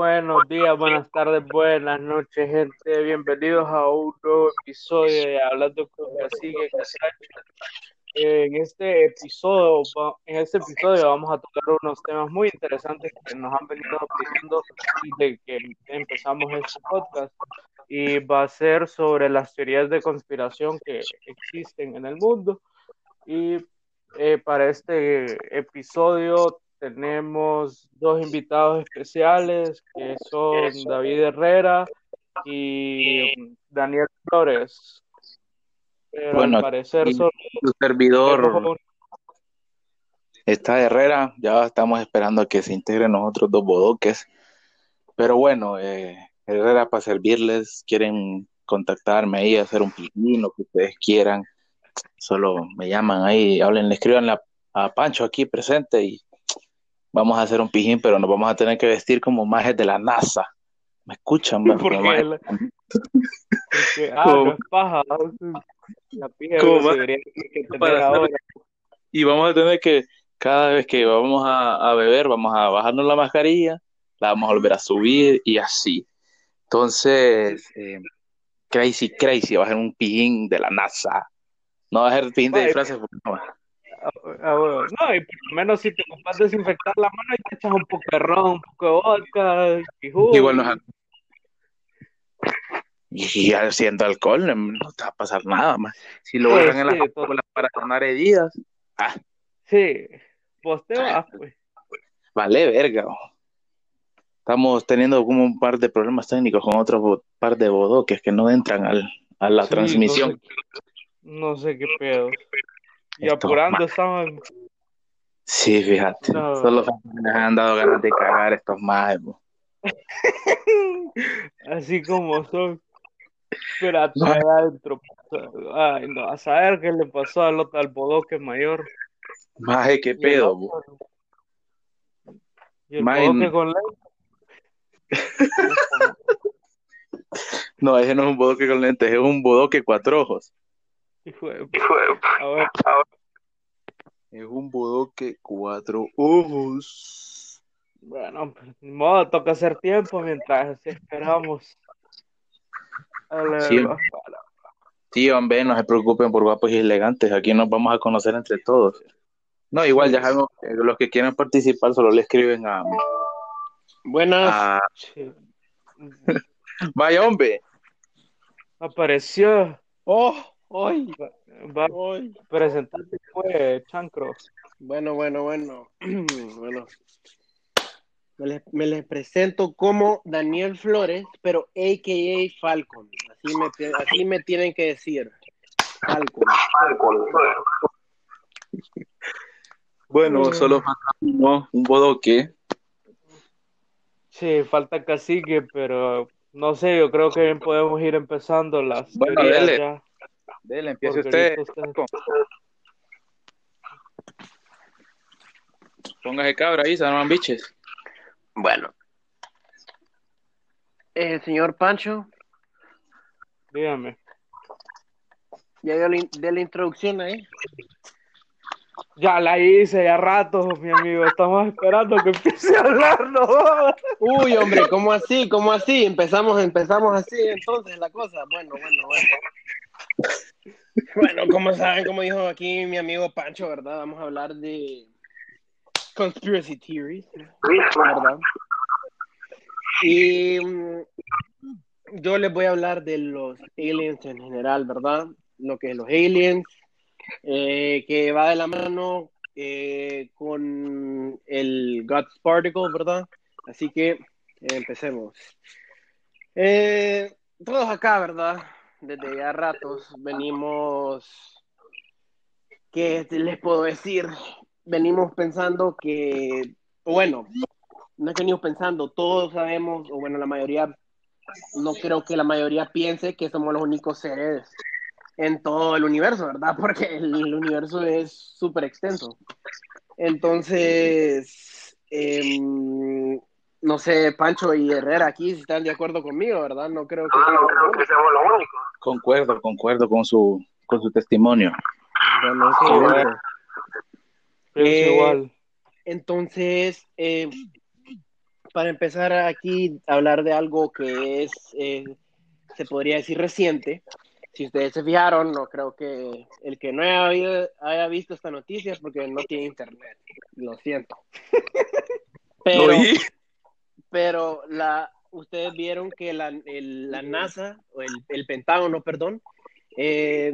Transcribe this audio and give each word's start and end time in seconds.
Buenos 0.00 0.48
días, 0.48 0.78
buenas 0.78 1.10
tardes, 1.10 1.44
buenas 1.52 2.00
noches, 2.00 2.50
gente. 2.50 3.02
Bienvenidos 3.02 3.68
a 3.68 3.86
un 3.86 4.14
nuevo 4.22 4.48
episodio 4.62 5.26
de 5.26 5.42
Hablando 5.42 5.86
con 5.88 6.06
Cacique 6.16 6.70
En 8.14 8.56
este 8.56 9.04
episodio, 9.04 9.82
en 10.24 10.36
este 10.36 10.56
episodio 10.56 11.06
vamos 11.06 11.30
a 11.30 11.38
tocar 11.38 11.76
unos 11.82 12.02
temas 12.02 12.30
muy 12.30 12.48
interesantes 12.50 13.12
que 13.26 13.34
nos 13.34 13.52
han 13.52 13.66
venido 13.66 13.98
pidiendo 14.18 14.62
desde 15.18 15.38
que 15.44 15.58
empezamos 15.88 16.50
este 16.50 16.80
podcast 16.88 17.34
y 17.86 18.20
va 18.20 18.44
a 18.44 18.48
ser 18.48 18.88
sobre 18.88 19.28
las 19.28 19.52
teorías 19.52 19.90
de 19.90 20.00
conspiración 20.00 20.78
que 20.82 21.02
existen 21.26 21.94
en 21.94 22.06
el 22.06 22.16
mundo. 22.16 22.62
Y 23.26 23.58
eh, 24.16 24.38
para 24.38 24.70
este 24.70 25.36
episodio 25.54 26.58
tenemos 26.80 27.88
dos 27.92 28.22
invitados 28.22 28.82
especiales 28.82 29.84
que 29.94 30.16
son 30.30 30.72
David 30.88 31.20
Herrera 31.20 31.84
y 32.46 33.54
Daniel 33.68 34.06
Flores. 34.24 35.02
bueno, 36.32 36.56
al 36.56 36.62
parecer 36.62 37.12
su 37.12 37.28
servidor 37.78 38.78
está 40.46 40.80
Herrera, 40.80 41.34
ya 41.38 41.66
estamos 41.66 42.00
esperando 42.00 42.42
a 42.42 42.46
que 42.46 42.62
se 42.62 42.72
integren 42.72 43.12
nosotros 43.12 43.50
dos 43.50 43.64
bodoques. 43.64 44.26
Pero 45.16 45.36
bueno, 45.36 45.78
eh, 45.78 46.16
Herrera 46.46 46.88
para 46.88 47.02
servirles, 47.02 47.84
quieren 47.86 48.48
contactarme 48.64 49.38
ahí, 49.38 49.56
hacer 49.56 49.82
un 49.82 49.92
pijín, 49.92 50.40
lo 50.40 50.50
que 50.52 50.62
ustedes 50.62 50.96
quieran, 50.98 51.44
solo 52.16 52.64
me 52.76 52.88
llaman 52.88 53.24
ahí, 53.24 53.60
hablen, 53.60 53.88
le 53.88 53.94
escriban 53.96 54.30
a 54.72 54.94
Pancho 54.94 55.24
aquí 55.24 55.44
presente 55.44 56.02
y 56.02 56.20
vamos 57.12 57.38
a 57.38 57.42
hacer 57.42 57.60
un 57.60 57.68
pijín, 57.68 58.00
pero 58.00 58.18
nos 58.18 58.30
vamos 58.30 58.50
a 58.50 58.56
tener 58.56 58.78
que 58.78 58.86
vestir 58.86 59.20
como 59.20 59.44
majes 59.46 59.76
de 59.76 59.84
la 59.84 59.98
NASA. 59.98 60.46
¿Me 61.04 61.14
escuchan? 61.14 61.64
¿Por 61.78 61.92
qué? 62.02 62.38
ah, 64.16 64.24
no 64.26 64.52
es 64.52 64.58
paja. 64.70 65.02
La 66.10 66.28
pija 66.28 66.56
que 66.58 67.64
tener 67.70 67.96
ahora. 67.96 68.28
Y 69.12 69.24
vamos 69.24 69.50
a 69.50 69.54
tener 69.54 69.80
que, 69.80 70.04
cada 70.38 70.70
vez 70.70 70.86
que 70.86 71.04
vamos 71.04 71.42
a, 71.44 71.94
beber, 71.94 72.28
vamos 72.28 72.54
a 72.54 72.68
bajarnos 72.68 73.04
la 73.04 73.16
mascarilla, 73.16 73.82
la 74.18 74.28
vamos 74.28 74.48
a 74.48 74.52
volver 74.54 74.72
a 74.72 74.78
subir 74.78 75.42
y 75.44 75.58
así. 75.58 76.06
Entonces, 76.64 77.66
eh, 77.74 78.00
crazy, 78.68 79.10
crazy, 79.10 79.56
va 79.56 79.64
a 79.64 79.68
ser 79.68 79.76
un 79.76 79.92
pijín 79.94 80.48
de 80.48 80.60
la 80.60 80.70
NASA. 80.70 81.28
No 81.90 82.02
va 82.02 82.08
a 82.08 82.12
ser 82.12 82.32
pijín 82.32 82.52
de 82.52 82.66
disfraces. 82.66 82.98
No. 83.24 83.38
No, 84.00 85.14
y 85.14 85.20
por 85.20 85.36
lo 85.50 85.56
menos 85.56 85.80
si 85.80 85.94
te 85.94 86.02
ocupas 86.10 86.38
desinfectar 86.38 86.94
la 86.96 87.10
mano 87.10 87.34
y 87.38 87.42
te 87.48 87.56
echas 87.56 87.72
un 87.72 87.84
poco 87.84 88.02
de 88.10 88.18
ron, 88.18 88.50
un 88.52 88.60
poco 88.60 88.86
de 88.86 88.92
vodka 88.92 89.82
y 90.00 90.10
jugo. 90.10 90.36
Igual 90.36 90.56
nos 90.56 90.78
y 93.12 93.52
haciendo 93.52 94.04
alcohol 94.04 94.46
no 94.46 94.92
te 94.92 95.02
va 95.02 95.08
a 95.08 95.14
pasar 95.14 95.44
nada 95.44 95.76
más. 95.78 95.96
Si 96.22 96.38
lo 96.38 96.54
usan 96.54 96.78
en 96.78 96.86
las 96.86 97.10
para 97.52 97.68
sanar 97.74 98.04
heridas. 98.04 98.56
Ah. 98.96 99.14
Sí, 99.64 100.06
pues 100.62 100.82
te 100.86 100.94
vas, 100.94 101.26
pues. 101.36 101.54
Vale, 102.34 102.70
verga. 102.70 103.06
Estamos 104.38 104.86
teniendo 104.86 105.24
como 105.24 105.44
un 105.44 105.58
par 105.58 105.78
de 105.78 105.88
problemas 105.88 106.28
técnicos 106.28 106.62
con 106.62 106.76
otro 106.76 107.24
par 107.38 107.56
de 107.56 107.68
bodoques 107.68 108.22
que 108.22 108.32
no 108.32 108.48
entran 108.48 108.86
al, 108.86 109.10
a 109.38 109.50
la 109.50 109.66
transmisión. 109.66 110.40
No 111.22 111.56
sé, 111.56 111.78
qué 111.78 111.86
pedo. 111.98 112.30
Y 113.20 113.28
apurando 113.28 113.84
estaban. 113.84 114.40
Sí, 115.44 115.82
fíjate. 115.82 116.32
Solo 116.32 116.84
me 117.04 117.30
han 117.30 117.54
dado 117.54 117.76
ganas 117.76 118.00
de 118.02 118.10
cagar 118.10 118.52
estos 118.54 118.80
más. 118.80 119.18
Así 121.66 122.02
como 122.02 122.44
son. 122.44 122.80
Espérate, 123.50 124.12
no. 124.14 124.26
adentro. 124.26 125.00
Ay, 125.74 126.06
no, 126.08 126.28
a 126.28 126.36
saber 126.36 126.80
qué 126.80 126.92
le 126.92 127.06
pasó 127.06 127.42
al, 127.42 127.68
al 127.72 127.88
bodoque 127.88 128.38
mayor. 128.38 128.86
Maje, 129.58 130.00
qué 130.00 130.14
pedo, 130.14 130.56
¿Y 132.88 132.96
el 132.96 133.04
bodoque 133.04 133.50
con 133.50 133.72
lentes? 133.72 134.10
no, 137.78 137.98
ese 137.98 138.14
no 138.14 138.22
es 138.22 138.28
un 138.28 138.36
bodoque 138.36 138.68
con 138.68 138.80
lentes, 138.80 139.10
es 139.10 139.18
un 139.18 139.42
bodoque 139.42 139.82
cuatro 139.82 140.22
ojos. 140.22 140.52
Hijo 141.24 141.48
de... 141.48 141.68
A 142.40 142.46
ver, 142.48 142.68
Es 144.30 144.44
un 144.44 144.70
bodoque 144.70 145.38
cuatro 145.42 146.06
ojos. 146.16 147.60
Bueno, 148.00 148.54
ni 148.80 148.90
modo, 148.90 149.28
toca 149.28 149.50
hacer 149.52 149.76
tiempo 149.78 150.20
mientras 150.20 150.78
esperamos. 150.86 151.76
Sí, 153.68 153.84
sí, 155.12 155.30
hombre, 155.30 155.64
no 155.64 155.76
se 155.76 155.84
preocupen 155.84 156.30
por 156.32 156.42
guapos 156.42 156.70
y 156.70 156.78
elegantes. 156.78 157.32
Aquí 157.32 157.52
nos 157.54 157.68
vamos 157.68 157.94
a 157.94 157.98
conocer 157.98 158.34
entre 158.34 158.58
todos. 158.58 159.02
No, 159.70 159.84
igual 159.84 160.10
ya 160.10 160.22
sabemos 160.22 160.48
que 160.60 160.68
los 160.74 160.96
que 160.96 161.10
quieran 161.10 161.34
participar 161.34 161.92
solo 161.94 162.10
le 162.10 162.22
escriben 162.22 162.66
a. 162.66 162.82
Buenas. 164.04 164.80
Vaya, 166.94 167.26
hombre. 167.26 167.60
Apareció. 168.78 169.78
Oh. 170.04 170.34
Hoy, 170.72 171.12
va 171.76 171.88
hoy. 171.90 172.32
presentarte 172.48 173.18
fue 173.32 173.82
Chancro. 173.88 174.30
Bueno, 174.78 175.14
bueno, 175.14 175.42
bueno. 175.42 175.88
bueno. 176.58 176.86
Me 178.70 178.86
les, 178.86 179.04
presento 179.04 179.72
como 179.72 180.22
Daniel 180.24 180.78
Flores, 180.78 181.24
pero 181.42 181.68
AKA 181.76 182.54
Falcon. 182.60 183.10
Así 183.32 183.56
me, 183.56 183.92
así 183.98 184.24
me 184.24 184.40
tienen 184.40 184.72
que 184.72 184.86
decir. 184.86 185.28
Falcon. 186.06 186.44
Falcon. 186.72 187.26
Bueno, 190.08 190.52
solo 190.52 190.82
falta 190.82 191.12
un 191.20 191.84
bodoque. 191.84 192.52
Sí, 194.30 194.64
falta 194.68 195.04
cacique, 195.04 195.62
pero 195.62 196.26
no 196.52 196.74
sé, 196.74 196.98
yo 196.98 197.12
creo 197.12 197.30
que 197.30 197.42
bien 197.42 197.60
podemos 197.60 198.00
ir 198.02 198.16
empezando 198.16 198.82
las 198.82 199.16
bueno, 199.16 199.40
ya. 199.44 200.02
Dele, 200.62 200.90
empiece 200.92 201.20
usted. 201.20 201.56
Póngase 206.22 206.54
cabra 206.54 206.82
ahí, 206.84 206.96
San 206.96 207.28
Biches. 207.28 207.74
Bueno. 208.54 208.94
Eh, 211.14 211.40
señor 211.44 211.76
Pancho. 211.76 212.26
Dígame. 213.72 214.18
¿Ya 215.82 215.94
dio 215.96 216.08
la, 216.08 216.18
de 216.38 216.52
la 216.52 216.60
introducción 216.60 217.20
ahí? 217.20 217.46
Ya 219.16 219.40
la 219.40 219.58
hice, 219.58 220.04
ya 220.04 220.16
rato, 220.16 220.68
mi 220.80 220.90
amigo. 220.90 221.24
Estamos 221.24 221.68
esperando 221.68 222.16
que 222.16 222.30
empiece 222.30 222.76
a 222.76 222.80
hablar, 222.80 223.30
¿no? 223.30 223.46
Uy, 224.18 224.56
hombre, 224.56 224.88
¿cómo 224.88 225.12
así? 225.12 225.48
¿Cómo 225.48 225.72
así? 225.72 226.04
Empezamos, 226.04 226.60
empezamos 226.62 227.16
así, 227.16 227.36
entonces, 227.48 227.98
la 227.98 228.10
cosa. 228.10 228.44
Bueno, 228.50 228.70
bueno, 228.70 229.06
bueno. 229.06 229.28
Bueno, 231.14 231.46
como 231.50 231.72
saben, 231.72 232.04
como 232.04 232.22
dijo 232.22 232.46
aquí 232.46 232.84
mi 232.86 232.98
amigo 232.98 233.30
Pancho, 233.30 233.68
¿verdad? 233.68 233.98
Vamos 233.98 234.18
a 234.18 234.24
hablar 234.24 234.54
de 234.54 235.06
conspiracy 236.14 236.76
theories, 236.76 237.28
¿verdad? 237.32 238.38
Y 240.02 240.58
mm, 240.60 241.02
yo 242.14 242.38
les 242.38 242.52
voy 242.52 242.64
a 242.64 242.70
hablar 242.70 243.04
de 243.04 243.18
los 243.18 243.58
aliens 243.76 244.24
en 244.24 244.38
general, 244.38 244.84
¿verdad? 244.84 245.26
Lo 245.58 245.78
que 245.78 245.90
es 245.90 245.96
los 245.96 246.08
aliens, 246.08 246.64
eh, 247.42 248.04
que 248.06 248.32
va 248.32 248.50
de 248.50 248.56
la 248.56 248.66
mano 248.66 249.30
eh, 249.54 250.30
con 250.34 251.40
el 251.46 252.04
God's 252.06 252.38
Particle, 252.40 252.88
¿verdad? 252.92 253.28
Así 253.66 253.90
que 253.90 254.10
eh, 254.10 254.18
empecemos. 254.70 255.36
todos 257.64 257.88
acá, 257.88 258.20
¿verdad? 258.20 258.58
Desde 259.00 259.36
ya 259.36 259.52
ratos 259.52 260.06
venimos, 260.18 261.64
¿qué 262.90 263.26
les 263.30 263.58
puedo 263.58 263.82
decir? 263.82 264.26
Venimos 264.84 265.32
pensando 265.34 265.96
que, 266.00 266.74
bueno, 267.04 267.46
no 268.16 268.30
es 268.30 268.36
que 268.36 268.42
venimos 268.42 268.60
pensando, 268.60 269.10
todos 269.10 269.52
sabemos, 269.52 270.08
o 270.10 270.20
bueno, 270.20 270.38
la 270.38 270.46
mayoría, 270.46 270.94
no 271.74 271.94
creo 271.94 272.24
que 272.24 272.36
la 272.36 272.44
mayoría 272.44 272.90
piense 272.92 273.36
que 273.36 273.50
somos 273.50 273.72
los 273.72 273.82
únicos 273.82 274.18
seres 274.18 274.68
en 275.36 275.62
todo 275.62 275.96
el 275.96 276.04
universo, 276.04 276.46
¿verdad? 276.46 276.76
Porque 276.80 277.16
el 277.16 277.54
universo 277.54 278.02
es 278.02 278.32
súper 278.32 278.84
extenso. 278.84 279.38
Entonces, 280.18 281.96
eh, 282.10 282.58
no 283.82 283.98
sé, 283.98 284.32
Pancho 284.32 284.74
y 284.74 284.92
Herrera 284.92 285.26
aquí 285.26 285.54
si 285.54 285.60
están 285.60 285.82
de 285.84 285.90
acuerdo 285.90 286.22
conmigo, 286.22 286.60
¿verdad? 286.60 286.90
No 286.90 287.06
creo 287.06 287.24
que, 287.24 287.38
ah, 287.38 287.52
no 287.52 287.92
que 287.92 288.06
seamos 288.06 288.32
los 288.32 288.42
únicos. 288.54 288.80
Concuerdo, 289.00 289.60
concuerdo 289.60 290.08
con 290.08 290.24
su, 290.24 290.64
con 290.86 291.02
su 291.02 291.10
testimonio. 291.10 291.72
Bueno, 292.42 292.70
sí, 294.74 294.80
eh, 294.80 295.12
igual. 295.14 295.50
Entonces, 296.04 297.08
eh, 297.16 297.48
para 298.72 298.90
empezar 298.90 299.32
aquí 299.32 300.00
a 300.06 300.14
hablar 300.14 300.44
de 300.44 300.52
algo 300.52 300.92
que 300.92 301.42
es, 301.42 301.50
eh, 301.78 302.04
se 302.76 302.84
podría 302.84 303.16
decir 303.16 303.38
reciente. 303.38 304.02
Si 304.52 304.66
ustedes 304.66 304.92
se 304.92 305.02
fijaron, 305.02 305.52
no 305.52 305.66
creo 305.66 305.94
que 305.94 306.46
el 306.62 306.78
que 306.78 306.92
no 306.92 307.02
haya, 307.02 307.68
haya 307.80 308.08
visto 308.08 308.34
esta 308.34 308.50
noticia 308.50 308.92
es 308.92 308.98
porque 308.98 309.26
no 309.28 309.42
tiene 309.44 309.64
internet. 309.64 310.18
Lo 310.56 310.74
siento. 310.74 311.16
pero, 312.64 312.92
pero 314.10 314.62
la, 314.68 315.10
ustedes 315.30 315.72
vieron 315.72 316.10
que 316.10 316.32
la, 316.32 316.48
el, 316.48 317.10
la 317.10 317.22
NASA, 317.22 317.78
o 317.92 318.02
el, 318.02 318.10
el 318.28 318.46
Pentágono, 318.46 319.02
perdón, 319.02 319.42
eh, 319.96 320.52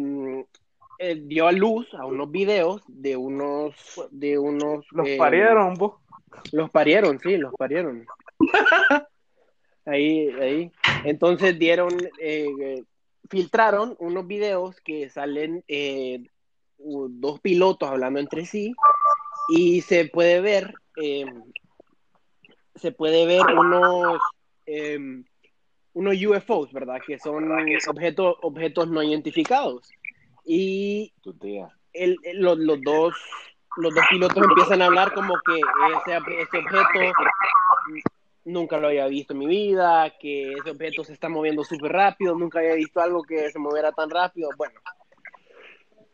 eh, 0.99 1.21
dio 1.23 1.47
a 1.47 1.53
luz 1.53 1.93
a 1.95 2.07
unos 2.07 2.31
videos 2.31 2.83
de 2.87 3.17
unos, 3.17 3.75
de 4.11 4.39
unos. 4.39 4.87
Los 4.93 5.09
eh, 5.09 5.17
parieron, 5.19 5.75
vos. 5.75 5.95
Los 6.53 6.71
parieron, 6.71 7.19
sí, 7.21 7.37
los 7.37 7.53
parieron. 7.55 8.07
ahí, 9.85 10.29
ahí. 10.41 10.73
Entonces 11.05 11.59
dieron, 11.59 11.91
eh, 12.21 12.83
filtraron 13.29 13.97
unos 13.99 14.27
videos 14.27 14.81
que 14.81 15.09
salen 15.11 15.65
eh, 15.69 16.25
dos 16.79 17.41
pilotos 17.41 17.89
hablando 17.89 18.21
entre 18.21 18.47
sí 18.47 18.75
y 19.49 19.81
se 19.83 20.07
puede 20.07 20.41
ver, 20.41 20.75
eh, 20.97 21.27
se 22.75 22.93
puede 22.93 23.27
ver 23.27 23.43
unos, 23.47 24.21
eh, 24.67 24.99
unos 25.95 26.15
UFOs, 26.23 26.73
¿verdad? 26.73 27.01
Que 27.07 27.19
son 27.19 27.51
objetos, 27.89 28.37
objetos 28.43 28.89
no 28.89 29.03
identificados. 29.03 29.89
Y 30.45 31.13
Tu 31.23 31.33
tía. 31.35 31.69
el- 31.93 32.19
el- 32.23 32.41
los, 32.41 32.59
los 32.59 32.83
dos 32.83 33.15
los 33.79 33.95
dos 33.95 34.05
pilotos 34.09 34.43
empiezan 34.43 34.81
a 34.81 34.87
hablar 34.87 35.13
como 35.13 35.35
que 35.45 35.59
ese, 35.59 36.17
ese 36.41 36.59
objeto 36.59 36.99
nunca 38.47 38.79
lo 38.79 38.87
había 38.89 39.07
visto 39.07 39.35
en 39.35 39.39
mi 39.41 39.47
vida, 39.47 40.15
que 40.19 40.53
ese 40.55 40.71
objeto 40.71 41.05
se 41.05 41.13
está 41.13 41.29
moviendo 41.29 41.63
súper 41.65 41.93
rápido, 41.93 42.35
nunca 42.35 42.61
había 42.61 42.75
visto 42.75 43.01
algo 43.01 43.23
que 43.23 43.51
se 43.51 43.59
moviera 43.59 43.93
tan 43.93 44.09
rápido. 44.09 44.49
Bueno, 44.57 44.81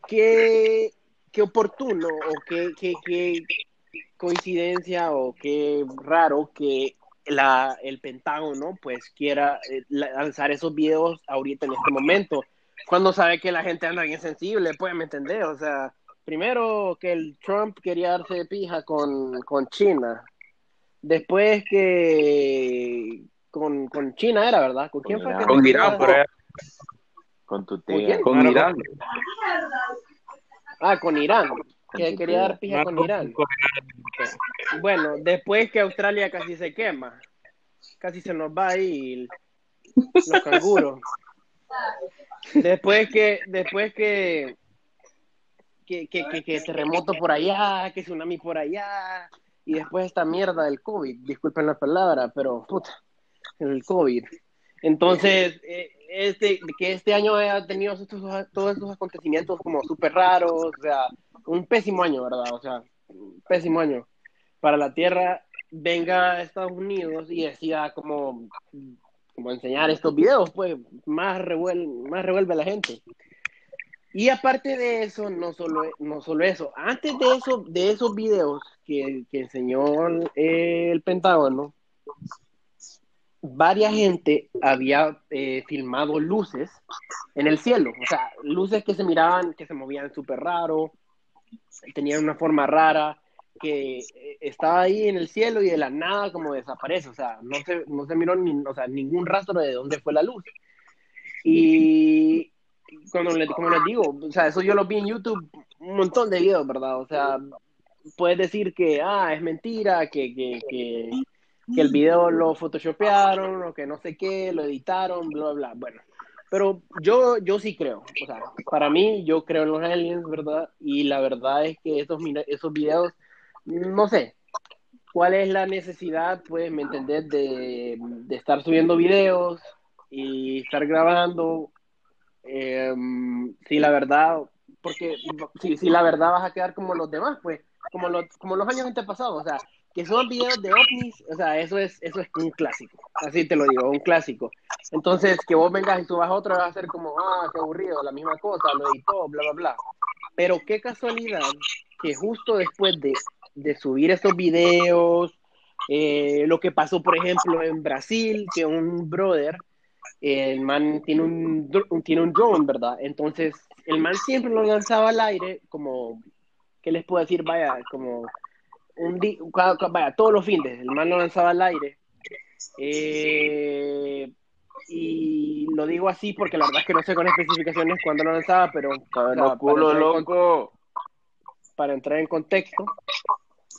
qué, 0.07 0.91
qué 1.31 1.41
oportuno 1.41 2.07
o 2.09 2.33
qué, 2.45 2.73
qué, 2.77 2.93
qué 3.05 3.45
coincidencia 4.17 5.11
o 5.13 5.33
qué 5.33 5.85
raro 6.03 6.51
que 6.53 6.95
la, 7.25 7.77
el 7.83 7.99
Pentágono 7.99 8.77
pues 8.81 9.09
quiera 9.15 9.59
eh, 9.69 9.83
lanzar 9.89 10.51
esos 10.51 10.73
videos 10.73 11.21
ahorita 11.27 11.65
en 11.65 11.73
este 11.73 11.91
momento, 11.91 12.43
cuando 12.87 13.13
sabe 13.13 13.39
que 13.39 13.51
la 13.51 13.63
gente 13.63 13.87
anda 13.87 14.03
bien 14.03 14.19
sensible, 14.19 14.71
pues 14.77 14.93
me 14.93 15.05
entendés, 15.05 15.43
o 15.45 15.57
sea, 15.57 15.93
primero 16.25 16.97
que 16.99 17.11
el 17.13 17.37
Trump 17.43 17.77
quería 17.81 18.11
darse 18.11 18.35
de 18.35 18.45
pija 18.45 18.83
con, 18.83 19.41
con 19.41 19.67
China, 19.67 20.23
después 21.01 21.63
que 21.69 23.23
con, 23.51 23.87
con 23.87 24.15
China 24.15 24.47
era, 24.47 24.59
¿verdad? 24.61 24.89
¿Con 24.89 25.01
quién 25.03 25.21
fue? 25.21 25.33
Con 25.45 25.65
Irán, 25.65 25.97
por. 25.97 26.25
Con 27.45 27.65
tu 27.65 27.75
¿Con 27.75 27.97
tía. 27.97 28.05
quién? 28.07 28.21
Con 28.21 28.47
Irán. 28.47 28.75
Ah, 30.81 30.99
con 30.99 31.17
Irán, 31.17 31.49
que 31.95 32.15
quería 32.15 32.39
dar 32.39 32.59
pija 32.59 32.83
con 32.83 32.99
Irán. 32.99 33.33
Bueno, 34.81 35.15
después 35.21 35.71
que 35.71 35.79
Australia 35.79 36.29
casi 36.29 36.55
se 36.55 36.73
quema, 36.73 37.19
casi 37.99 38.21
se 38.21 38.33
nos 38.33 38.51
va 38.51 38.69
ahí 38.69 39.27
los 39.95 40.41
canguros. 40.43 40.99
Después 42.53 43.09
que, 43.09 43.39
después 43.47 43.93
que, 43.93 44.57
que, 45.85 46.07
que, 46.07 46.25
que, 46.25 46.43
que 46.43 46.61
terremoto 46.61 47.13
por 47.13 47.31
allá, 47.31 47.91
que 47.93 48.03
tsunami 48.03 48.37
por 48.37 48.57
allá, 48.57 49.29
y 49.65 49.75
después 49.75 50.05
esta 50.05 50.25
mierda 50.25 50.65
del 50.65 50.81
COVID, 50.81 51.25
disculpen 51.25 51.65
la 51.65 51.79
palabra, 51.79 52.31
pero 52.33 52.65
puta, 52.67 53.01
el 53.59 53.83
COVID. 53.83 54.25
Entonces, 54.81 55.59
eh, 55.63 55.91
este, 56.09 56.59
que 56.77 56.93
este 56.93 57.13
año 57.13 57.35
haya 57.35 57.65
tenido 57.65 57.93
estos, 57.93 58.21
todos 58.51 58.73
estos 58.73 58.91
acontecimientos 58.91 59.57
como 59.59 59.81
súper 59.83 60.13
raros, 60.13 60.51
o 60.51 60.71
sea, 60.81 61.07
un 61.45 61.65
pésimo 61.65 62.03
año, 62.03 62.23
¿verdad? 62.23 62.53
O 62.53 62.59
sea, 62.59 62.83
un 63.07 63.41
pésimo 63.47 63.79
año 63.79 64.07
para 64.59 64.77
la 64.77 64.93
Tierra, 64.93 65.43
venga 65.71 66.33
a 66.33 66.41
Estados 66.41 66.71
Unidos 66.71 67.29
y 67.29 67.43
decida 67.43 67.93
como, 67.93 68.47
como 69.35 69.51
enseñar 69.51 69.89
estos 69.89 70.15
videos, 70.15 70.51
pues 70.51 70.77
más, 71.05 71.41
revuel, 71.41 71.87
más 71.87 72.23
revuelve 72.25 72.53
a 72.53 72.57
la 72.57 72.63
gente. 72.63 73.01
Y 74.13 74.29
aparte 74.29 74.77
de 74.77 75.03
eso, 75.03 75.29
no 75.29 75.53
solo, 75.53 75.89
no 75.99 76.21
solo 76.21 76.45
eso, 76.45 76.71
antes 76.75 77.17
de, 77.17 77.35
eso, 77.35 77.65
de 77.67 77.91
esos 77.91 78.13
videos 78.13 78.61
que, 78.85 79.25
que 79.31 79.41
enseñó 79.41 80.07
el 80.35 81.01
Pentágono, 81.01 81.73
varias 83.43 83.93
gente 83.93 84.49
había 84.61 85.19
eh, 85.29 85.63
filmado 85.67 86.19
luces 86.19 86.71
en 87.35 87.47
el 87.47 87.57
cielo, 87.57 87.91
o 88.01 88.05
sea, 88.07 88.31
luces 88.41 88.83
que 88.85 88.95
se 88.95 89.03
miraban, 89.03 89.53
que 89.53 89.65
se 89.67 89.73
movían 89.73 90.13
súper 90.13 90.39
raro, 90.39 90.93
tenían 91.93 92.23
una 92.23 92.35
forma 92.35 92.67
rara, 92.67 93.17
que 93.59 93.99
eh, 93.99 94.37
estaba 94.41 94.81
ahí 94.81 95.07
en 95.07 95.17
el 95.17 95.27
cielo 95.27 95.61
y 95.61 95.69
de 95.69 95.77
la 95.77 95.89
nada 95.89 96.31
como 96.31 96.53
desaparece, 96.53 97.09
o 97.09 97.13
sea, 97.13 97.39
no 97.41 97.57
se, 97.65 97.83
no 97.87 98.05
se 98.05 98.15
miró 98.15 98.35
ni, 98.35 98.63
o 98.65 98.73
sea, 98.73 98.87
ningún 98.87 99.25
rastro 99.25 99.59
de 99.59 99.73
dónde 99.73 99.99
fue 99.99 100.13
la 100.13 100.23
luz. 100.23 100.43
Y 101.43 102.51
cuando 103.11 103.35
le, 103.35 103.47
como 103.47 103.69
les 103.69 103.83
digo, 103.83 104.17
o 104.21 104.31
sea, 104.31 104.47
eso 104.47 104.61
yo 104.61 104.73
lo 104.73 104.85
vi 104.85 104.97
en 104.97 105.07
YouTube, 105.07 105.49
un 105.79 105.97
montón 105.97 106.29
de 106.29 106.39
videos, 106.39 106.65
¿verdad? 106.65 106.99
O 106.99 107.05
sea, 107.05 107.37
puedes 108.17 108.37
decir 108.37 108.73
que, 108.73 109.01
ah, 109.01 109.33
es 109.33 109.41
mentira, 109.41 110.09
que, 110.09 110.33
que, 110.33 110.61
que, 110.69 111.09
que 111.73 111.81
el 111.81 111.89
video 111.89 112.31
lo 112.31 112.55
photoshopearon 112.55 113.63
o 113.63 113.73
que 113.73 113.85
no 113.85 113.97
sé 113.97 114.17
qué, 114.17 114.51
lo 114.51 114.63
editaron, 114.63 115.29
bla, 115.29 115.51
bla, 115.51 115.73
bueno. 115.75 116.01
Pero 116.53 116.83
yo, 117.01 117.39
yo 117.39 117.57
sí 117.57 117.75
creo, 117.75 118.03
o 118.21 118.25
sea, 118.27 118.43
para 118.69 118.87
mí 118.87 119.25
yo 119.25 119.43
creo 119.43 119.63
en 119.63 119.71
los 119.71 119.81
aliens, 119.81 120.23
¿verdad? 120.29 120.69
Y 120.79 121.01
la 121.05 121.19
verdad 121.19 121.65
es 121.65 121.79
que 121.83 121.99
esos, 121.99 122.21
esos 122.45 122.71
videos, 122.71 123.11
no 123.65 124.07
sé, 124.07 124.35
¿cuál 125.11 125.33
es 125.33 125.49
la 125.49 125.65
necesidad, 125.65 126.43
pues, 126.47 126.71
me 126.71 126.83
entendés, 126.83 127.27
de, 127.27 127.97
de 127.99 128.35
estar 128.35 128.61
subiendo 128.63 128.95
videos 128.95 129.61
y 130.11 130.59
estar 130.59 130.85
grabando? 130.85 131.71
Eh, 132.43 132.93
si 133.67 133.79
la 133.79 133.89
verdad, 133.89 134.37
porque 134.79 135.15
si, 135.59 135.75
si 135.75 135.89
la 135.89 136.03
verdad 136.03 136.33
vas 136.33 136.45
a 136.45 136.53
quedar 136.53 136.75
como 136.75 136.93
los 136.93 137.09
demás, 137.09 137.39
pues, 137.41 137.61
como 137.91 138.09
los, 138.09 138.25
como 138.37 138.55
los 138.55 138.67
años 138.67 138.85
antepasados, 138.85 139.41
o 139.41 139.43
sea, 139.43 139.57
que 139.93 140.05
son 140.05 140.27
videos 140.27 140.61
de 140.61 140.71
ovnis, 140.73 141.23
o 141.31 141.35
sea, 141.35 141.59
eso 141.59 141.77
es, 141.77 141.97
eso 142.01 142.19
es 142.19 142.27
un 142.35 142.49
clásico, 142.51 142.97
así 143.15 143.47
te 143.47 143.55
lo 143.55 143.65
digo, 143.65 143.89
un 143.89 143.99
clásico. 143.99 144.51
Entonces, 144.91 145.37
que 145.47 145.55
vos 145.55 145.71
vengas 145.71 146.01
y 146.01 146.05
subas 146.05 146.31
otro 146.31 146.55
va 146.55 146.65
a 146.65 146.73
ser 146.73 146.87
como, 146.87 147.13
ah, 147.19 147.49
qué 147.53 147.59
aburrido, 147.59 148.01
la 148.03 148.11
misma 148.11 148.37
cosa, 148.37 148.69
lo 148.77 148.89
editó, 148.91 149.27
bla, 149.27 149.41
bla, 149.43 149.51
bla. 149.53 149.75
Pero 150.35 150.59
qué 150.65 150.81
casualidad 150.81 151.41
que 152.01 152.15
justo 152.15 152.57
después 152.57 152.99
de, 152.99 153.13
de 153.55 153.75
subir 153.75 154.09
estos 154.11 154.35
videos, 154.35 155.31
eh, 155.87 156.45
lo 156.47 156.59
que 156.59 156.71
pasó, 156.71 157.01
por 157.03 157.15
ejemplo, 157.17 157.61
en 157.61 157.83
Brasil, 157.83 158.45
que 158.53 158.65
un 158.65 159.09
brother, 159.09 159.57
el 160.21 160.61
man 160.61 161.01
tiene 161.05 161.21
un- 161.21 161.71
tiene 162.03 162.21
un 162.21 162.33
drone, 162.33 162.65
¿verdad? 162.65 162.97
Entonces, 162.99 163.55
el 163.85 163.99
man 163.99 164.15
siempre 164.15 164.51
lo 164.51 164.63
lanzaba 164.63 165.09
al 165.09 165.19
aire 165.19 165.61
como, 165.69 166.21
¿qué 166.81 166.91
les 166.91 167.05
puedo 167.05 167.21
decir? 167.21 167.43
Vaya, 167.43 167.77
como 167.91 168.25
un 168.95 169.19
día, 169.19 169.37
vaya, 169.89 170.13
todos 170.15 170.31
los 170.33 170.45
fines, 170.45 170.79
el 170.79 170.85
man 170.87 171.09
lo 171.09 171.17
lanzaba 171.17 171.49
al 171.51 171.61
aire. 171.61 171.97
Eh, 172.77 174.31
y 174.87 175.67
lo 175.75 175.85
digo 175.85 176.09
así 176.09 176.33
porque 176.33 176.57
la 176.57 176.65
verdad 176.65 176.81
es 176.81 176.87
que 176.87 176.93
no 176.93 177.03
sé 177.03 177.15
con 177.15 177.27
especificaciones 177.27 177.99
cuándo 178.03 178.23
lo 178.23 178.33
lanzaba, 178.33 178.71
pero 178.71 178.89
para, 179.13 179.55
culo, 179.57 179.89
entrar 179.91 180.03
en 180.17 180.23
con- 180.25 180.35
loco. 180.35 180.73
para 181.75 181.93
entrar 181.93 182.19
en 182.19 182.27
contexto, 182.27 182.85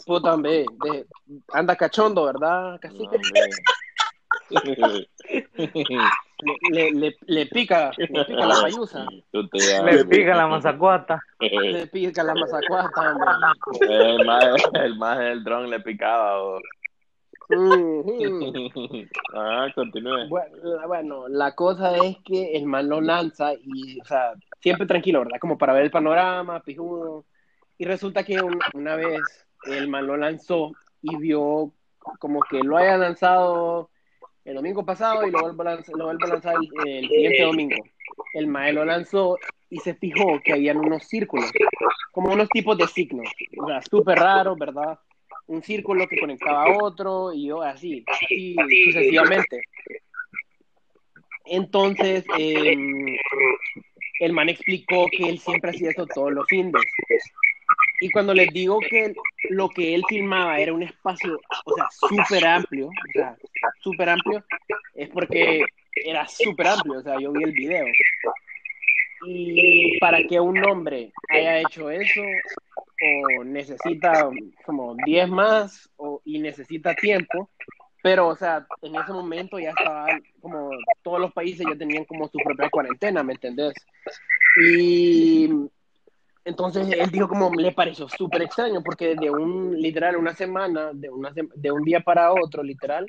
puta, 0.06 0.34
hombre, 0.34 0.66
de- 0.84 1.06
anda 1.52 1.76
cachondo, 1.76 2.24
¿verdad? 2.24 2.78
Cacique? 2.80 3.18
Le, 4.50 5.08
le, 6.70 6.90
le, 6.92 7.16
le 7.26 7.46
pica, 7.46 7.90
le 7.96 8.06
pica 8.24 8.46
la 8.46 8.60
payusa, 8.62 9.06
tía, 9.52 9.82
Le 9.82 10.04
pica 10.04 10.34
la 10.34 10.46
mazacuata. 10.46 11.20
le 11.40 11.86
pica 11.88 12.22
la 12.22 12.34
mazacuata, 12.34 13.12
hombre. 13.12 13.30
El 13.88 14.24
más, 14.26 14.44
el 14.74 14.96
más 14.96 15.18
del 15.18 15.44
dron 15.44 15.70
le 15.70 15.80
picaba. 15.80 16.58
Ah, 19.34 19.66
continúe. 19.74 20.28
Bueno, 20.28 20.56
la- 20.62 20.86
bueno, 20.86 21.28
la 21.28 21.54
cosa 21.54 21.96
es 21.96 22.16
que 22.24 22.56
el 22.56 22.66
man 22.66 22.88
lo 22.88 23.00
lanza 23.00 23.52
y, 23.54 24.00
o 24.00 24.04
sea, 24.04 24.32
siempre 24.60 24.86
tranquilo, 24.86 25.20
¿verdad? 25.20 25.38
Como 25.40 25.58
para 25.58 25.72
ver 25.72 25.82
el 25.84 25.90
panorama, 25.90 26.60
pijudo. 26.60 27.24
Y 27.76 27.84
resulta 27.84 28.22
que 28.24 28.40
un- 28.40 28.58
una 28.72 28.94
vez 28.96 29.20
el 29.66 29.88
man 29.88 30.06
lo 30.06 30.16
lanzó 30.16 30.72
y 31.02 31.16
vio 31.16 31.72
como 32.18 32.40
que 32.48 32.62
lo 32.62 32.76
haya 32.76 32.96
lanzado 32.96 33.90
el 34.44 34.54
domingo 34.54 34.84
pasado 34.84 35.26
y 35.26 35.30
lo 35.30 35.40
vuelvo 35.40 35.62
a 35.62 35.64
lanzar, 35.66 35.94
lo 35.96 36.04
vuelvo 36.06 36.24
a 36.26 36.28
lanzar 36.28 36.54
el, 36.56 36.88
el 36.88 37.08
siguiente 37.08 37.42
domingo. 37.42 37.76
El 38.34 38.46
man 38.46 38.74
lo 38.74 38.84
lanzó 38.84 39.38
y 39.70 39.78
se 39.78 39.94
fijó 39.94 40.40
que 40.42 40.52
habían 40.52 40.78
unos 40.78 41.04
círculos, 41.04 41.50
como 42.12 42.32
unos 42.32 42.48
tipos 42.48 42.76
de 42.76 42.86
signos, 42.86 43.26
o 43.58 43.66
sea, 43.66 43.80
súper 43.82 44.18
raros, 44.18 44.58
¿verdad? 44.58 44.98
un 45.46 45.62
círculo 45.62 46.06
que 46.08 46.18
conectaba 46.18 46.64
a 46.64 46.78
otro 46.82 47.32
y 47.32 47.48
yo 47.48 47.62
así, 47.62 48.04
así 48.06 48.56
sucesivamente. 48.86 49.62
Entonces, 51.46 52.24
em, 52.38 53.16
el 54.20 54.32
man 54.32 54.48
explicó 54.48 55.06
que 55.10 55.28
él 55.28 55.38
siempre 55.38 55.70
hacía 55.70 55.90
eso 55.90 56.06
todos 56.06 56.32
los 56.32 56.46
fines. 56.48 56.72
Y 58.00 58.10
cuando 58.10 58.34
les 58.34 58.48
digo 58.52 58.78
que 58.80 59.14
lo 59.50 59.68
que 59.68 59.94
él 59.94 60.02
filmaba 60.08 60.58
era 60.58 60.72
un 60.72 60.82
espacio, 60.82 61.40
o 61.64 61.74
sea, 61.74 61.86
súper 61.90 62.46
amplio, 62.46 62.88
o 62.88 63.12
sea, 63.12 63.36
súper 63.80 64.08
amplio, 64.08 64.44
es 64.94 65.08
porque 65.10 65.64
era 66.04 66.26
súper 66.26 66.66
amplio, 66.68 66.98
o 66.98 67.02
sea, 67.02 67.18
yo 67.20 67.32
vi 67.32 67.44
el 67.44 67.52
video. 67.52 67.86
Y 69.26 69.98
para 70.00 70.22
que 70.24 70.40
un 70.40 70.62
hombre 70.64 71.12
haya 71.28 71.60
hecho 71.60 71.88
eso, 71.90 72.20
o 72.20 73.44
necesita 73.44 74.28
como 74.64 74.96
10 75.06 75.28
más, 75.28 75.90
o, 75.96 76.20
y 76.24 76.40
necesita 76.40 76.94
tiempo, 76.94 77.50
pero, 78.02 78.28
o 78.28 78.36
sea, 78.36 78.66
en 78.82 78.96
ese 78.96 79.12
momento 79.12 79.58
ya 79.58 79.70
estaba 79.70 80.06
como 80.42 80.68
todos 81.02 81.20
los 81.20 81.32
países 81.32 81.66
ya 81.66 81.78
tenían 81.78 82.04
como 82.04 82.28
su 82.28 82.38
propia 82.38 82.68
cuarentena, 82.68 83.22
¿me 83.22 83.32
entendés? 83.32 83.72
Y 84.62 85.48
entonces 86.44 86.88
él 86.90 87.10
dijo 87.10 87.28
como 87.28 87.50
le 87.54 87.72
pareció 87.72 88.08
súper 88.08 88.42
extraño 88.42 88.82
porque 88.82 89.14
de 89.14 89.30
un, 89.30 89.80
literal, 89.80 90.16
una 90.16 90.34
semana, 90.34 90.90
de, 90.92 91.08
una, 91.08 91.32
de 91.32 91.72
un 91.72 91.82
día 91.82 92.00
para 92.00 92.32
otro, 92.32 92.62
literal, 92.62 93.06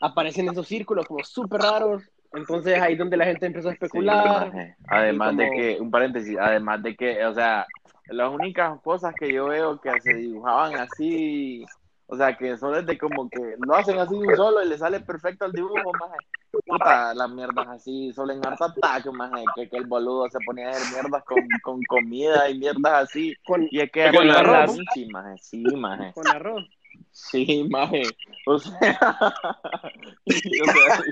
aparecen 0.00 0.48
esos 0.48 0.66
círculos 0.66 1.06
como 1.06 1.22
súper 1.24 1.60
raros. 1.60 2.02
Entonces 2.32 2.80
ahí 2.80 2.94
es 2.94 2.98
donde 2.98 3.16
la 3.16 3.26
gente 3.26 3.46
empezó 3.46 3.68
a 3.68 3.72
especular. 3.72 4.52
además 4.88 5.36
de 5.36 5.50
que, 5.50 5.78
un 5.80 5.90
paréntesis, 5.90 6.36
además 6.40 6.82
de 6.82 6.96
que, 6.96 7.24
o 7.24 7.34
sea, 7.34 7.66
las 8.06 8.32
únicas 8.32 8.80
cosas 8.80 9.14
que 9.14 9.32
yo 9.32 9.46
veo 9.46 9.80
que 9.80 10.00
se 10.00 10.14
dibujaban 10.14 10.74
así 10.74 11.64
o 12.12 12.16
sea, 12.16 12.36
que 12.36 12.58
son 12.58 12.74
desde 12.74 12.98
como 12.98 13.26
que 13.30 13.56
lo 13.58 13.74
hacen 13.74 13.98
así 13.98 14.14
un 14.14 14.36
solo 14.36 14.62
y 14.62 14.68
le 14.68 14.76
sale 14.76 15.00
perfecto 15.00 15.46
el 15.46 15.52
dibujo, 15.52 15.92
más 15.98 16.10
puta, 16.66 17.14
las 17.14 17.30
mierdas 17.30 17.66
así, 17.68 18.12
solo 18.12 18.34
en 18.34 18.46
harta 18.46 18.66
ataque, 18.66 19.10
más 19.10 19.30
que, 19.56 19.66
que 19.66 19.78
el 19.78 19.86
boludo 19.86 20.28
se 20.28 20.38
ponía 20.44 20.66
a 20.66 20.70
hacer 20.72 20.92
mierdas 20.92 21.24
con, 21.24 21.38
con 21.62 21.82
comida 21.84 22.50
y 22.50 22.58
mierdas 22.58 23.04
así. 23.04 23.34
Con, 23.46 23.66
y 23.70 23.80
es 23.80 23.90
que 23.90 24.12
con 24.14 24.30
arroz. 24.30 24.76
Sí, 24.92 25.06
maje, 25.06 25.38
sí, 25.38 25.64
maje. 25.74 26.12
Con 26.12 26.28
arroz. 26.28 26.68
Sí, 27.12 27.68
maje. 27.70 28.02
O 28.46 28.58
sea, 28.58 28.72
o 28.80 30.32
sea, 30.32 31.02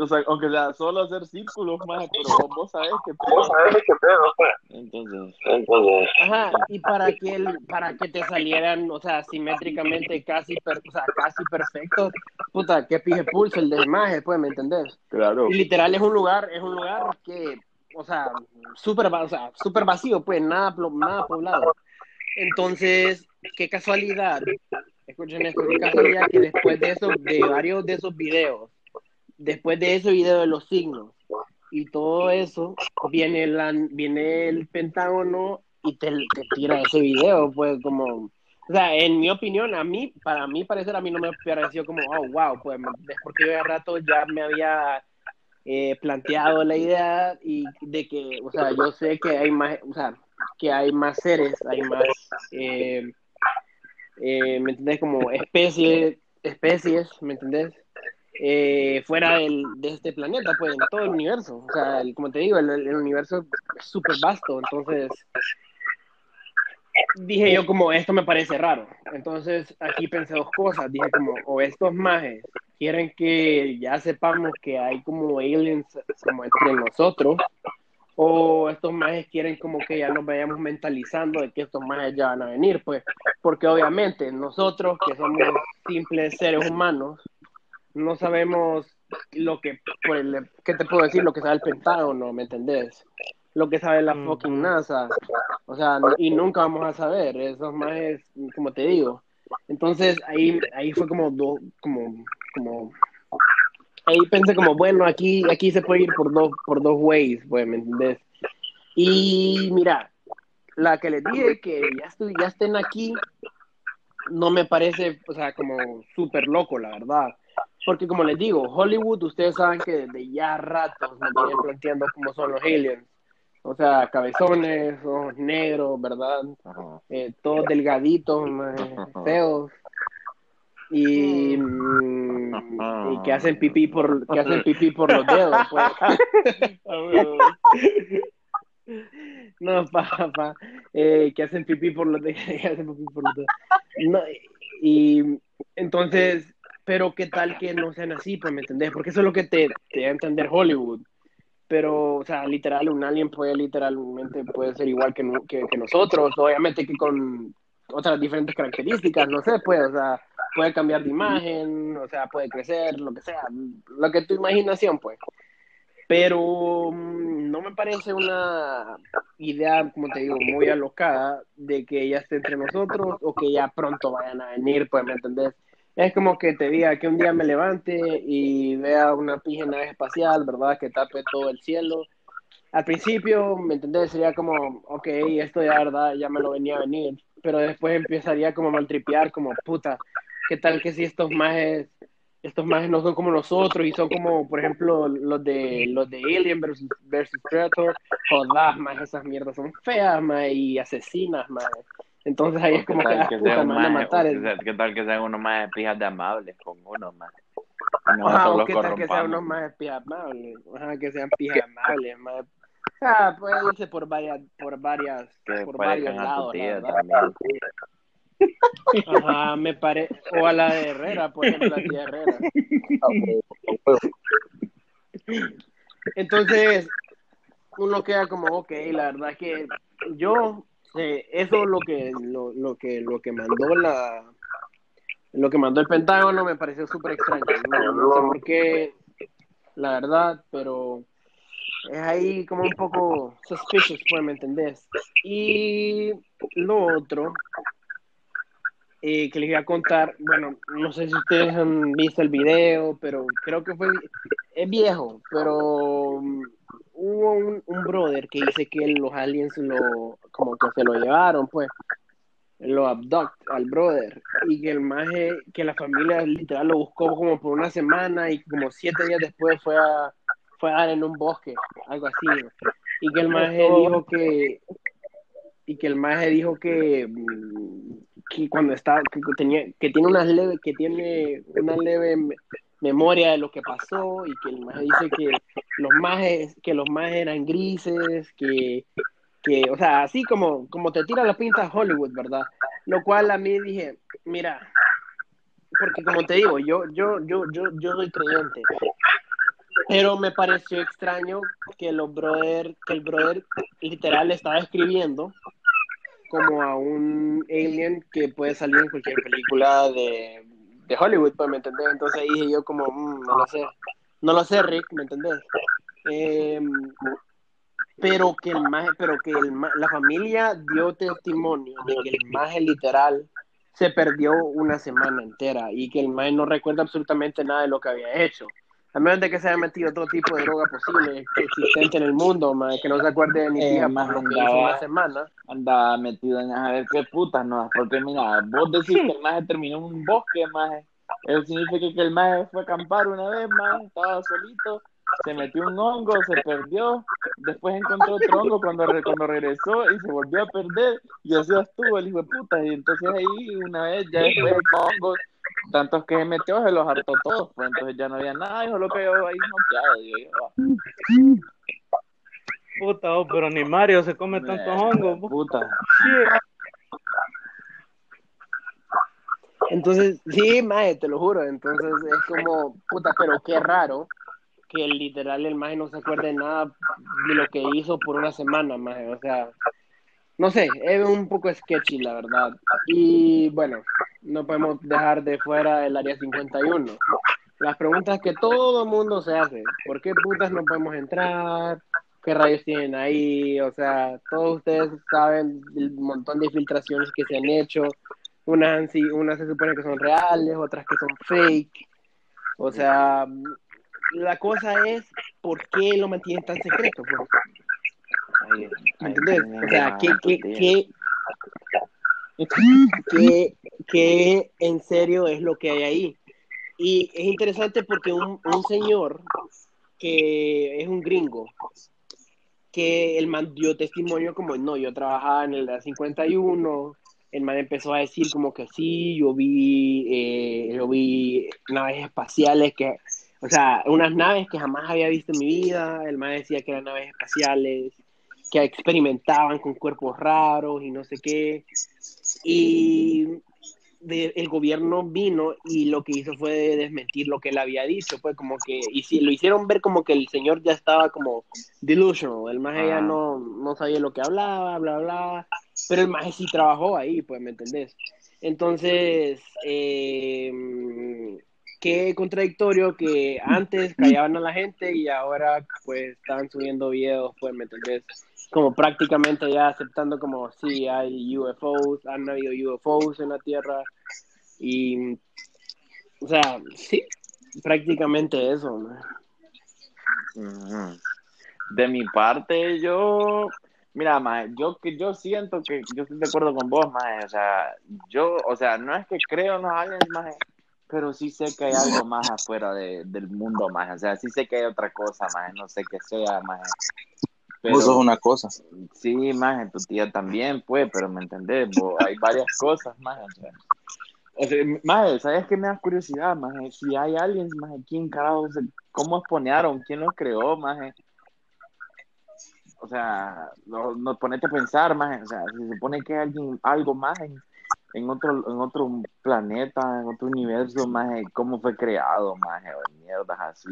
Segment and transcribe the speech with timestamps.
[0.00, 3.44] o sea, aunque sea solo hacer círculos, maje, pero vos sabés que pedo.
[3.44, 4.50] sabés que pedo, pues.
[4.70, 6.08] Entonces, entonces.
[6.22, 10.90] Ajá, y para que el, para que te salieran, o sea, simétricamente casi, per, o
[10.90, 12.12] sea, casi perfectos,
[12.52, 14.98] puta, que pije pulso el de maje, pues, ¿me entendés?
[15.08, 15.48] Claro.
[15.48, 17.56] Y literal es un lugar, es un lugar que,
[17.94, 18.32] o sea,
[18.74, 21.72] súper, o sea, súper vacío, pues, nada, nada poblado.
[22.36, 24.42] Entonces, qué casualidad
[25.10, 28.70] escuchen esto, qué casualidad que después de eso, de varios de esos videos,
[29.36, 31.12] después de ese video de los signos
[31.70, 32.74] y todo eso,
[33.10, 36.12] viene, la, viene el Pentágono y te,
[36.54, 40.96] tira ese video, pues como, o sea, en mi opinión, a mí, para mí parecer,
[40.96, 42.78] a mí no me pareció como, oh, wow, pues
[43.22, 45.02] porque yo de rato ya me había
[45.64, 49.94] eh, planteado la idea y de que, o sea, yo sé que hay más, o
[49.94, 50.14] sea,
[50.58, 52.04] que hay más seres, hay más...
[52.52, 53.10] Eh,
[54.20, 55.00] eh, ¿me entendés?
[55.00, 57.74] Como especies, especies, ¿me entendés?
[58.42, 61.64] Eh, fuera del, de este planeta, pues, en todo el universo.
[61.68, 63.44] O sea, como te digo, el, el universo
[63.78, 65.10] es súper vasto, entonces
[67.16, 68.88] dije yo como, esto me parece raro.
[69.12, 72.42] Entonces aquí pensé dos cosas, dije como, o estos mages
[72.78, 75.86] quieren que ya sepamos que hay como aliens
[76.22, 77.36] como entre nosotros,
[78.22, 82.26] o estos majes quieren como que ya nos vayamos mentalizando de que estos majes ya
[82.26, 83.02] van a venir, pues,
[83.40, 85.40] porque obviamente nosotros que somos
[85.88, 87.22] simples seres humanos,
[87.94, 88.86] no sabemos
[89.32, 91.24] lo que, por el, ¿qué te puedo decir?
[91.24, 93.02] Lo que sabe el Pentágono, ¿me entendés?
[93.54, 95.08] Lo que sabe la fucking NASA,
[95.64, 98.20] o sea, y nunca vamos a saber, esos majes,
[98.54, 99.22] como te digo.
[99.66, 102.22] Entonces ahí, ahí fue como, do, como,
[102.54, 102.92] como
[104.10, 107.66] ahí pensé como, bueno, aquí, aquí se puede ir por dos, por dos ways, pues,
[107.66, 108.18] ¿me entendés?
[108.94, 110.10] Y mira,
[110.76, 113.14] la que les dije que ya, estoy, ya estén aquí,
[114.30, 117.28] no me parece, o sea, como súper loco, la verdad.
[117.86, 122.34] Porque como les digo, Hollywood, ustedes saben que desde ya ratos me vienen planteando cómo
[122.34, 123.04] son los aliens.
[123.62, 126.40] O sea, cabezones, ojos negros, ¿verdad?
[127.08, 128.48] Eh, todos delgaditos,
[129.24, 129.70] feos
[130.90, 135.84] y, y que hacen pipí por que hacen pipí por los dedos pues.
[139.60, 140.54] no papá
[140.92, 142.38] eh, que hacen pipí por los dedos.
[144.08, 144.20] No,
[144.82, 145.38] y
[145.76, 146.54] entonces
[146.84, 149.44] pero qué tal que no sean así pues me entendés porque eso es lo que
[149.44, 151.00] te, te da a entender Hollywood.
[151.68, 156.32] Pero, o sea, literal, un alien puede literalmente puede ser igual que, que, que nosotros,
[156.36, 157.54] obviamente que con
[157.92, 160.20] otras diferentes características, no sé, pues, o sea,
[160.54, 163.42] puede cambiar de imagen, o sea, puede crecer, lo que sea,
[163.88, 165.18] lo que tu imaginación, pues.
[166.08, 168.96] Pero mm, no me parece una
[169.38, 173.68] idea, como te digo, muy alocada de que ella esté entre nosotros o que ya
[173.68, 175.54] pronto vayan a venir, pues, ¿me entendés?
[175.96, 179.90] Es como que te diga que un día me levante y vea una pija nave
[179.90, 180.78] espacial, ¿verdad?
[180.78, 182.02] Que tape todo el cielo.
[182.72, 184.10] Al principio, ¿me entendés?
[184.10, 186.14] Sería como, ok, esto ya, ¿verdad?
[186.14, 187.22] Ya me lo venía a venir.
[187.42, 189.98] Pero después empezaría como a maltripear, como, puta,
[190.50, 191.88] ¿Qué tal que si estos majes,
[192.42, 196.16] estos majes no son como nosotros y son como, por ejemplo, los de los de
[196.24, 197.94] Alien versus, versus Predator?
[198.28, 201.70] Jodas, más esas mierdas son feas, más y asesinas, más.
[202.24, 204.26] Entonces ahí es como que, ah, que puta, me van a matar.
[204.64, 207.30] ¿Qué tal que sean unos más pijas de amables con uno, más?
[208.06, 210.56] Ajá, o qué tal que sean unos más pijas amables.
[210.74, 212.44] Ajá, que sean pijas amables, más.
[212.98, 216.52] Sea, puede irse por varias, por varias, que por varios lados.
[219.06, 220.14] Ajá, me parece.
[220.32, 222.38] O a la de Herrera, por ejemplo, la tía Herrera.
[226.14, 226.88] Entonces,
[227.78, 229.66] uno queda como, ok, la verdad es que
[230.16, 234.24] yo, sé, eso es lo que, lo, lo que, lo que mandó la,
[235.32, 237.44] lo que mandó el Pentágono me pareció súper extraño.
[237.70, 238.94] No, no sé por qué,
[239.76, 241.04] la verdad, pero
[241.90, 244.88] es ahí como un poco suspicious, pues, ¿me entendés?
[245.22, 246.12] Y
[246.56, 247.32] lo otro
[249.02, 252.98] eh, que les iba a contar, bueno, no sé si ustedes han visto el video,
[253.00, 253.88] pero creo que fue,
[254.54, 256.42] es viejo, pero um,
[256.92, 261.48] hubo un, un brother que dice que los aliens lo, como que se lo llevaron,
[261.48, 261.68] pues,
[262.58, 267.40] lo abduct al brother, y que el maje, que la familia literal lo buscó como
[267.40, 270.12] por una semana y como siete días después fue a,
[270.58, 271.54] fue a dar en un bosque,
[271.86, 272.46] algo así,
[273.00, 274.60] y que el maje dijo que,
[275.64, 280.24] y que el maje dijo que, mm, que cuando está, que tenía, que tiene una
[280.24, 282.36] leve, que tiene una leve me-
[282.80, 285.32] memoria de lo que pasó y que el maje dice que
[285.76, 288.86] los majes, que los majes eran grises, que,
[289.42, 292.46] que, o sea, así como, como te tira la pinta Hollywood, ¿verdad?
[292.86, 294.72] Lo cual a mí dije, mira,
[295.78, 298.62] porque como te digo, yo, yo, yo, yo, yo soy creyente.
[299.88, 301.40] Pero me pareció extraño
[301.78, 303.44] que los brother, que el brother
[303.80, 305.32] literal estaba escribiendo
[306.30, 310.44] como a un alien que puede salir en cualquier película de,
[310.86, 311.88] de Hollywood, pues, ¿me entendés?
[311.92, 313.64] Entonces dije yo como, "Mm, no lo sé,
[314.22, 315.42] no lo sé, Rick, ¿me entendés?
[316.04, 316.92] Em,
[317.98, 322.24] pero que el maje, pero que el ma- la familia dio testimonio de que el
[322.30, 323.28] maje literal
[323.74, 327.80] se perdió una semana entera y que el maje no recuerda absolutamente nada de lo
[327.80, 328.48] que había hecho.
[328.92, 332.12] A menos de que se haya metido todo tipo de droga posible existente en el
[332.12, 334.42] mundo, maje, que no se acuerde de ni Eh, fija maje, por lo que hizo
[334.44, 335.30] andaba- una semana.
[335.46, 339.42] andaba metido en a ver qué putas no porque mira vos decís que el maje
[339.46, 340.86] terminó en un bosque maje
[341.24, 344.82] eso significa que el maje fue a acampar una vez maje estaba solito
[345.24, 347.04] se metió un hongo se perdió
[347.36, 351.52] después encontró otro hongo cuando re- cuando regresó y se volvió a perder y así
[351.54, 355.18] estuvo el hijo de puta y entonces ahí una vez ya después de hongos
[355.72, 358.68] tantos que se metió se los hartó todos pues entonces ya no había nada y
[358.68, 361.50] solo quedó ahí noqueado digo yo va.
[362.78, 365.18] Puta, oh, pero ni Mario se come tantos hongos.
[365.20, 365.68] puta
[369.70, 371.44] Entonces, sí, maje, te lo juro.
[371.44, 374.08] Entonces es como, puta, pero qué raro
[374.68, 376.66] que literal el maje no se acuerde de nada
[377.28, 379.08] de lo que hizo por una semana, maje.
[379.08, 379.50] O sea,
[380.40, 382.52] no sé, es un poco sketchy, la verdad.
[382.86, 383.82] Y bueno,
[384.22, 386.96] no podemos dejar de fuera el área 51.
[387.58, 389.62] Las preguntas que todo mundo se hace.
[389.84, 391.82] ¿Por qué putas no podemos entrar?
[392.24, 393.60] ¿Qué rayos tienen ahí?
[393.60, 397.82] O sea, todos ustedes saben el montón de filtraciones que se han hecho.
[398.46, 401.86] Unas, unas se supone que son reales, otras que son fake.
[402.56, 403.26] O sea,
[404.14, 405.06] la cosa es,
[405.42, 407.02] ¿por qué lo mantienen tan secreto?
[407.02, 407.59] pues?
[408.40, 409.42] Ahí- ¿Me ahí entendés?
[409.42, 410.88] tiene O sea, ¿qué, qué, qué,
[413.10, 416.16] qué, qué en serio es lo que hay ahí?
[416.78, 419.22] Y es interesante porque un, un señor
[419.98, 421.46] que es un gringo,
[422.72, 426.94] que el man dio testimonio como, no, yo trabajaba en el Área 51,
[427.32, 432.72] el man empezó a decir como que sí, yo vi, eh, yo vi naves espaciales
[432.74, 432.96] que,
[433.40, 436.70] o sea, unas naves que jamás había visto en mi vida, el man decía que
[436.70, 437.92] eran naves espaciales,
[438.50, 441.64] que experimentaban con cuerpos raros y no sé qué,
[442.44, 443.26] y
[444.00, 448.18] de- el gobierno vino y lo que hizo fue desmentir lo que él había dicho,
[448.20, 451.44] pues como que, y si, lo hicieron ver como que el señor ya estaba como
[451.80, 453.02] delusional, el maje ya Ah.
[453.02, 455.48] no, no sabía lo que hablaba, bla, bla,
[455.88, 457.94] pero el maje sí trabajó ahí, pues, ¿me entendés?
[458.40, 460.50] Entonces, eh,
[461.78, 467.52] qué contradictorio que antes callaban a la gente y ahora pues estaban subiendo videos, pues,
[467.54, 468.04] ¿me entendés?
[468.50, 473.82] Como prácticamente ya aceptando como sí hay UFOs, han habido UFOs en la Tierra
[474.58, 475.14] y,
[476.20, 477.02] o sea, sí,
[477.62, 478.96] prácticamente eso, ¿no?
[481.70, 483.48] De mi parte, yo,
[483.94, 487.28] mira, maje, yo que yo siento que yo estoy de acuerdo con vos, maje, o
[487.28, 487.74] sea,
[488.08, 490.32] yo, o sea, no es que creo en los aliens, maje,
[490.88, 494.28] pero sí sé que hay algo más afuera de, del mundo, maje, o sea, sí
[494.30, 496.64] sé que hay otra cosa, maje, no sé qué sea, maje.
[497.62, 498.48] Pero, Vos sos una cosa.
[498.94, 503.30] sí, maje, tu tía también, pues, pero me entendés, Vos- hay varias cosas, maje, o
[503.30, 503.52] sea.
[504.34, 506.70] O sea, ¿sabes qué me da curiosidad, maje?
[506.70, 508.48] Si hay aliens, maje, ¿quién carajo,
[508.90, 509.82] cómo exponearon?
[509.82, 510.94] ¿Quién los creó, maje?
[512.80, 516.58] O sea, no, no ponete a pensar, maje, o sea, se supone que hay alguien,
[516.62, 517.42] algo más en-
[517.92, 522.62] en otro, en otro planeta, en otro universo, más cómo fue creado, más
[523.00, 523.68] mierdas así.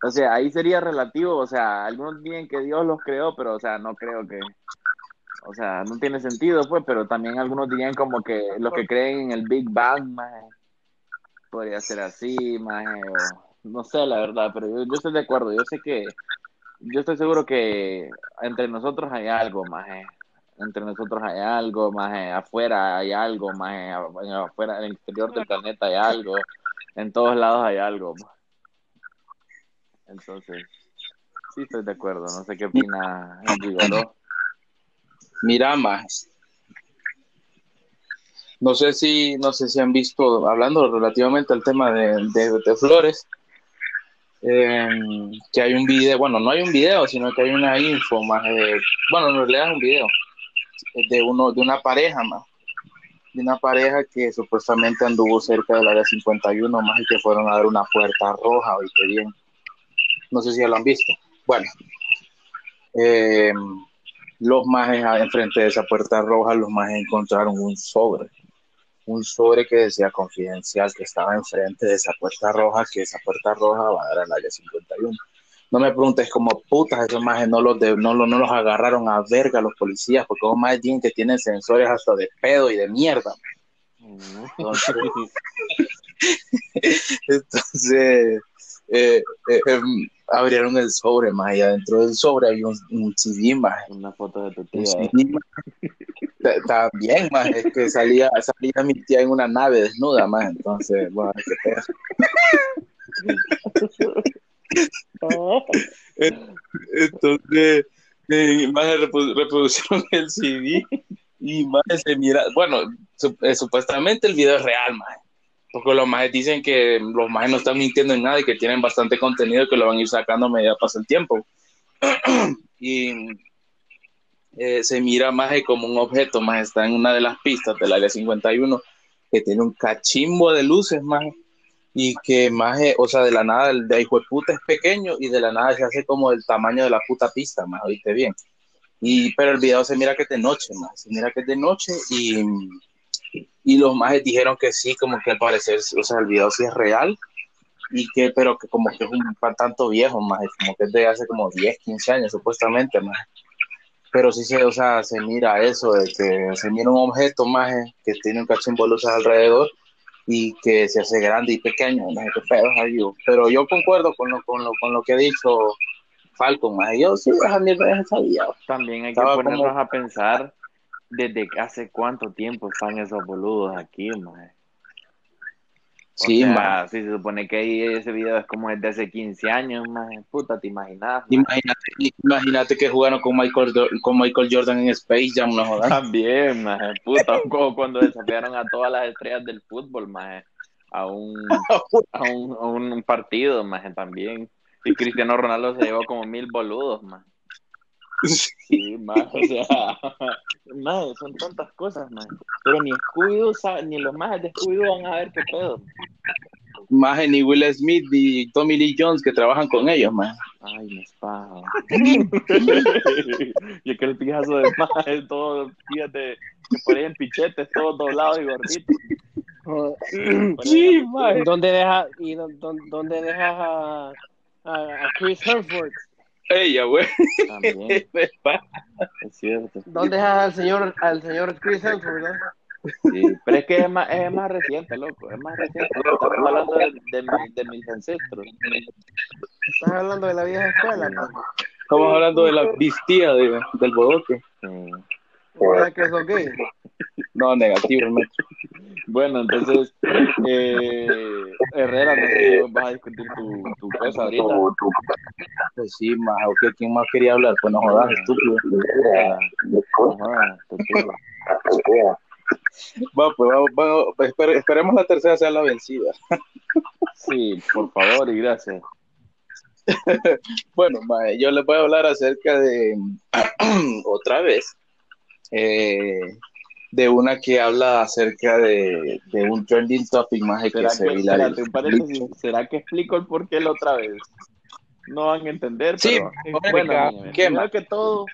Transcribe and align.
O 0.00 0.10
sea, 0.10 0.34
ahí 0.34 0.50
sería 0.50 0.80
relativo, 0.80 1.36
o 1.36 1.46
sea, 1.46 1.86
algunos 1.86 2.22
dicen 2.22 2.46
que 2.46 2.60
Dios 2.60 2.86
los 2.86 3.00
creó, 3.02 3.34
pero, 3.34 3.56
o 3.56 3.60
sea, 3.60 3.78
no 3.78 3.94
creo 3.96 4.26
que, 4.28 4.40
o 5.42 5.54
sea, 5.54 5.82
no 5.84 5.98
tiene 5.98 6.20
sentido, 6.20 6.62
pues, 6.68 6.84
pero 6.86 7.06
también 7.08 7.38
algunos 7.38 7.68
dirían 7.68 7.94
como 7.94 8.22
que 8.22 8.42
los 8.58 8.72
que 8.72 8.86
creen 8.86 9.20
en 9.20 9.32
el 9.32 9.48
Big 9.48 9.68
Bang, 9.68 10.08
más 10.10 10.32
podría 11.50 11.80
ser 11.80 12.00
así, 12.00 12.58
más 12.60 12.84
no 13.64 13.82
sé, 13.82 14.06
la 14.06 14.20
verdad, 14.20 14.50
pero 14.54 14.68
yo, 14.68 14.84
yo 14.84 14.94
estoy 14.94 15.12
de 15.12 15.20
acuerdo, 15.20 15.52
yo 15.52 15.64
sé 15.64 15.80
que, 15.80 16.08
yo 16.80 17.00
estoy 17.00 17.16
seguro 17.16 17.44
que 17.44 18.10
entre 18.40 18.68
nosotros 18.68 19.10
hay 19.12 19.26
algo, 19.26 19.64
más 19.64 19.86
entre 20.58 20.84
nosotros 20.84 21.22
hay 21.22 21.40
algo, 21.40 21.92
más 21.92 22.12
afuera 22.34 22.98
hay 22.98 23.12
algo, 23.12 23.52
más 23.52 23.96
afuera, 24.32 24.78
en 24.78 24.84
el 24.84 24.92
exterior 24.92 25.32
del 25.32 25.46
planeta 25.46 25.86
hay 25.86 25.94
algo, 25.94 26.42
en 26.94 27.12
todos 27.12 27.36
lados 27.36 27.64
hay 27.64 27.78
algo. 27.78 28.14
Entonces, 30.08 30.66
sí 31.54 31.62
estoy 31.62 31.84
de 31.84 31.92
acuerdo, 31.92 32.22
no 32.22 32.44
sé 32.44 32.56
qué 32.56 32.66
opina 32.66 33.42
¿no? 33.90 34.14
Mira 35.42 35.76
más. 35.76 36.28
No 38.60 38.74
sé 38.74 38.92
si, 38.92 39.36
no 39.36 39.52
sé 39.52 39.68
si 39.68 39.78
han 39.78 39.92
visto, 39.92 40.48
hablando 40.48 40.90
relativamente 40.90 41.52
al 41.52 41.62
tema 41.62 41.92
de, 41.92 42.28
de, 42.34 42.76
Flores, 42.76 43.24
em, 44.42 45.30
que 45.52 45.62
hay 45.62 45.74
un 45.74 45.84
video, 45.84 46.18
bueno, 46.18 46.40
no 46.40 46.50
hay 46.50 46.62
un 46.62 46.72
video, 46.72 47.06
sino 47.06 47.32
que 47.32 47.42
hay 47.42 47.50
una 47.50 47.78
info 47.78 48.22
más, 48.24 48.42
bueno, 49.12 49.28
en 49.28 49.36
realidad 49.36 49.68
es 49.68 49.74
un 49.74 49.78
video 49.78 50.06
de 51.08 51.22
uno, 51.22 51.52
de 51.52 51.60
una 51.60 51.80
pareja 51.80 52.20
más, 52.24 52.42
de 53.32 53.42
una 53.42 53.56
pareja 53.58 54.02
que 54.12 54.32
supuestamente 54.32 55.04
anduvo 55.04 55.40
cerca 55.40 55.76
del 55.76 55.86
área 55.86 56.04
51 56.04 56.82
más 56.82 57.00
y 57.00 57.04
que 57.04 57.20
fueron 57.20 57.48
a 57.48 57.56
dar 57.56 57.66
una 57.66 57.84
puerta 57.92 58.32
roja, 58.42 58.76
oíste 58.76 59.06
bien. 59.06 59.32
No 60.30 60.42
sé 60.42 60.52
si 60.52 60.60
ya 60.60 60.68
lo 60.68 60.76
han 60.76 60.84
visto. 60.84 61.12
Bueno, 61.46 61.66
eh, 62.94 63.52
los 64.40 64.66
majes 64.66 65.04
enfrente 65.20 65.60
de 65.60 65.66
esa 65.68 65.82
puerta 65.84 66.20
roja, 66.22 66.54
los 66.54 66.68
majes 66.70 67.02
encontraron 67.02 67.58
un 67.58 67.76
sobre, 67.76 68.30
un 69.06 69.24
sobre 69.24 69.66
que 69.66 69.76
decía 69.76 70.10
confidencial 70.10 70.92
que 70.94 71.04
estaba 71.04 71.34
enfrente 71.34 71.86
de 71.86 71.94
esa 71.94 72.12
puerta 72.20 72.52
roja, 72.52 72.84
que 72.90 73.02
esa 73.02 73.18
puerta 73.24 73.54
roja 73.54 73.82
va 73.82 74.02
a 74.02 74.08
dar 74.08 74.18
al 74.24 74.32
área 74.32 74.50
51. 74.50 75.16
No 75.70 75.78
me 75.78 75.90
preguntes 75.90 76.30
como 76.30 76.62
putas, 76.68 77.06
esos 77.08 77.22
majes 77.22 77.48
no 77.48 77.60
los, 77.60 77.78
no, 77.78 78.14
no 78.14 78.38
los 78.38 78.50
agarraron 78.50 79.08
a 79.08 79.22
verga 79.28 79.60
los 79.60 79.74
policías, 79.78 80.26
porque 80.26 80.46
son 80.46 80.60
más 80.60 80.80
bien 80.80 81.00
que 81.00 81.10
tienen 81.10 81.38
sensores 81.38 81.88
hasta 81.88 82.14
de 82.14 82.28
pedo 82.40 82.70
y 82.70 82.76
de 82.76 82.88
mierda. 82.88 83.34
Entonces, 84.56 84.94
entonces 87.28 88.40
eh, 88.88 89.22
eh, 89.50 89.60
em, 89.66 90.08
abrieron 90.28 90.76
el 90.76 90.90
sobre, 90.90 91.32
más 91.32 91.56
y 91.56 91.60
adentro 91.60 92.04
del 92.04 92.14
sobre 92.14 92.48
hay 92.48 92.62
un, 92.62 92.78
un 92.90 93.12
CD, 93.16 93.54
más. 93.54 93.88
Una 93.88 94.12
foto 94.12 94.48
de 94.48 94.54
tu 94.54 94.64
tía. 94.64 94.84
También, 96.66 97.28
más, 97.30 97.48
es 97.50 97.66
que 97.72 97.90
salía, 97.90 98.30
salía 98.40 98.82
mi 98.84 98.94
tía 98.94 99.20
en 99.20 99.30
una 99.30 99.48
nave 99.48 99.82
desnuda, 99.82 100.26
más, 100.26 100.50
entonces, 100.50 101.12
bueno, 101.12 101.32
entonces, 106.92 107.86
eh, 108.28 108.72
más 108.72 109.00
reproducción 109.00 110.04
el 110.12 110.30
CD 110.30 110.82
y 111.40 111.66
más 111.66 111.82
se 112.04 112.16
mira, 112.16 112.44
bueno, 112.54 112.82
eh, 113.42 113.54
supuestamente 113.54 114.28
el 114.28 114.34
video 114.34 114.56
es 114.56 114.62
real, 114.62 114.96
más 114.96 115.18
porque 115.82 115.96
los 115.96 116.08
más 116.08 116.30
dicen 116.32 116.62
que 116.62 116.98
los 117.00 117.30
más 117.30 117.48
no 117.48 117.58
están 117.58 117.78
mintiendo 117.78 118.14
en 118.14 118.22
nada 118.22 118.40
y 118.40 118.44
que 118.44 118.56
tienen 118.56 118.80
bastante 118.80 119.18
contenido 119.18 119.68
que 119.68 119.76
lo 119.76 119.86
van 119.86 119.98
a 119.98 120.00
ir 120.00 120.08
sacando 120.08 120.46
a 120.46 120.50
medida 120.50 120.76
pasa 120.76 120.98
el 120.98 121.06
tiempo. 121.06 121.46
y 122.80 123.12
eh, 124.56 124.82
se 124.82 125.00
mira 125.00 125.30
más 125.30 125.52
como 125.64 125.86
un 125.86 125.98
objeto, 125.98 126.40
más 126.40 126.68
está 126.68 126.84
en 126.84 126.94
una 126.94 127.12
de 127.12 127.20
las 127.20 127.36
pistas 127.44 127.76
del 127.78 127.92
área 127.92 128.08
51 128.08 128.80
que 129.30 129.40
tiene 129.40 129.62
un 129.62 129.72
cachimbo 129.72 130.52
de 130.52 130.62
luces 130.62 131.02
más 131.02 131.22
y 131.94 132.14
que 132.22 132.50
más, 132.50 132.80
o 132.96 133.06
sea, 133.06 133.22
de 133.22 133.30
la 133.30 133.44
nada 133.44 133.70
el 133.70 133.86
de 133.86 134.00
hijo 134.00 134.18
de 134.18 134.26
puta 134.28 134.52
es 134.52 134.58
pequeño 134.66 135.14
y 135.20 135.28
de 135.28 135.40
la 135.40 135.52
nada 135.52 135.76
se 135.76 135.84
hace 135.84 136.04
como 136.04 136.32
el 136.32 136.44
tamaño 136.44 136.84
de 136.84 136.90
la 136.90 137.00
puta 137.06 137.30
pista, 137.32 137.66
más, 137.66 137.82
oíste 137.84 138.12
bien. 138.12 138.34
Y, 139.00 139.34
pero 139.34 139.52
el 139.52 139.58
video 139.58 139.84
se 139.84 139.96
mira 139.96 140.16
que 140.16 140.24
es 140.24 140.28
de 140.28 140.38
noche, 140.38 140.74
más, 140.74 141.00
se 141.00 141.10
mira 141.10 141.30
que 141.30 141.40
es 141.40 141.46
de 141.46 141.56
noche 141.56 141.92
y 142.10 142.42
y 143.68 143.76
los 143.76 143.94
más 143.94 144.24
dijeron 144.24 144.56
que 144.58 144.72
sí, 144.72 144.94
como 144.94 145.20
que 145.22 145.32
al 145.32 145.36
parecer, 145.36 145.78
o 145.78 146.02
sea, 146.02 146.20
el 146.20 146.24
video 146.24 146.50
sí 146.50 146.64
es 146.64 146.72
real, 146.72 147.14
y 147.90 148.08
que, 148.14 148.30
pero 148.30 148.56
que 148.56 148.66
como 148.66 148.88
que 148.88 149.04
es 149.04 149.10
un 149.10 149.20
tanto 149.58 149.90
viejo, 149.90 150.22
más, 150.22 150.40
como 150.58 150.74
que 150.74 150.84
es 150.84 150.92
de 150.92 151.06
hace 151.06 151.26
como 151.26 151.50
10, 151.50 151.76
15 151.80 152.12
años, 152.12 152.32
supuestamente, 152.32 152.98
más. 153.02 153.18
Pero 154.10 154.32
sí 154.32 154.42
se, 154.44 154.64
o 154.64 154.72
sea, 154.72 155.04
se 155.04 155.20
mira 155.20 155.60
eso, 155.60 155.92
de 155.92 156.06
que 156.06 156.48
se 156.54 156.70
mira 156.70 156.88
un 156.88 157.10
objeto 157.10 157.44
más 157.44 157.74
que 158.06 158.14
tiene 158.22 158.40
un 158.40 158.46
cachimbo 158.46 158.84
de 158.84 158.90
luces 158.90 159.10
alrededor 159.10 159.68
y 160.26 160.54
que 160.62 160.88
se 160.88 161.02
hace 161.02 161.20
grande 161.20 161.52
y 161.52 161.58
pequeño, 161.58 162.04
no 162.10 162.22
sé 162.22 162.28
qué 162.34 162.40
pedo 162.48 162.70
ahí, 162.82 162.96
pero 163.26 163.50
yo 163.50 163.66
concuerdo 163.66 164.14
con 164.14 164.30
lo, 164.30 164.42
con 164.44 164.64
lo, 164.64 164.70
con 164.80 164.94
lo 164.94 165.02
que 165.02 165.12
ha 165.12 165.16
dicho 165.16 165.74
Falcon, 166.36 166.74
más. 166.74 166.96
yo 166.98 167.18
sí, 167.18 167.28
esa 167.28 167.58
mierda 167.58 168.02
sabía. 168.04 168.46
También 168.66 169.04
hay 169.04 169.12
que 169.12 169.20
ponernos 169.20 169.76
a 169.76 169.86
pensar 169.86 170.54
desde 171.10 171.48
hace 171.58 171.90
cuánto 171.90 172.32
tiempo 172.32 172.68
están 172.72 172.98
esos 172.98 173.24
boludos 173.24 173.76
aquí, 173.76 174.10
mae. 174.10 174.52
Sí, 176.14 176.42
sea, 176.42 176.88
Si 176.88 177.00
se 177.02 177.12
supone 177.12 177.46
que 177.46 177.58
ahí 177.58 177.82
ese 177.82 178.10
video 178.10 178.38
es 178.38 178.46
como 178.46 178.70
desde 178.70 178.88
hace 178.88 179.10
15 179.10 179.50
años, 179.50 179.86
más 179.88 180.08
puta, 180.30 180.58
te 180.58 180.66
imaginas. 180.66 181.22
Imagínate, 181.30 181.80
imagínate 182.24 182.76
que 182.76 182.88
jugaron 182.88 183.20
con 183.20 183.36
Michael, 183.36 183.72
con 184.02 184.18
Michael 184.18 184.48
Jordan 184.50 184.80
en 184.80 184.88
Space 184.88 185.30
Jam, 185.32 185.54
no 185.54 185.64
jodas. 185.64 185.88
También, 185.88 186.64
más 186.64 186.80
puta, 187.04 187.40
como 187.48 187.72
cuando 187.72 188.00
desafiaron 188.00 188.56
a 188.56 188.64
todas 188.64 188.90
las 188.90 189.06
estrellas 189.06 189.44
del 189.44 189.62
fútbol, 189.62 190.08
más 190.08 190.42
a 190.90 191.06
un, 191.06 191.34
a 192.12 192.22
un, 192.22 192.52
a 192.52 192.66
un 192.66 193.02
partido, 193.04 193.62
más 193.62 193.94
también. 193.94 194.50
Y 194.84 194.94
Cristiano 194.94 195.36
Ronaldo 195.36 195.76
se 195.76 195.84
llevó 195.84 196.02
como 196.04 196.24
mil 196.24 196.48
boludos, 196.50 197.00
más. 197.04 197.24
Sí, 198.22 198.96
más, 198.98 199.28
o 199.32 199.42
sea, 199.46 199.64
más, 200.76 201.06
son 201.18 201.34
tantas 201.34 201.72
cosas, 201.74 202.10
más. 202.10 202.26
Pero 202.64 202.82
ni 202.82 202.90
scooby 202.90 203.86
ni 203.86 203.98
los 203.98 204.14
más 204.14 204.42
de 204.42 204.50
scooby 204.50 204.78
van 204.78 205.06
a 205.06 205.16
ver 205.16 205.32
qué 205.32 205.42
pedo. 205.50 205.80
Más 206.90 207.28
ni 207.28 207.42
Will 207.42 207.62
Smith 207.74 208.06
y 208.12 208.50
Tommy 208.52 208.76
Lee 208.76 208.96
Jones 208.98 209.22
que 209.22 209.32
trabajan 209.32 209.68
con 209.68 209.88
ellos, 209.88 210.12
más. 210.12 210.36
Ay, 210.60 210.88
me 210.88 211.02
espaja. 211.02 211.62
y 213.84 213.90
aquel 213.90 214.16
pijazo 214.16 214.58
de 214.58 214.72
más, 214.76 215.28
todo, 215.28 215.70
fíjate, 215.92 216.36
que 216.70 216.76
por 216.84 216.96
ahí 216.96 217.04
en 217.04 217.14
pichetes, 217.14 217.68
todos 217.74 217.98
doblados 217.98 218.38
y 218.38 218.44
gorditos. 218.44 218.96
sí, 220.64 221.02
man. 221.06 221.44
¿Dónde 221.44 221.70
dejas 221.70 222.06
y 222.18 222.34
dónde, 222.34 223.22
dejas 223.22 223.54
a, 223.58 224.12
a, 224.64 225.10
Chris 225.18 225.46
Hemsworth? 225.46 225.92
Ella, 226.48 226.84
güey. 226.84 227.06
es 228.12 229.36
cierto. 229.36 229.82
¿Dónde 229.86 230.16
dejas 230.16 230.44
al 230.44 230.54
señor, 230.54 230.94
al 231.00 231.22
señor 231.22 231.58
Chris 231.60 231.84
Hemsworth, 231.84 232.22
no? 232.22 232.30
Sí, 233.10 233.22
pero 233.44 233.58
es 233.58 233.66
que 233.66 233.76
es 233.78 233.90
más, 233.90 234.08
es 234.08 234.32
más 234.32 234.50
reciente, 234.50 234.96
loco, 234.96 235.30
es 235.30 235.38
más 235.40 235.56
reciente. 235.58 235.88
Estamos 235.94 236.46
hablando 236.46 236.74
de, 236.76 236.92
de, 237.12 237.22
de 237.54 237.64
mis 237.70 237.88
ancestros. 237.88 238.46
Estás 238.46 239.92
hablando 239.92 240.26
de 240.26 240.34
la 240.34 240.44
vieja 240.44 240.68
escuela, 240.68 241.10
¿no? 241.10 241.28
Estamos 241.82 242.14
hablando 242.14 242.44
de 242.44 242.52
la 242.52 242.70
vistía 242.78 243.32
de, 243.34 243.60
del 243.80 243.94
bodoque. 243.94 244.40
Sí. 244.60 244.92
¿Verdad 245.60 245.92
que 245.92 246.02
es 246.02 246.12
ok? 246.12 246.30
No, 247.34 247.54
negativo, 247.56 248.16
Bueno, 249.06 249.40
entonces, 249.40 249.94
eh, 250.46 251.06
Herrera, 251.74 252.16
no 252.16 252.26
sé 252.26 252.66
si 252.66 252.72
vas 252.72 252.86
a 252.86 252.90
discutir 252.90 253.26
tu, 253.36 253.62
tu 253.80 253.88
cosa 253.98 254.24
ahorita. 254.24 254.44
Pues 255.76 255.92
sí, 255.98 256.16
más, 256.16 256.36
okay, 256.46 256.70
¿quién 256.76 256.92
más 256.92 257.06
quería 257.12 257.34
hablar? 257.34 257.54
Pues 257.62 257.72
no 257.72 257.80
jodas, 257.80 258.10
estúpido. 258.10 258.56
Bueno, 263.12 263.32
pues 263.36 263.50
vamos, 263.50 263.70
vamos 263.74 264.04
esperemos 264.54 264.94
la 264.94 265.04
tercera 265.04 265.36
sea 265.36 265.50
la 265.50 265.62
vencida. 265.62 266.10
Sí, 267.14 267.62
por 267.72 267.90
favor 267.92 268.28
y 268.28 268.38
gracias. 268.38 268.82
bueno, 270.74 271.00
yo 271.38 271.50
les 271.50 271.64
voy 271.64 271.76
a 271.76 271.80
hablar 271.80 272.06
acerca 272.06 272.58
de 272.60 272.96
otra 274.04 274.42
vez 274.42 274.76
eh, 275.50 276.38
de 276.90 277.08
una 277.08 277.38
que 277.38 277.60
habla 277.60 278.02
acerca 278.02 278.58
de, 278.58 279.20
de 279.32 279.42
un 279.50 279.66
trending 279.66 280.06
topic 280.08 280.42
más 280.42 280.62
que 280.62 280.88
se 280.88 281.06
espérate, 281.06 281.62
¿Será 282.36 282.66
que 282.66 282.78
explico 282.78 283.16
el 283.16 283.26
porqué 283.26 283.60
la 283.60 283.72
otra 283.72 283.96
vez? 283.96 284.16
No 285.06 285.26
van 285.26 285.46
a 285.46 285.50
entender, 285.50 285.98
sí, 285.98 286.18
pero 286.44 286.58
bueno, 286.70 287.32
primero 287.32 287.70
que 287.70 287.80
todo, 287.82 288.26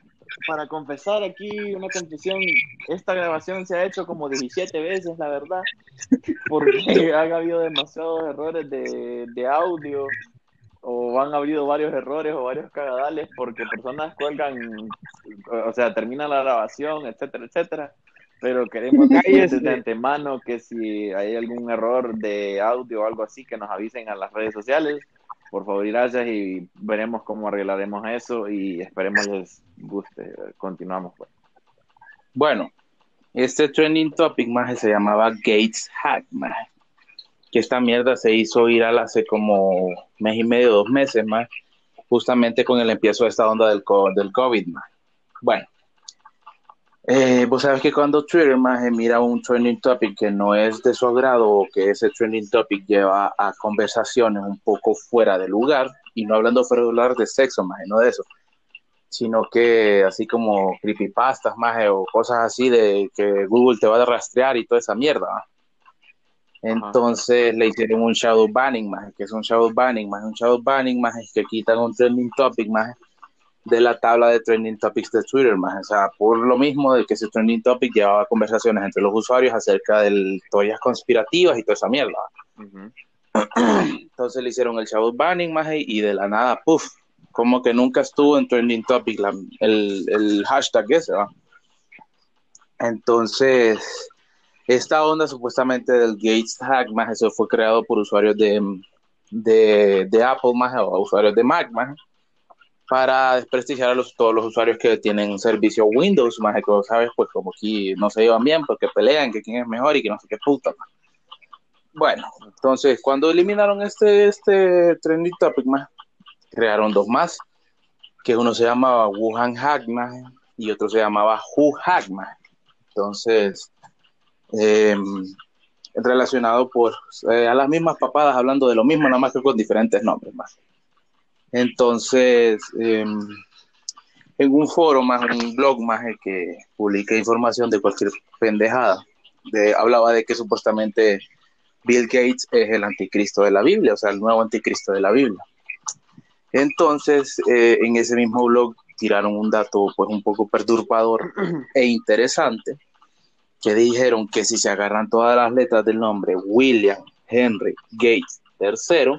para 0.46 0.66
confesar 0.66 1.22
aquí 1.22 1.74
una 1.74 1.88
confesión, 1.88 2.40
esta 2.88 3.14
grabación 3.14 3.66
se 3.66 3.77
ha 3.77 3.85
hecho 3.85 4.07
como 4.07 4.29
17 4.29 4.81
veces, 4.81 5.18
la 5.18 5.29
verdad, 5.29 5.62
porque 6.48 6.79
han 7.14 7.33
habido 7.33 7.61
demasiados 7.61 8.24
errores 8.29 8.68
de, 8.70 9.27
de 9.35 9.46
audio 9.46 10.07
o 10.87 11.20
han 11.20 11.35
habido 11.35 11.66
varios 11.66 11.92
errores 11.94 12.35
o 12.35 12.44
varios 12.44 12.70
cagadales 12.70 13.29
porque 13.35 13.64
personas 13.66 14.14
cuelgan, 14.16 14.88
o 15.66 15.73
sea, 15.73 15.94
termina 15.94 16.29
la 16.29 16.42
grabación, 16.42 17.07
etcétera, 17.07 17.47
etcétera. 17.47 17.92
Pero 18.40 18.66
queremos 18.66 19.09
decir 19.09 19.61
de 19.62 19.70
antemano 19.70 20.38
que 20.40 20.59
si 20.59 21.11
hay 21.12 21.37
algún 21.37 21.70
error 21.70 22.14
de 22.16 22.61
audio 22.61 23.01
o 23.01 23.07
algo 23.07 23.23
así, 23.23 23.47
que 23.47 23.57
nos 23.57 23.70
avisen 23.70 24.11
a 24.11 24.14
las 24.14 24.31
redes 24.33 24.53
sociales. 24.53 25.01
Por 25.51 25.64
favor, 25.64 25.87
gracias 25.87 26.27
y 26.27 26.68
veremos 26.75 27.23
cómo 27.23 27.49
arreglaremos 27.49 28.07
eso 28.09 28.49
y 28.51 28.83
esperemos 28.83 29.27
les 29.27 29.62
guste. 29.79 30.35
Continuamos. 30.59 31.14
Pues. 31.16 31.31
Bueno, 32.35 32.70
este 33.33 33.68
trending 33.68 34.12
topic 34.12 34.49
más 34.49 34.79
se 34.79 34.90
llamaba 34.90 35.31
Gates 35.31 35.88
Hack, 36.03 36.27
más 36.31 36.68
que 37.55 37.61
esta 37.61 37.79
mierda 37.79 38.17
se 38.17 38.33
hizo 38.35 38.64
viral 38.64 38.99
hace 38.99 39.25
como 39.25 39.87
mes 40.19 40.37
y 40.37 40.43
medio, 40.43 40.73
dos 40.73 40.88
meses 40.88 41.25
más, 41.25 41.49
justamente 42.09 42.64
con 42.64 42.81
el 42.81 42.90
empiezo 42.90 43.23
de 43.23 43.31
esta 43.31 43.49
onda 43.49 43.69
del, 43.69 43.85
del 44.17 44.33
COVID 44.33 44.67
más. 44.67 44.85
Bueno, 45.40 45.64
eh, 47.05 47.47
vos 47.49 47.62
sabes 47.62 47.81
que 47.81 47.93
cuando 47.93 48.27
Twitter 48.27 48.57
más 48.57 48.83
mira 48.90 49.21
un 49.21 49.40
trending 49.40 49.81
topic 49.81 50.19
que 50.19 50.33
no 50.33 50.57
es 50.57 50.83
de 50.83 50.95
su 50.95 51.07
agrado 51.07 51.49
o 51.49 51.69
que 51.73 51.90
ese 51.90 52.11
trending 52.11 52.51
topic 52.51 52.85
lleva 52.88 53.33
a 53.38 53.53
conversaciones 53.57 54.43
un 54.43 54.59
poco 54.59 54.97
fuera 54.97 55.38
de 55.38 55.47
lugar, 55.47 55.93
y 56.12 56.27
no 56.27 56.35
hablando 56.35 56.64
fuera 56.64 56.83
de 56.83 56.90
lugar 56.90 57.14
de 57.14 57.25
sexo 57.25 57.62
más, 57.62 57.79
no 57.87 57.99
de 57.99 58.09
eso, 58.09 58.25
sino 59.09 59.45
que 59.49 60.03
así 60.03 60.27
como 60.27 60.77
creepypastas 60.83 61.57
más 61.57 61.87
o 61.88 62.05
cosas 62.12 62.38
así 62.38 62.69
de 62.69 63.09
que 63.14 63.47
Google 63.47 63.79
te 63.79 63.87
va 63.87 64.03
a 64.03 64.05
rastrear 64.05 64.57
y 64.57 64.67
toda 64.67 64.81
esa 64.81 64.97
mierda. 64.97 65.29
Entonces 66.64 67.55
le 67.55 67.66
hicieron 67.66 68.00
un 68.00 68.14
shadow 68.14 68.48
banning 68.50 68.88
más, 68.88 69.12
que 69.14 69.24
es 69.24 69.33
un 69.33 69.42
shadow 69.42 69.70
banning 69.72 70.09
más, 70.09 70.24
un 70.24 70.33
shadow 70.33 70.62
banning 70.62 70.98
más, 70.98 71.14
es 71.16 71.31
que 71.31 71.44
quitan 71.44 71.79
un 71.79 71.94
trending 71.94 72.31
topic 72.35 72.68
más 72.70 72.96
de 73.64 73.81
la 73.83 73.98
tabla 73.98 74.29
de 74.29 74.40
trending 74.40 74.79
topics 74.79 75.11
de 75.11 75.22
Twitter 75.24 75.57
más, 75.59 75.81
o 75.81 75.85
sea, 75.85 76.11
por 76.16 76.38
lo 76.38 76.57
mismo 76.57 76.94
de 76.94 77.05
que 77.05 77.14
ese 77.14 77.29
trending 77.29 77.62
topic 77.62 77.92
llevaba 77.94 78.24
conversaciones 78.24 78.83
entre 78.83 79.03
los 79.03 79.12
usuarios 79.14 79.53
acerca 79.53 80.00
de 80.00 80.40
teorías 80.50 80.81
conspirativas 80.81 81.59
y 81.59 81.62
toda 81.62 81.74
esa 81.74 81.88
mierda. 81.88 82.18
Entonces 84.00 84.42
le 84.42 84.48
hicieron 84.48 84.79
el 84.79 84.87
shadow 84.87 85.12
banning 85.12 85.53
más 85.53 85.68
y 85.70 86.00
de 86.00 86.14
la 86.14 86.29
nada, 86.29 86.62
puff, 86.64 86.87
como 87.31 87.62
que 87.62 87.74
nunca 87.74 88.00
estuvo 88.00 88.38
en 88.38 88.48
trending 88.48 88.85
topic 88.85 89.20
el, 89.61 90.05
el 90.09 90.46
hashtag 90.46 90.87
ese, 90.88 91.12
¿va? 91.12 91.29
Entonces, 92.79 94.09
esta 94.66 95.05
onda 95.05 95.27
supuestamente 95.27 95.92
del 95.92 96.14
Gates 96.14 96.57
hack, 96.61 96.88
eso 97.11 97.31
fue 97.31 97.48
creado 97.48 97.83
por 97.85 97.98
usuarios 97.98 98.37
de, 98.37 98.81
de, 99.31 100.24
Apple, 100.24 100.53
más 100.55 100.74
o 100.77 101.00
usuarios 101.00 101.35
de 101.35 101.44
Mac, 101.44 101.70
para 102.88 103.37
desprestigiar 103.37 103.90
a 103.90 103.94
los, 103.94 104.14
todos 104.14 104.35
los 104.35 104.46
usuarios 104.46 104.79
que 104.79 104.96
tienen 104.98 105.38
servicio 105.38 105.87
Windows, 105.87 106.38
más 106.40 106.55
que 106.55 106.62
sabes, 106.87 107.11
pues 107.16 107.29
como 107.33 107.50
aquí 107.50 107.94
no 107.94 108.11
se 108.11 108.22
llevan 108.22 108.44
bien 108.44 108.62
porque 108.66 108.88
pelean 108.94 109.33
que 109.33 109.42
quién 109.42 109.62
es 109.62 109.66
mejor 109.66 109.96
y 109.96 110.03
que 110.03 110.11
no 110.11 110.18
sé 110.18 110.27
qué 110.29 110.37
puta. 110.44 110.74
Bueno, 111.94 112.27
entonces 112.44 113.00
cuando 113.03 113.31
eliminaron 113.31 113.81
este, 113.83 114.27
este 114.27 114.96
trending 114.96 115.33
topic, 115.38 115.64
más 115.64 115.88
crearon 116.50 116.92
dos 116.92 117.07
más, 117.09 117.38
que 118.22 118.37
uno 118.37 118.55
se 118.55 118.64
llamaba 118.64 119.09
Wuhan 119.09 119.55
Hack, 119.55 119.85
y 120.57 120.70
otro 120.70 120.88
se 120.88 120.98
llamaba 120.98 121.40
Who 121.57 121.72
Hack. 121.85 122.09
Entonces, 122.88 123.70
eh, 124.53 124.97
relacionado 125.95 126.69
por 126.69 126.95
eh, 127.31 127.47
a 127.47 127.55
las 127.55 127.69
mismas 127.69 127.97
papadas 127.99 128.37
hablando 128.37 128.69
de 128.69 128.75
lo 128.75 128.85
mismo, 128.85 129.09
nada 129.09 129.19
más 129.19 129.33
que 129.33 129.43
con 129.43 129.57
diferentes 129.57 130.03
nombres 130.03 130.35
más. 130.35 130.59
Entonces, 131.53 132.61
em, 132.79 133.21
en 134.39 134.53
un 134.53 134.69
foro 134.69 135.03
más, 135.03 135.23
en 135.31 135.45
un 135.45 135.55
blog 135.55 135.81
más 135.81 136.03
que 136.23 136.59
publica 136.77 137.17
información 137.17 137.71
de 137.71 137.81
cualquier 137.81 138.11
pendejada, 138.41 139.05
de, 139.53 139.75
hablaba 139.75 140.13
de 140.13 140.25
que 140.25 140.35
supuestamente 140.35 141.21
Bill 141.85 142.07
Gates 142.07 142.47
es 142.51 142.71
el 142.71 142.83
anticristo 142.83 143.43
de 143.43 143.53
la 143.53 143.63
Biblia, 143.63 143.95
o 143.95 143.97
sea, 143.97 144.11
el 144.11 144.19
nuevo 144.19 144.43
anticristo 144.43 144.93
de 144.93 145.01
la 145.01 145.13
Biblia. 145.13 145.43
Entonces, 146.53 147.41
eh, 147.49 147.79
en 147.83 147.97
ese 147.97 148.17
mismo 148.17 148.45
blog 148.45 148.75
tiraron 148.97 149.37
un 149.37 149.51
dato 149.51 149.87
pues 149.97 150.09
un 150.09 150.23
poco 150.23 150.49
perturbador 150.49 151.33
e 151.75 151.85
interesante, 151.85 152.79
que 153.64 153.74
dijeron 153.74 154.29
que 154.29 154.44
si 154.44 154.59
se 154.59 154.68
agarran 154.68 155.09
todas 155.09 155.35
las 155.35 155.50
letras 155.50 155.87
del 155.87 155.98
nombre 155.98 156.37
William 156.37 157.03
Henry 157.27 157.74
Gates 157.92 158.42
III, 158.61 159.18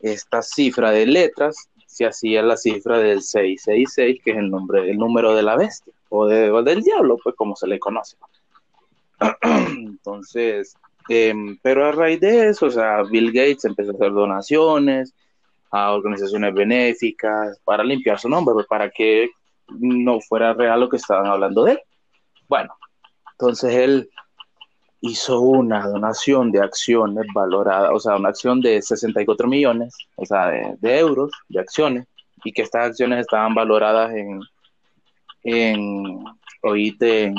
esta 0.00 0.42
cifra 0.42 0.90
de 0.90 1.06
letras 1.06 1.68
se 1.86 2.04
hacía 2.04 2.42
la 2.42 2.56
cifra 2.56 2.98
del 2.98 3.22
666, 3.22 4.20
que 4.24 4.32
es 4.32 4.36
el 4.38 4.50
nombre, 4.50 4.90
el 4.90 4.98
número 4.98 5.36
de 5.36 5.44
la 5.44 5.56
bestia, 5.56 5.92
o, 6.08 6.26
del 6.26 6.82
diablo, 6.82 7.16
pues 7.22 7.36
como 7.36 7.54
se 7.54 7.68
le 7.68 7.78
conoce. 7.78 8.16
Entonces, 9.42 10.74
em, 11.08 11.56
pero 11.62 11.86
a 11.86 11.92
raíz 11.92 12.18
de 12.18 12.48
eso, 12.48 12.66
o 12.66 12.70
sea, 12.70 13.04
Bill 13.04 13.28
Gates 13.28 13.64
empezó 13.64 13.92
a 13.92 13.94
hacer 13.94 14.12
donaciones 14.12 15.14
a 15.70 15.92
organizaciones 15.92 16.52
benéficas 16.52 17.60
para 17.64 17.84
limpiar 17.84 18.18
su 18.18 18.28
nombre, 18.28 18.54
pues, 18.54 18.66
para 18.66 18.90
que 18.90 19.30
no 19.68 20.20
fuera 20.20 20.52
real 20.54 20.80
lo 20.80 20.88
que 20.88 20.96
estaban 20.96 21.26
hablando 21.26 21.64
de 21.64 21.72
él. 21.72 21.80
Bueno, 22.48 22.74
entonces 23.44 23.74
él 23.74 24.10
hizo 25.02 25.38
una 25.40 25.86
donación 25.86 26.50
de 26.50 26.62
acciones 26.62 27.26
valorada, 27.34 27.92
o 27.92 28.00
sea, 28.00 28.16
una 28.16 28.30
acción 28.30 28.62
de 28.62 28.80
64 28.80 29.46
millones, 29.46 29.94
o 30.16 30.24
sea, 30.24 30.48
de, 30.48 30.98
euros 30.98 31.30
de 31.50 31.60
acciones, 31.60 32.06
y 32.42 32.52
que 32.52 32.62
estas 32.62 32.86
acciones 32.86 33.20
estaban 33.20 33.54
valoradas 33.54 34.14
en, 34.14 34.40
en 35.42 36.24
oíste, 36.62 37.34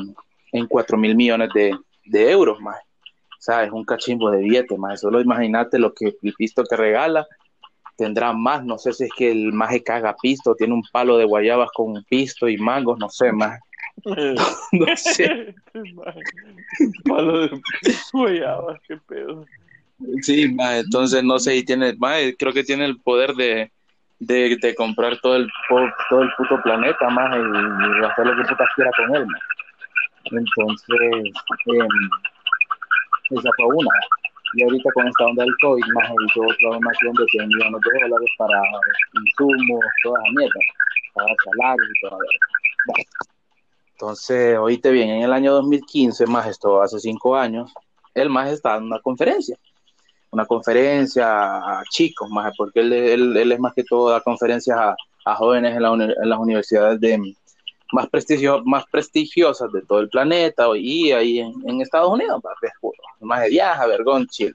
en, 0.52 0.68
4 0.68 0.96
mil 0.96 1.15
millones 1.15 1.50
de, 1.56 2.32
euros 2.32 2.62
más. 2.62 2.78
O 2.78 3.41
sea, 3.46 3.63
es 3.63 3.72
un 3.72 3.84
cachimbo 3.84 4.30
de 4.30 4.44
billete 4.44 4.78
más. 4.78 5.02
Solo 5.02 5.20
imagínate 5.20 5.80
lo 5.80 5.91
que 5.91 6.13
el 6.22 6.34
pisto 6.34 6.63
que 6.63 6.76
regala 6.76 7.26
tendrá 7.98 8.32
más. 8.32 8.63
No 8.63 8.78
sé 8.78 8.94
si 8.94 9.06
es 9.06 9.12
que 9.18 9.32
el 9.32 9.54
maje 9.54 9.82
caga 9.82 10.15
pisto, 10.22 10.54
tiene 10.54 10.76
un 10.76 10.84
palo 10.91 11.18
de 11.18 11.26
guayabas 11.26 11.72
con 11.74 12.04
pisto 12.04 12.48
y 12.48 12.58
mangos, 12.58 13.00
no 13.00 13.10
sé 13.10 13.32
más. 13.32 13.60
no 14.72 14.98
sé. 14.98 15.56
Palo 17.06 17.40
de 17.40 17.62
guayabas, 18.14 18.80
qué 18.88 18.98
pedo. 18.98 19.46
Sí, 20.22 20.52
ma, 20.54 20.78
entonces 20.78 21.24
no 21.24 21.40
sé, 21.40 21.56
y 21.56 21.64
tiene, 21.64 21.96
ma, 21.98 22.16
creo 22.38 22.52
que 22.52 22.64
tiene 22.64 22.86
el 22.86 23.00
poder 23.00 23.34
de, 23.34 23.72
de, 24.20 24.58
de 24.62 24.76
comprar 24.76 25.18
todo 25.22 25.38
el, 25.38 25.50
todo 26.10 26.22
el 26.22 26.30
puto 26.38 26.62
planeta 26.62 27.10
más 27.10 27.36
y, 27.36 27.40
y, 27.40 28.06
hacer 28.06 28.26
lo 28.28 28.36
que 28.36 28.50
puta 28.50 28.68
quiera 28.76 28.92
con 28.98 29.16
él. 29.16 29.26
Ma. 29.26 29.40
Entonces, 30.32 30.90
eh, 31.02 31.32
esa 33.32 33.50
fue 33.58 33.66
una. 33.68 33.92
Y 34.54 34.64
ahorita 34.64 34.90
con 34.94 35.08
esta 35.08 35.26
onda 35.26 35.44
del 35.44 35.56
COVID, 35.62 35.84
más 35.94 36.10
hizo 36.28 36.42
otra 36.42 36.70
donación 36.70 37.14
de 37.14 37.26
100 37.26 37.48
millones 37.48 37.82
de 37.82 38.00
dólares 38.00 38.30
para 38.38 38.62
insumos, 39.14 39.84
toda 40.04 40.20
la 40.24 40.32
mierda, 40.32 40.60
para 41.14 41.36
salarios 41.44 41.90
y 41.90 42.08
toda 42.08 42.18
la 42.18 43.35
entonces, 43.96 44.58
oíste 44.58 44.92
bien, 44.92 45.10
en 45.10 45.22
el 45.22 45.32
año 45.32 45.54
2015, 45.54 46.26
más 46.28 46.48
esto 46.48 46.82
hace 46.82 47.00
cinco 47.00 47.38
años, 47.38 47.72
él 48.14 48.30
más 48.30 48.52
está 48.52 48.76
en 48.76 48.84
una 48.84 49.00
conferencia, 49.00 49.58
una 50.32 50.46
conferencia 50.46 51.80
a 51.80 51.82
chicos, 51.90 52.30
más 52.30 52.54
porque 52.58 52.82
él, 52.82 52.92
él, 52.92 53.52
es 53.54 53.60
más 53.60 53.74
que 53.74 53.86
todo 53.86 54.10
da 54.10 54.20
conferencias 54.20 54.78
a, 54.78 54.96
a 55.24 55.36
jóvenes 55.36 55.78
en, 55.78 55.82
la, 55.82 55.96
las 55.96 56.40
universidades 56.40 57.00
de 57.00 57.36
más, 57.94 58.10
prestigio, 58.10 58.62
más 58.66 58.84
prestigiosas 58.92 59.72
de 59.72 59.82
todo 59.84 60.00
el 60.00 60.10
planeta 60.10 60.68
y 60.76 61.14
ahí 61.14 61.40
en, 61.40 61.80
Estados 61.80 62.12
Unidos, 62.12 62.42
más 63.22 63.42
de 63.44 63.50
viaje, 63.50 63.88
vergón, 63.88 64.28
chill. 64.28 64.54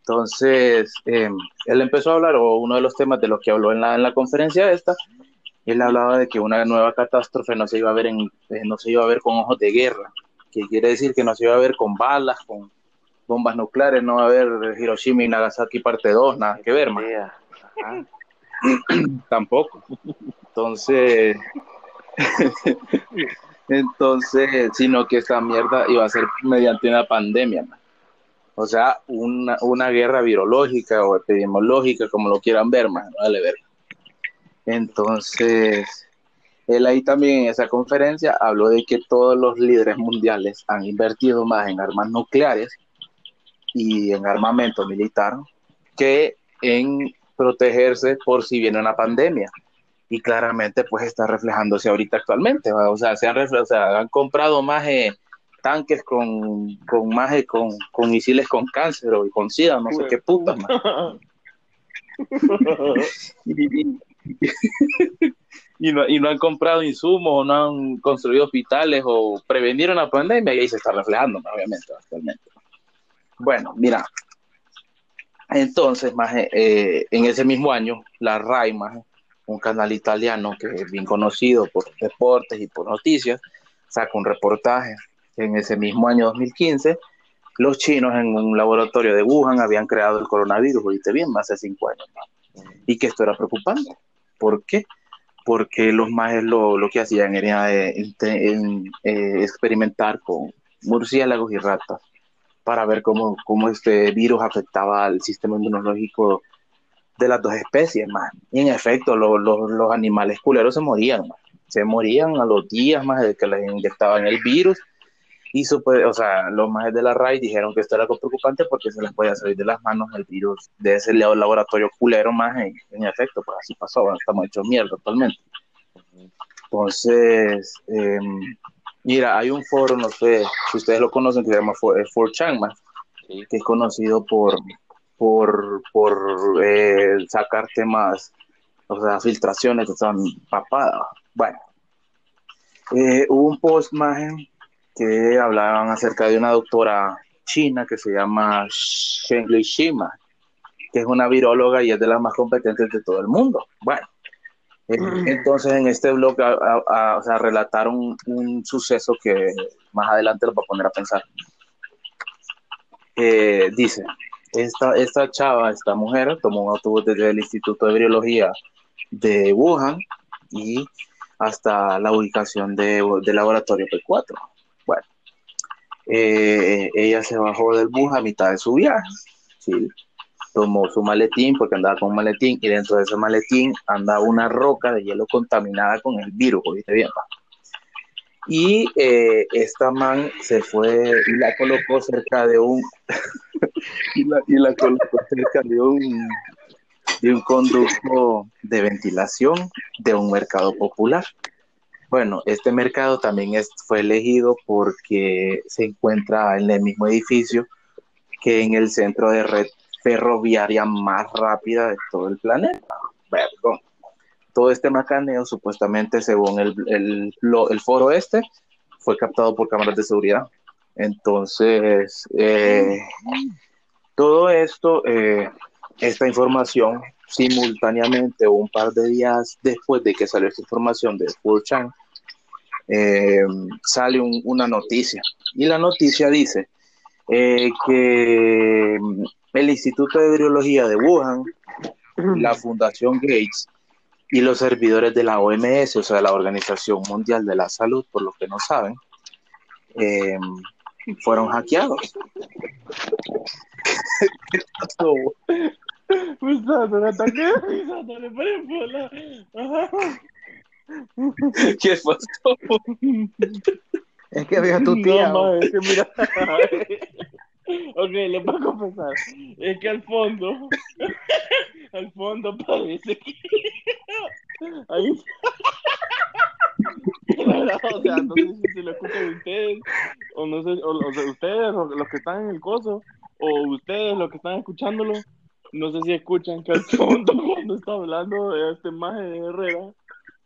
Entonces, 0.00 0.92
eh, 1.04 1.30
él 1.66 1.80
empezó 1.80 2.10
a 2.10 2.14
hablar, 2.14 2.34
o 2.34 2.56
uno 2.56 2.74
de 2.74 2.80
los 2.80 2.94
temas 2.96 3.20
de 3.20 3.28
los 3.28 3.38
que 3.40 3.52
habló 3.52 3.70
en 3.70 3.80
la, 3.80 3.94
en 3.94 4.02
la 4.02 4.12
conferencia 4.12 4.72
esta, 4.72 4.96
él 5.66 5.82
hablaba 5.82 6.18
de 6.18 6.28
que 6.28 6.40
una 6.40 6.64
nueva 6.64 6.92
catástrofe 6.92 7.56
no 7.56 7.66
se 7.66 7.78
iba 7.78 7.90
a 7.90 7.94
ver 7.94 8.06
en, 8.06 8.20
eh, 8.20 8.62
no 8.64 8.78
se 8.78 8.92
iba 8.92 9.02
a 9.02 9.06
ver 9.06 9.20
con 9.20 9.36
ojos 9.36 9.58
de 9.58 9.72
guerra, 9.72 10.12
que 10.52 10.62
quiere 10.68 10.88
decir 10.88 11.12
que 11.12 11.24
no 11.24 11.34
se 11.34 11.44
iba 11.44 11.54
a 11.54 11.58
ver 11.58 11.76
con 11.76 11.94
balas, 11.94 12.38
con 12.46 12.70
bombas 13.26 13.56
nucleares, 13.56 14.02
no 14.02 14.16
va 14.16 14.22
a 14.22 14.26
haber 14.26 14.78
Hiroshima 14.78 15.24
y 15.24 15.28
Nagasaki 15.28 15.80
parte 15.80 16.10
2, 16.10 16.38
nada 16.38 16.60
que 16.64 16.72
ver, 16.72 16.90
man. 16.90 17.04
Tampoco. 19.28 19.82
Entonces, 20.48 21.36
entonces, 23.68 24.70
sino 24.74 25.06
que 25.06 25.18
esta 25.18 25.40
mierda 25.40 25.84
iba 25.88 26.04
a 26.04 26.08
ser 26.08 26.24
mediante 26.44 26.88
una 26.88 27.04
pandemia, 27.04 27.64
man. 27.64 27.78
O 28.54 28.66
sea, 28.66 29.00
una, 29.08 29.56
una 29.60 29.90
guerra 29.90 30.22
virológica 30.22 31.04
o 31.04 31.16
epidemiológica, 31.16 32.08
como 32.08 32.30
lo 32.30 32.40
quieran 32.40 32.70
ver, 32.70 32.88
man, 32.88 33.12
vale 33.20 33.42
ver. 33.42 33.54
Entonces, 34.66 35.86
Él 36.66 36.86
ahí 36.86 37.02
también 37.02 37.44
en 37.44 37.50
esa 37.50 37.68
conferencia 37.68 38.36
habló 38.40 38.68
de 38.68 38.84
que 38.84 39.00
todos 39.08 39.36
los 39.36 39.58
líderes 39.58 39.96
mundiales 39.96 40.64
han 40.66 40.84
invertido 40.84 41.46
más 41.46 41.68
en 41.68 41.80
armas 41.80 42.10
nucleares 42.10 42.68
y 43.72 44.12
en 44.12 44.26
armamento 44.26 44.86
militar 44.86 45.34
que 45.96 46.36
en 46.62 47.14
protegerse 47.36 48.16
por 48.24 48.44
si 48.44 48.60
viene 48.60 48.80
una 48.80 48.96
pandemia. 48.96 49.50
Y 50.08 50.20
claramente 50.20 50.84
pues 50.84 51.04
está 51.04 51.26
reflejándose 51.26 51.88
ahorita 51.88 52.18
actualmente. 52.18 52.72
O 52.72 52.96
sea, 52.96 53.16
se 53.16 53.26
han, 53.26 53.36
o 53.38 53.66
sea, 53.66 53.98
han 53.98 54.08
comprado 54.08 54.62
más 54.62 54.86
eh, 54.86 55.12
tanques 55.62 56.02
con, 56.04 56.76
con 56.86 57.08
más 57.08 57.32
eh, 57.32 57.44
con, 57.44 57.70
con 57.92 58.10
misiles 58.10 58.46
con 58.48 58.66
cáncer 58.66 59.14
o 59.14 59.28
con 59.30 59.50
SIDA, 59.50 59.80
no 59.80 59.90
sé 59.92 60.06
qué 60.08 60.18
puta. 60.18 60.54
y, 63.44 63.98
no, 65.92 66.08
y 66.08 66.20
no 66.20 66.28
han 66.28 66.38
comprado 66.38 66.82
insumos 66.82 67.32
o 67.32 67.44
no 67.44 67.54
han 67.54 67.96
construido 67.98 68.44
hospitales 68.44 69.02
o 69.04 69.42
prevenir 69.46 69.90
una 69.90 70.08
pandemia 70.10 70.54
y 70.54 70.60
ahí 70.60 70.68
se 70.68 70.76
está 70.76 70.92
reflejando, 70.92 71.38
obviamente, 71.38 71.92
actualmente. 71.98 72.42
Bueno, 73.38 73.74
mira, 73.76 74.04
entonces, 75.48 76.14
más 76.14 76.34
eh, 76.34 77.06
en 77.10 77.24
ese 77.26 77.44
mismo 77.44 77.72
año, 77.72 78.02
la 78.18 78.38
RAI, 78.38 78.74
un 79.46 79.58
canal 79.58 79.92
italiano 79.92 80.54
que 80.58 80.68
es 80.68 80.90
bien 80.90 81.04
conocido 81.04 81.66
por 81.66 81.84
deportes 82.00 82.60
y 82.60 82.66
por 82.66 82.88
noticias, 82.88 83.40
saca 83.88 84.10
un 84.14 84.24
reportaje 84.24 84.96
en 85.36 85.56
ese 85.56 85.76
mismo 85.76 86.08
año 86.08 86.26
2015 86.26 86.98
los 87.58 87.78
chinos 87.78 88.14
en 88.14 88.36
un 88.36 88.56
laboratorio 88.56 89.14
de 89.14 89.22
Wuhan 89.22 89.60
habían 89.60 89.86
creado 89.86 90.18
el 90.18 90.28
coronavirus, 90.28 90.84
oíste 90.84 91.12
bien, 91.12 91.28
de 91.32 91.56
cinco 91.56 91.88
años. 91.88 92.06
Y 92.86 92.98
que 92.98 93.06
esto 93.08 93.22
era 93.22 93.34
preocupante. 93.34 93.96
¿Por 94.38 94.64
qué? 94.64 94.84
Porque 95.44 95.92
los 95.92 96.10
majes 96.10 96.42
lo, 96.42 96.76
lo 96.76 96.88
que 96.88 97.00
hacían 97.00 97.34
era 97.34 97.72
eh, 97.72 97.94
eh, 98.22 99.42
experimentar 99.42 100.20
con 100.20 100.52
murciélagos 100.82 101.52
y 101.52 101.58
ratas 101.58 102.00
para 102.64 102.84
ver 102.84 103.02
cómo, 103.02 103.36
cómo 103.44 103.68
este 103.68 104.10
virus 104.10 104.42
afectaba 104.42 105.04
al 105.04 105.22
sistema 105.22 105.56
inmunológico 105.56 106.42
de 107.18 107.28
las 107.28 107.40
dos 107.40 107.54
especies, 107.54 108.08
más. 108.08 108.30
Y 108.50 108.60
en 108.60 108.68
efecto, 108.68 109.16
los 109.16 109.92
animales 109.92 110.40
culeros 110.40 110.74
se 110.74 110.80
morían, 110.80 111.22
Se 111.68 111.84
morían 111.84 112.36
a 112.36 112.44
los 112.44 112.68
días 112.68 113.04
más 113.04 113.22
de 113.22 113.36
que 113.36 113.46
les 113.46 113.70
inyectaban 113.70 114.26
el 114.26 114.40
virus. 114.42 114.78
Y 115.56 115.64
o 115.72 116.12
sea, 116.12 116.50
los 116.50 116.68
majes 116.68 116.92
de 116.92 117.02
la 117.02 117.14
RAI 117.14 117.40
dijeron 117.40 117.72
que 117.74 117.80
esto 117.80 117.94
era 117.94 118.02
algo 118.02 118.18
preocupante 118.18 118.64
porque 118.68 118.90
se 118.90 119.00
les 119.00 119.12
podía 119.12 119.34
salir 119.34 119.56
de 119.56 119.64
las 119.64 119.80
manos 119.82 120.08
el 120.14 120.24
virus 120.24 120.70
de 120.78 120.96
ese 120.96 121.14
laboratorio 121.14 121.88
culero 121.98 122.32
más. 122.32 122.56
En, 122.90 123.04
efecto, 123.04 123.42
pues 123.44 123.56
así 123.60 123.74
pasó, 123.74 124.12
estamos 124.12 124.46
hechos 124.46 124.66
mierda 124.68 124.90
totalmente. 124.90 125.38
Entonces, 126.64 127.74
eh, 127.88 128.18
Mira, 129.06 129.38
hay 129.38 129.50
un 129.50 129.64
foro, 129.64 129.96
no 129.96 130.08
sé 130.08 130.44
si 130.72 130.78
ustedes 130.78 130.98
lo 130.98 131.08
conocen, 131.08 131.44
que 131.44 131.50
se 131.50 131.54
llama 131.54 131.74
4chan, 131.80 132.76
que 133.28 133.56
es 133.56 133.62
conocido 133.62 134.24
por, 134.26 134.56
por, 135.16 135.80
por 135.92 136.60
eh, 136.60 137.16
sacar 137.28 137.68
temas, 137.72 138.32
o 138.88 139.00
sea, 139.00 139.20
filtraciones 139.20 139.86
que 139.86 139.92
están 139.92 140.16
papadas. 140.50 141.06
Bueno, 141.34 141.56
eh, 142.96 143.26
hubo 143.28 143.50
un 143.50 143.60
post 143.60 143.92
más 143.92 144.20
que 144.96 145.38
hablaban 145.38 145.90
acerca 145.90 146.26
de 146.28 146.38
una 146.38 146.52
doctora 146.52 147.16
china 147.44 147.86
que 147.86 147.98
se 147.98 148.12
llama 148.12 148.66
Shen 148.68 149.46
Shima, 149.46 150.10
que 150.92 151.00
es 151.00 151.06
una 151.06 151.28
viróloga 151.28 151.82
y 151.82 151.90
es 151.90 152.00
de 152.00 152.06
las 152.06 152.20
más 152.20 152.34
competentes 152.34 152.88
de 152.90 153.02
todo 153.02 153.20
el 153.20 153.28
mundo. 153.28 153.66
Bueno, 153.82 154.06
mm. 154.88 155.28
Entonces 155.28 155.72
en 155.72 155.88
este 155.88 156.12
blog 156.12 156.36
o 156.38 157.22
sea, 157.22 157.38
relataron 157.38 158.16
un 158.26 158.64
suceso 158.64 159.14
que 159.22 159.52
más 159.92 160.10
adelante 160.10 160.46
lo 160.46 160.54
va 160.54 160.62
a 160.62 160.66
poner 160.66 160.86
a 160.86 160.90
pensar. 160.90 161.22
Eh, 163.16 163.70
dice, 163.76 164.02
esta, 164.52 164.94
esta 164.96 165.30
chava, 165.30 165.70
esta 165.70 165.94
mujer, 165.94 166.38
tomó 166.42 166.64
un 166.64 166.70
autobús 166.70 167.04
desde 167.04 167.30
el 167.30 167.38
Instituto 167.38 167.86
de 167.86 167.98
Biología 167.98 168.52
de 169.10 169.52
Wuhan 169.52 169.98
y 170.50 170.84
hasta 171.38 171.98
la 171.98 172.12
ubicación 172.12 172.74
de, 172.74 173.02
del 173.22 173.36
laboratorio 173.36 173.86
P4. 173.86 174.34
Eh, 176.06 176.88
ella 176.94 177.22
se 177.22 177.36
bajó 177.36 177.76
del 177.76 177.88
bus 177.88 178.12
a 178.12 178.20
mitad 178.20 178.50
de 178.50 178.58
su 178.58 178.74
viaje. 178.74 179.08
tomó 180.54 180.88
su 180.88 181.02
maletín 181.02 181.56
porque 181.58 181.74
andaba 181.74 181.98
con 181.98 182.10
un 182.10 182.16
maletín 182.16 182.58
y 182.62 182.68
dentro 182.68 182.96
de 182.96 183.02
ese 183.02 183.16
maletín 183.16 183.74
andaba 183.86 184.20
una 184.20 184.48
roca 184.48 184.92
de 184.92 185.02
hielo 185.02 185.26
contaminada 185.26 186.00
con 186.00 186.18
el 186.20 186.30
virus, 186.32 186.62
¿viste 186.74 186.92
bien? 186.92 187.08
Y 188.48 188.86
eh, 188.94 189.46
esta 189.52 189.90
man 189.90 190.30
se 190.40 190.62
fue 190.62 191.10
y 191.26 191.32
la 191.32 191.54
colocó 191.56 192.00
cerca 192.00 192.46
de 192.46 192.58
un 192.58 192.80
y, 194.14 194.24
la, 194.24 194.74
colocó 194.76 195.18
cerca 195.28 195.62
de 195.64 195.80
un 195.80 196.28
de 197.22 197.32
un 197.32 197.40
conducto 197.40 198.48
de 198.62 198.82
ventilación 198.82 199.70
de 199.98 200.14
un 200.14 200.30
mercado 200.30 200.74
popular. 200.76 201.24
Bueno, 202.08 202.42
este 202.46 202.70
mercado 202.70 203.18
también 203.18 203.54
es, 203.54 203.68
fue 203.86 204.00
elegido 204.00 204.56
porque 204.66 205.62
se 205.66 205.86
encuentra 205.86 206.58
en 206.58 206.70
el 206.70 206.80
mismo 206.82 207.06
edificio 207.06 207.66
que 208.42 208.62
en 208.62 208.74
el 208.74 208.90
centro 208.90 209.30
de 209.30 209.42
red 209.42 209.66
ferroviaria 210.02 210.84
más 210.84 211.26
rápida 211.32 211.88
de 211.88 211.96
todo 212.12 212.28
el 212.28 212.38
planeta. 212.38 212.94
Perdón. 213.28 213.80
Todo 214.52 214.70
este 214.70 214.88
macaneo, 214.88 215.44
supuestamente, 215.44 216.22
según 216.22 216.60
el, 216.60 216.74
el, 216.86 217.80
foro 217.80 218.10
este, 218.10 218.40
fue 219.00 219.16
captado 219.16 219.54
por 219.54 219.68
cámaras 219.68 219.96
de 219.96 220.04
seguridad. 220.04 220.46
Entonces, 220.94 222.26
eh, 222.38 223.00
todo 224.14 224.48
esto, 224.48 225.04
eh, 225.06 225.50
esta 225.98 226.26
información, 226.26 227.02
simultáneamente 227.28 228.46
o 228.46 228.52
un 228.52 228.68
par 228.68 228.92
de 228.92 229.08
días 229.08 229.58
después 229.62 230.02
de 230.04 230.14
que 230.14 230.26
salió 230.26 230.48
esta 230.48 230.62
información 230.62 231.18
de 231.18 231.26
Full 231.42 231.62
Chan, 231.62 231.90
eh, 232.88 233.42
sale 233.82 234.20
una 234.20 234.68
noticia. 234.68 235.20
Y 235.54 235.66
la 235.66 235.78
noticia 235.78 236.30
dice 236.30 236.68
que 237.26 238.98
el 239.52 239.70
Instituto 239.70 240.18
de 240.18 240.30
Virología 240.30 240.86
de 240.86 240.96
Wuhan, 240.96 241.42
la 242.36 242.54
Fundación 242.54 243.18
Gates 243.20 243.66
y 244.30 244.40
los 244.40 244.58
servidores 244.58 245.14
de 245.14 245.24
la 245.24 245.40
OMS, 245.40 245.96
o 245.96 246.02
sea, 246.02 246.20
la 246.20 246.32
Organización 246.32 247.02
Mundial 247.08 247.44
de 247.44 247.56
la 247.56 247.68
Salud, 247.68 248.04
por 248.10 248.22
lo 248.22 248.32
que 248.38 248.46
no 248.46 248.58
saben, 248.58 248.94
eh, 249.96 250.38
fueron 251.22 251.48
hackeados. 251.48 252.14
¿Qué 256.08 256.36
pasó? 256.40 256.88
¿Qué 261.80 261.96
pasó? 262.04 262.56
Es 264.30 264.46
que 264.46 264.56
había 264.56 264.82
tu 264.82 265.00
tía. 265.02 265.28
No, 265.28 265.54
es 265.54 265.70
que 265.70 265.78
mira. 265.80 266.08
Ok, 267.96 268.10
le 268.10 268.40
puedo 268.42 268.60
confesar. 268.60 269.12
Es 269.58 269.80
que 269.80 269.88
al 269.88 270.00
fondo, 270.04 270.68
al 271.92 272.12
fondo 272.12 272.56
parece 272.58 273.18
que. 273.18 273.34
Ahí. 274.88 275.10
o 277.38 278.02
sea, 278.02 278.16
no 278.18 278.34
sé 278.34 278.54
si 278.54 278.72
se 278.72 278.82
lo 278.82 278.92
escuchan 278.92 279.34
ustedes, 279.34 279.80
o 280.36 280.46
no 280.46 280.62
sé, 280.62 280.80
o, 280.80 281.12
sea, 281.12 281.24
ustedes, 281.28 281.74
los 281.74 282.08
que 282.08 282.16
están 282.18 282.44
en 282.44 282.50
el 282.50 282.60
coso, 282.60 283.02
o 283.40 283.68
ustedes, 283.70 284.16
los 284.16 284.30
que 284.30 284.36
están 284.36 284.60
escuchándolo, 284.60 285.14
no 285.76 285.92
sé 285.92 286.00
si 286.02 286.12
escuchan 286.12 286.62
que 286.64 286.72
al 286.72 286.82
fondo, 286.82 287.32
cuando 287.36 287.74
está 287.74 287.92
hablando 287.92 288.50
de 288.50 288.72
este 288.72 288.90
maje 288.90 289.22
de 289.22 289.38
Herrera, 289.38 289.92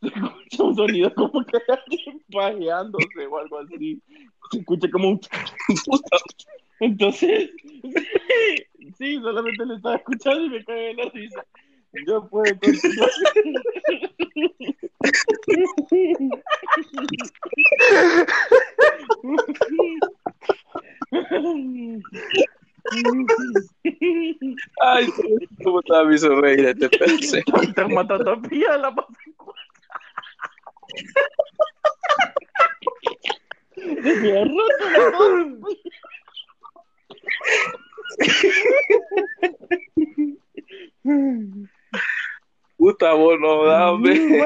se 0.01 0.09
escucha 0.09 0.63
un 0.65 0.77
sonido 0.77 1.15
como 1.15 1.45
que 1.45 1.59
alguien 1.69 2.23
pajeándose 2.33 3.27
o 3.27 3.39
algo 3.39 3.59
así. 3.59 4.01
Se 4.51 4.59
escucha 4.59 4.91
como 4.91 5.11
un. 5.11 5.21
Entonces, 6.81 7.51
sí, 8.99 9.21
solamente 9.21 9.67
le 9.67 9.75
estaba 9.77 9.97
escuchando 9.97 10.47
y 10.47 10.51
me 10.51 10.65
cagué 10.65 10.91
en 10.91 10.97
la 10.97 11.05
risa. 11.11 11.45
Yo 12.07 12.27
puedo 12.29 12.59
continuar. 12.59 13.11
cómo 26.11 26.15
estaba 26.15 26.15
mi 26.15 26.19
sonreír, 26.19 26.79
te 26.79 26.89
pensé. 26.89 27.45
Te 27.75 27.85
matando 27.87 28.33
a 28.33 28.43
pía 28.43 28.77
la 28.79 28.95
Desde 33.77 34.45
rato, 34.45 35.69
Puta, 42.77 43.13
vos 43.13 43.39
no, 43.39 43.65
dame. 43.67 44.43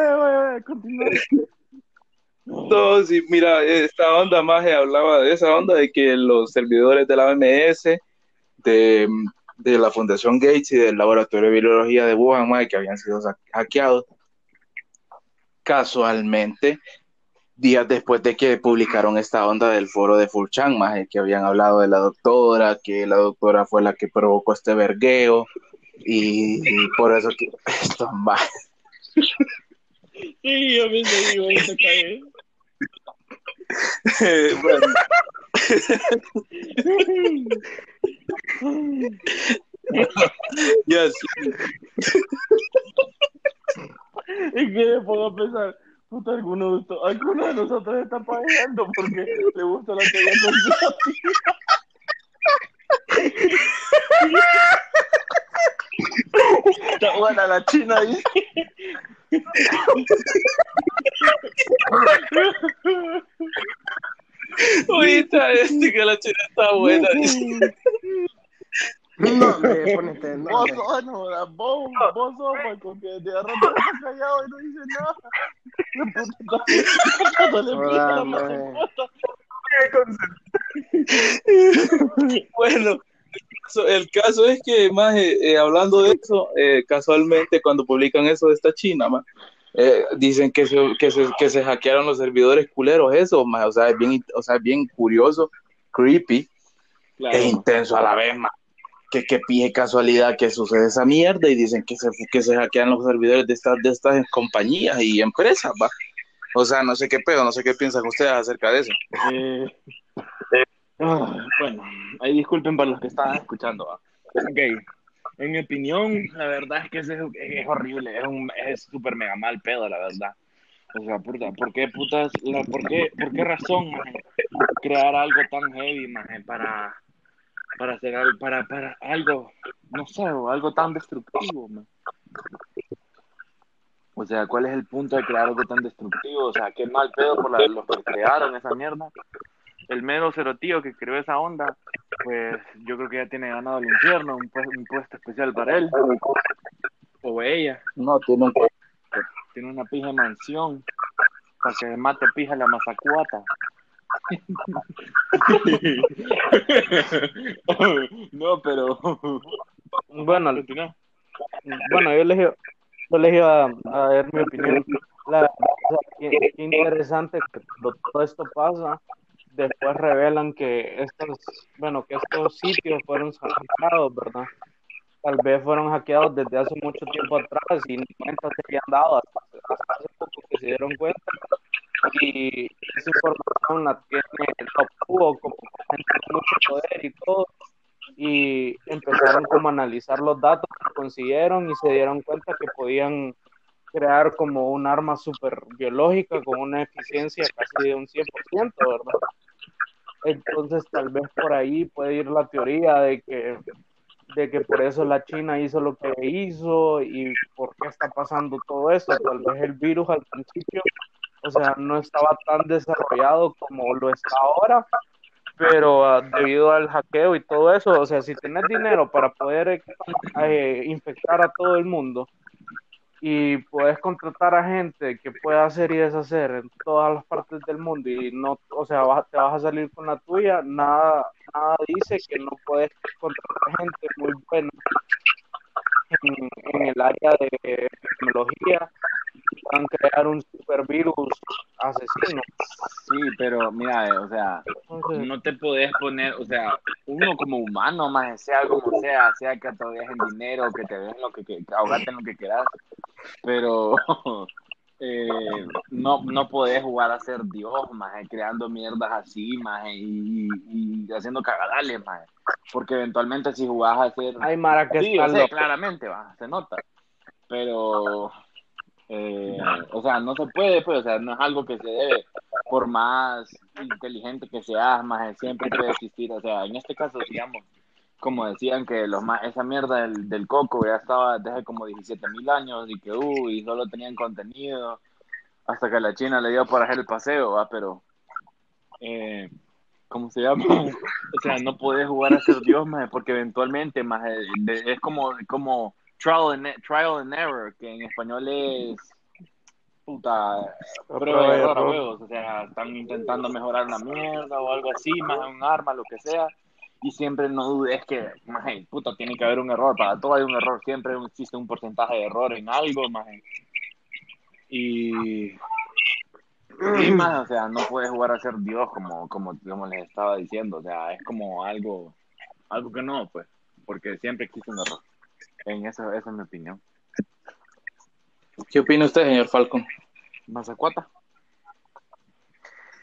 No, 2.44 3.02
sí, 3.04 3.24
mira, 3.28 3.64
esta 3.64 4.16
onda 4.16 4.42
más 4.42 4.66
hablaba 4.66 5.20
de 5.20 5.32
esa 5.32 5.56
onda 5.56 5.74
de 5.74 5.90
que 5.90 6.16
los 6.16 6.52
servidores 6.52 7.06
de 7.08 7.16
la 7.16 7.26
OMS, 7.26 7.98
de, 8.58 9.08
de 9.72 9.78
la 9.78 9.90
Fundación 9.90 10.38
Gates 10.38 10.72
y 10.72 10.76
del 10.76 10.98
Laboratorio 10.98 11.48
de 11.48 11.54
Virología 11.54 12.04
de 12.06 12.14
Wuhan, 12.14 12.48
mae, 12.48 12.68
que 12.68 12.76
habían 12.76 12.98
sido 12.98 13.20
hackeados, 13.52 14.04
casualmente, 15.62 16.78
días 17.56 17.88
después 17.88 18.22
de 18.22 18.36
que 18.36 18.58
publicaron 18.58 19.16
esta 19.16 19.46
onda 19.46 19.70
del 19.70 19.88
foro 19.88 20.18
de 20.18 20.28
Furchan, 20.28 20.78
más 20.78 21.06
que 21.08 21.18
habían 21.18 21.44
hablado 21.44 21.80
de 21.80 21.88
la 21.88 21.98
doctora, 21.98 22.78
que 22.82 23.06
la 23.06 23.16
doctora 23.16 23.64
fue 23.64 23.80
la 23.80 23.94
que 23.94 24.08
provocó 24.08 24.52
este 24.52 24.74
vergueo, 24.74 25.46
y, 25.96 26.56
y 26.68 26.88
por 26.98 27.16
eso 27.16 27.30
que 27.36 27.48
esto 27.82 28.12
más. 28.12 28.46
Sí, 29.14 30.76
yo 30.76 30.90
me 30.90 31.02
digo, 31.02 31.48
caí. 31.80 32.20
bueno, 34.62 34.86
ya 40.86 41.08
sí. 41.08 41.16
Y 44.54 44.72
que 44.72 44.84
me 44.84 45.00
pongo 45.02 45.26
a 45.26 45.36
pensar, 45.36 45.76
puta, 46.08 46.30
alguno 46.32 46.78
de, 46.78 46.86
alguno 47.04 47.46
de 47.46 47.54
nosotros 47.54 48.04
está 48.04 48.18
pagando 48.20 48.88
porque 48.96 49.26
le 49.54 49.62
gusta 49.62 49.94
la 49.94 50.02
teoría 50.10 50.32
conspirativa. 50.42 51.32
Está 56.92 57.16
buena 57.18 57.46
la 57.46 57.64
china 57.66 57.98
ahí. 57.98 58.18
Ahorita 64.88 65.52
este 65.52 65.92
que 65.92 66.04
la 66.04 66.18
china 66.18 66.38
está 66.48 66.72
buena. 66.74 67.08
dice. 67.14 67.76
No, 69.32 69.48
hombre, 69.56 69.94
ponete, 69.94 70.36
no, 70.36 70.50
Vos 70.50 70.70
sos, 70.70 71.04
no, 71.04 71.18
vos, 71.52 71.90
vos 72.14 72.34
sos, 72.36 72.54
Michael, 72.64 73.00
que 73.00 73.08
de 73.20 73.32
rato 73.34 73.48
estás 73.52 74.00
callado 74.02 74.36
y 74.44 74.46
no 74.50 74.56
dice 74.58 74.80
nada. 74.98 75.14
Cuando 77.50 77.62
le 77.62 77.72
pica 77.88 78.16
la 78.16 78.24
mascota. 78.24 78.90
Bueno, 82.56 82.98
so- 83.68 83.86
el 83.86 84.10
caso 84.10 84.46
es 84.46 84.60
que, 84.64 84.90
más 84.92 85.14
hablando 85.58 86.02
de 86.02 86.18
eso, 86.20 86.48
eh, 86.56 86.84
casualmente 86.86 87.60
cuando 87.62 87.84
publican 87.84 88.24
eso 88.26 88.48
de 88.48 88.54
esta 88.54 88.72
China, 88.72 89.08
más, 89.08 89.24
dicen 90.16 90.52
que 90.52 90.66
se, 90.66 90.76
que, 90.98 91.10
se, 91.10 91.28
que 91.38 91.50
se 91.50 91.64
hackearon 91.64 92.06
los 92.06 92.18
servidores 92.18 92.68
culeros, 92.72 93.14
eso, 93.14 93.44
más, 93.44 93.66
o 93.66 93.72
sea, 93.72 93.88
es 93.88 93.98
bien, 93.98 94.24
o 94.34 94.42
sea, 94.42 94.56
es 94.56 94.62
bien 94.62 94.86
curioso, 94.94 95.50
creepy 95.90 96.48
Claro. 97.16 97.38
e 97.38 97.44
intenso 97.44 97.96
a 97.96 98.02
la 98.02 98.16
vez, 98.16 98.36
más. 98.36 98.50
Que, 99.14 99.22
que 99.22 99.38
pije 99.46 99.70
casualidad 99.70 100.36
que 100.36 100.50
sucede 100.50 100.88
esa 100.88 101.04
mierda 101.04 101.48
y 101.48 101.54
dicen 101.54 101.84
que 101.86 101.94
se, 101.94 102.08
que 102.32 102.42
se 102.42 102.56
hackean 102.56 102.90
los 102.90 103.04
servidores 103.04 103.46
de 103.46 103.54
estas, 103.54 103.76
de 103.80 103.90
estas 103.90 104.28
compañías 104.30 105.00
y 105.00 105.20
empresas, 105.20 105.70
va. 105.80 105.88
O 106.56 106.64
sea, 106.64 106.82
no 106.82 106.96
sé 106.96 107.08
qué 107.08 107.20
pedo, 107.20 107.44
no 107.44 107.52
sé 107.52 107.62
qué 107.62 107.74
piensan 107.74 108.04
ustedes 108.04 108.32
acerca 108.32 108.72
de 108.72 108.80
eso. 108.80 108.92
Eh, 109.32 109.66
ah, 110.98 111.46
bueno, 111.60 111.84
ahí 112.20 112.32
disculpen 112.32 112.76
para 112.76 112.90
los 112.90 113.00
que 113.00 113.06
estaban 113.06 113.36
escuchando. 113.36 113.86
¿va? 113.86 113.94
Ok, 114.34 114.82
en 115.38 115.52
mi 115.52 115.60
opinión, 115.60 116.26
la 116.34 116.46
verdad 116.48 116.84
es 116.84 116.90
que 116.90 116.98
es, 116.98 117.08
es 117.08 117.66
horrible, 117.68 118.18
es 118.18 118.24
un 118.26 118.50
es 118.66 118.82
súper 118.82 119.14
mega 119.14 119.36
mal 119.36 119.60
pedo, 119.60 119.88
la 119.88 119.98
verdad. 119.98 120.34
O 120.98 121.04
sea, 121.04 121.18
puta, 121.20 121.52
¿por 121.52 121.72
qué 121.72 121.86
putas, 121.86 122.32
por 122.70 122.88
qué, 122.88 123.10
por 123.16 123.32
qué 123.32 123.44
razón, 123.44 123.92
crear 124.82 125.14
algo 125.14 125.40
tan 125.50 125.72
heavy, 125.72 126.12
para, 126.44 126.96
para 127.78 127.94
hacer 127.94 128.14
algo, 128.16 128.38
para, 128.38 128.64
para 128.64 128.96
algo, 129.00 129.50
no 129.90 130.06
sé, 130.06 130.22
o 130.30 130.48
algo 130.50 130.72
tan 130.72 130.92
destructivo? 130.92 131.68
O 134.14 134.24
sea, 134.24 134.46
¿cuál 134.46 134.66
es 134.66 134.72
el 134.74 134.86
punto 134.86 135.16
de 135.16 135.24
crear 135.24 135.48
algo 135.48 135.64
tan 135.64 135.82
destructivo? 135.82 136.46
O 136.46 136.52
sea, 136.52 136.70
qué 136.70 136.86
mal 136.86 137.10
pedo 137.16 137.36
por 137.36 137.50
la- 137.50 137.66
los 137.66 137.84
que 137.86 138.02
crearon 138.04 138.54
esa 138.54 138.70
mierda. 138.74 139.08
El 139.88 140.02
mero 140.02 140.32
cerotío 140.32 140.80
que 140.80 140.94
creó 140.94 141.18
esa 141.18 141.38
onda, 141.38 141.76
pues 142.22 142.56
yo 142.86 142.96
creo 142.96 143.08
que 143.08 143.16
ya 143.18 143.26
tiene 143.26 143.48
ganado 143.48 143.78
el 143.78 143.84
infierno, 143.86 144.36
un, 144.36 144.48
pu- 144.50 144.78
un 144.78 144.84
puesto 144.86 145.16
especial 145.16 145.52
para 145.52 145.76
él. 145.76 145.90
O 147.22 147.42
ella, 147.42 147.82
No, 147.96 148.18
tiene 148.20 148.52
tiene 149.52 149.70
una 149.70 149.84
pija 149.84 150.12
mansión 150.12 150.82
para 151.62 151.74
que 151.78 151.96
mate 151.96 152.26
pija 152.34 152.56
la 152.56 152.66
mazacuata. 152.66 153.42
no, 158.32 158.60
pero... 158.62 158.98
Bueno, 160.08 160.52
bueno, 161.90 162.16
yo 162.16 162.24
les, 162.24 162.38
iba- 162.38 162.54
yo 163.10 163.18
les 163.18 163.34
iba 163.34 163.64
a 163.66 164.08
dar 164.14 164.32
mi 164.32 164.40
opinión. 164.40 164.84
La, 165.26 165.50
qué, 166.18 166.30
qué 166.56 166.62
interesante 166.62 167.38
que 167.52 167.60
cuando 167.80 167.98
todo 168.12 168.22
esto 168.22 168.44
pasa, 168.54 169.00
después 169.52 169.96
revelan 169.96 170.52
que 170.52 171.02
estos, 171.02 171.38
bueno, 171.78 172.04
que 172.04 172.16
estos 172.16 172.58
sitios 172.58 173.00
fueron 173.06 173.32
hackeados, 173.32 174.14
¿verdad? 174.14 174.44
Tal 175.22 175.38
vez 175.42 175.62
fueron 175.64 175.90
hackeados 175.90 176.34
desde 176.34 176.58
hace 176.58 176.74
mucho 176.82 177.04
tiempo 177.06 177.38
atrás 177.38 177.82
y 177.88 177.96
ni 177.96 178.04
cuenta 178.18 178.48
se 178.48 178.62
habían 178.68 178.82
dado 178.88 179.16
hasta, 179.16 179.40
hasta 179.70 179.94
hace 179.94 180.06
poco 180.18 180.42
que 180.50 180.58
se 180.58 180.66
dieron 180.66 180.94
cuenta. 180.96 181.20
Y 182.20 182.66
esa 182.66 183.10
información 183.10 183.84
la 183.84 184.00
tiene, 184.08 184.24
la 184.58 184.84
obtuvo 184.84 185.38
como 185.38 185.56
gente 185.90 186.04
con 186.26 186.36
mucho 186.36 186.56
poder 186.68 187.04
y 187.04 187.12
todo 187.24 187.46
y 188.16 188.76
empezaron 188.86 189.44
como 189.44 189.68
a 189.68 189.72
analizar 189.72 190.20
los 190.20 190.40
datos 190.40 190.68
que 190.78 190.94
consiguieron 190.94 191.70
y 191.70 191.74
se 191.76 191.88
dieron 191.88 192.22
cuenta 192.22 192.54
que 192.58 192.66
podían 192.76 193.34
crear 193.86 194.34
como 194.36 194.70
un 194.70 194.86
arma 194.86 195.16
super 195.16 195.62
biológica 195.78 196.42
con 196.42 196.60
una 196.60 196.82
eficiencia 196.82 197.44
casi 197.54 197.88
de 197.88 197.94
un 197.94 198.06
100%, 198.06 198.24
¿verdad? 198.78 199.20
Entonces 200.24 200.84
tal 200.90 201.10
vez 201.10 201.24
por 201.34 201.52
ahí 201.52 201.84
puede 201.86 202.14
ir 202.14 202.26
la 202.26 202.46
teoría 202.46 203.00
de 203.00 203.20
que 203.22 203.58
de 204.34 204.50
que 204.50 204.62
por 204.62 204.80
eso 204.80 205.04
la 205.04 205.22
China 205.24 205.60
hizo 205.60 205.80
lo 205.80 205.96
que 205.96 206.12
hizo 206.26 207.02
y 207.02 207.32
por 207.54 207.74
qué 207.76 207.88
está 207.88 208.08
pasando 208.08 208.58
todo 208.66 208.90
esto. 208.90 209.16
Tal 209.18 209.38
vez 209.38 209.62
el 209.62 209.74
virus 209.74 210.08
al 210.08 210.24
principio, 210.30 210.82
o 211.44 211.50
sea, 211.50 211.74
no 211.76 211.98
estaba 211.98 212.36
tan 212.46 212.62
desarrollado 212.66 213.54
como 213.58 213.94
lo 213.94 214.10
está 214.10 214.36
ahora, 214.40 214.86
pero 215.56 216.04
ah, 216.04 216.20
debido 216.22 216.72
al 216.72 216.88
hackeo 216.88 217.36
y 217.36 217.40
todo 217.44 217.72
eso, 217.74 217.90
o 218.00 218.06
sea, 218.06 218.22
si 218.22 218.34
tenés 218.34 218.64
dinero 218.68 219.10
para 219.10 219.30
poder 219.30 219.82
eh, 220.40 220.82
infectar 220.86 221.44
a 221.44 221.52
todo 221.56 221.76
el 221.76 221.84
mundo 221.84 222.26
y 223.20 223.56
puedes 223.58 223.98
contratar 224.00 224.54
a 224.54 224.64
gente 224.64 225.18
que 225.18 225.32
pueda 225.42 225.64
hacer 225.64 225.90
y 225.92 225.96
deshacer 225.96 226.50
en 226.50 226.70
todas 226.84 227.14
las 227.14 227.24
partes 227.24 227.60
del 227.66 227.78
mundo 227.78 228.10
y 228.10 228.30
no, 228.32 228.58
o 228.70 228.84
sea, 228.84 229.02
vas- 229.02 229.28
te 229.30 229.38
vas 229.38 229.54
a 229.54 229.60
salir 229.60 229.90
con 229.94 230.06
la 230.06 230.18
tuya, 230.18 230.60
nada, 230.62 231.24
nada 231.54 231.76
dice 231.88 232.18
que 232.28 232.38
no 232.38 232.50
puedes 232.66 232.90
contratar 233.20 233.78
gente 233.78 234.06
muy 234.18 234.32
buena 234.50 234.68
en, 236.22 236.48
en 236.74 236.86
el 236.88 237.00
área 237.00 237.30
de 237.40 237.88
tecnología 238.00 238.90
puedan 239.62 239.86
crear 239.86 240.26
un 240.26 240.42
supervirus 240.42 241.14
asesino. 241.78 242.42
Sí, 243.06 243.20
pero 243.38 243.70
mira, 243.72 244.06
eh, 244.06 244.18
o 244.18 244.28
sea, 244.28 244.62
Entonces, 244.88 245.26
no 245.26 245.40
te 245.40 245.52
podés 245.54 245.90
poner, 246.00 246.34
o 246.34 246.44
sea, 246.44 246.78
uno 247.06 247.36
como 247.36 247.58
humano, 247.58 248.08
más 248.08 248.40
sea 248.40 248.66
como 248.66 249.00
sea, 249.00 249.32
sea 249.38 249.56
que 249.56 249.72
te 249.72 249.84
dejen 249.86 250.16
dinero, 250.30 250.70
que 250.72 250.84
te 250.84 250.98
den 250.98 251.16
lo 251.20 251.30
que, 251.32 251.44
que 251.44 251.64
ahogate 251.76 252.10
en 252.10 252.16
lo 252.16 252.22
que 252.22 252.36
quieras, 252.36 252.64
pero 253.42 253.96
eh, 255.00 255.66
no, 255.90 256.22
no 256.24 256.48
podés 256.48 256.82
jugar 256.82 257.10
a 257.10 257.20
ser 257.20 257.42
Dios, 257.44 257.90
más 257.92 258.12
creando 258.28 258.68
mierdas 258.68 259.12
así, 259.12 259.56
más 259.58 259.86
y, 259.86 260.48
y 260.68 261.12
haciendo 261.12 261.42
cagadales, 261.42 262.04
más 262.04 262.22
porque 262.72 262.94
eventualmente 262.94 263.54
si 263.54 263.66
jugás 263.66 263.98
a 263.98 264.14
ser 264.14 264.34
hay 264.40 264.56
Mara 264.56 264.88
que 264.88 265.00
Sí, 265.00 265.18
o 265.18 265.28
sea, 265.28 265.48
claramente 265.48 266.08
va, 266.08 266.34
se 266.38 266.48
nota. 266.48 266.76
Pero, 267.48 268.30
eh, 269.08 269.58
o 269.92 270.02
sea, 270.02 270.20
no 270.20 270.34
se 270.34 270.46
puede, 270.46 270.82
pues, 270.82 271.00
o 271.00 271.02
sea, 271.02 271.18
no 271.18 271.34
es 271.34 271.40
algo 271.40 271.64
que 271.64 271.78
se 271.78 271.88
debe, 271.88 272.24
por 272.70 272.86
más 272.86 273.48
inteligente 273.80 274.48
que 274.48 274.62
seas, 274.62 275.04
más 275.04 275.36
siempre 275.38 275.68
puede 275.70 275.90
existir. 275.90 276.32
O 276.32 276.40
sea, 276.40 276.64
en 276.64 276.76
este 276.76 276.94
caso, 276.94 277.18
digamos, 277.28 277.62
como 278.20 278.46
decían 278.46 278.86
que 278.86 279.06
los 279.06 279.22
más, 279.22 279.42
esa 279.44 279.62
mierda 279.62 280.02
del, 280.02 280.28
del 280.28 280.46
coco 280.46 280.86
ya 280.86 280.96
estaba 280.96 281.38
desde 281.38 281.62
como 281.64 281.84
17 281.86 282.26
mil 282.30 282.48
años 282.48 282.88
y 282.88 282.98
que, 282.98 283.12
uh, 283.12 283.50
y 283.50 283.62
solo 283.64 283.86
tenían 283.86 284.14
contenido 284.14 285.00
hasta 285.66 285.90
que 285.90 286.00
la 286.00 286.14
China 286.14 286.40
le 286.40 286.50
dio 286.50 286.64
por 286.66 286.82
hacer 286.82 286.98
el 286.98 287.06
paseo, 287.06 287.52
va, 287.52 287.68
pero, 287.68 288.02
eh, 289.00 289.50
¿cómo 290.08 290.30
se 290.30 290.40
llama? 290.40 290.64
O 291.36 291.40
sea, 291.42 291.58
no 291.58 291.76
puedes 291.76 292.06
jugar 292.06 292.32
a 292.32 292.40
ser 292.40 292.60
Dios, 292.60 292.86
más 292.86 293.10
porque 293.10 293.32
eventualmente, 293.32 294.04
más 294.04 294.22
es 294.66 295.00
como, 295.00 295.32
como 295.48 295.94
trial 296.18 296.52
and, 296.52 296.66
trial 296.82 297.18
and 297.18 297.32
error, 297.34 297.74
que 297.78 297.94
en 297.94 298.02
español 298.02 298.48
es, 298.48 298.96
puta, 300.04 300.74
prueba 301.08 301.46
y 301.46 301.60
error 301.60 301.78
a 301.78 301.82
huevos, 301.82 302.20
o 302.22 302.28
sea, 302.28 302.64
están 302.64 302.94
intentando 302.94 303.48
mejorar 303.48 303.86
una 303.86 303.98
mierda 303.98 304.60
o 304.60 304.72
algo 304.72 304.90
así, 304.94 305.10
más 305.22 305.38
un 305.38 305.62
arma, 305.62 305.94
lo 305.94 306.02
que 306.04 306.18
sea, 306.18 306.46
y 307.02 307.10
siempre 307.10 307.48
no 307.48 307.64
dudes 307.64 308.04
que, 308.06 308.26
más 308.46 308.64
puta, 308.88 309.14
tiene 309.16 309.36
que 309.36 309.44
haber 309.44 309.58
un 309.58 309.70
error, 309.70 309.94
para 309.96 310.18
todo 310.18 310.34
hay 310.34 310.42
un 310.42 310.54
error, 310.54 310.80
siempre 310.84 311.14
existe 311.26 311.56
un 311.56 311.66
porcentaje 311.66 312.14
de 312.14 312.24
error 312.24 312.52
en 312.52 312.68
algo, 312.68 313.08
más 313.10 313.26
y, 314.68 315.52
y 315.52 317.10
más, 317.12 317.44
o 317.44 317.46
sea, 317.46 317.68
no 317.68 317.80
puedes 317.88 318.10
jugar 318.10 318.32
a 318.32 318.40
ser 318.40 318.54
Dios 318.58 318.88
como, 318.90 319.28
como, 319.28 319.58
como 319.68 319.86
les 319.86 320.08
estaba 320.08 320.36
diciendo, 320.36 320.78
o 320.78 320.82
sea, 320.82 321.12
es 321.12 321.22
como 321.24 321.64
algo, 321.64 322.14
algo 322.70 322.90
que 322.90 323.02
no, 323.02 323.28
pues, 323.28 323.46
porque 323.84 324.16
siempre 324.18 324.46
existe 324.46 324.70
un 324.70 324.78
error, 324.80 325.00
en 325.66 325.86
eso, 325.86 326.12
esa 326.12 326.30
es 326.30 326.36
mi 326.36 326.42
opinión. 326.42 326.80
¿Qué 328.70 328.80
opina 328.80 329.06
usted, 329.06 329.22
señor 329.24 329.48
Falcon? 329.48 329.84
Mazacuata. 330.46 331.08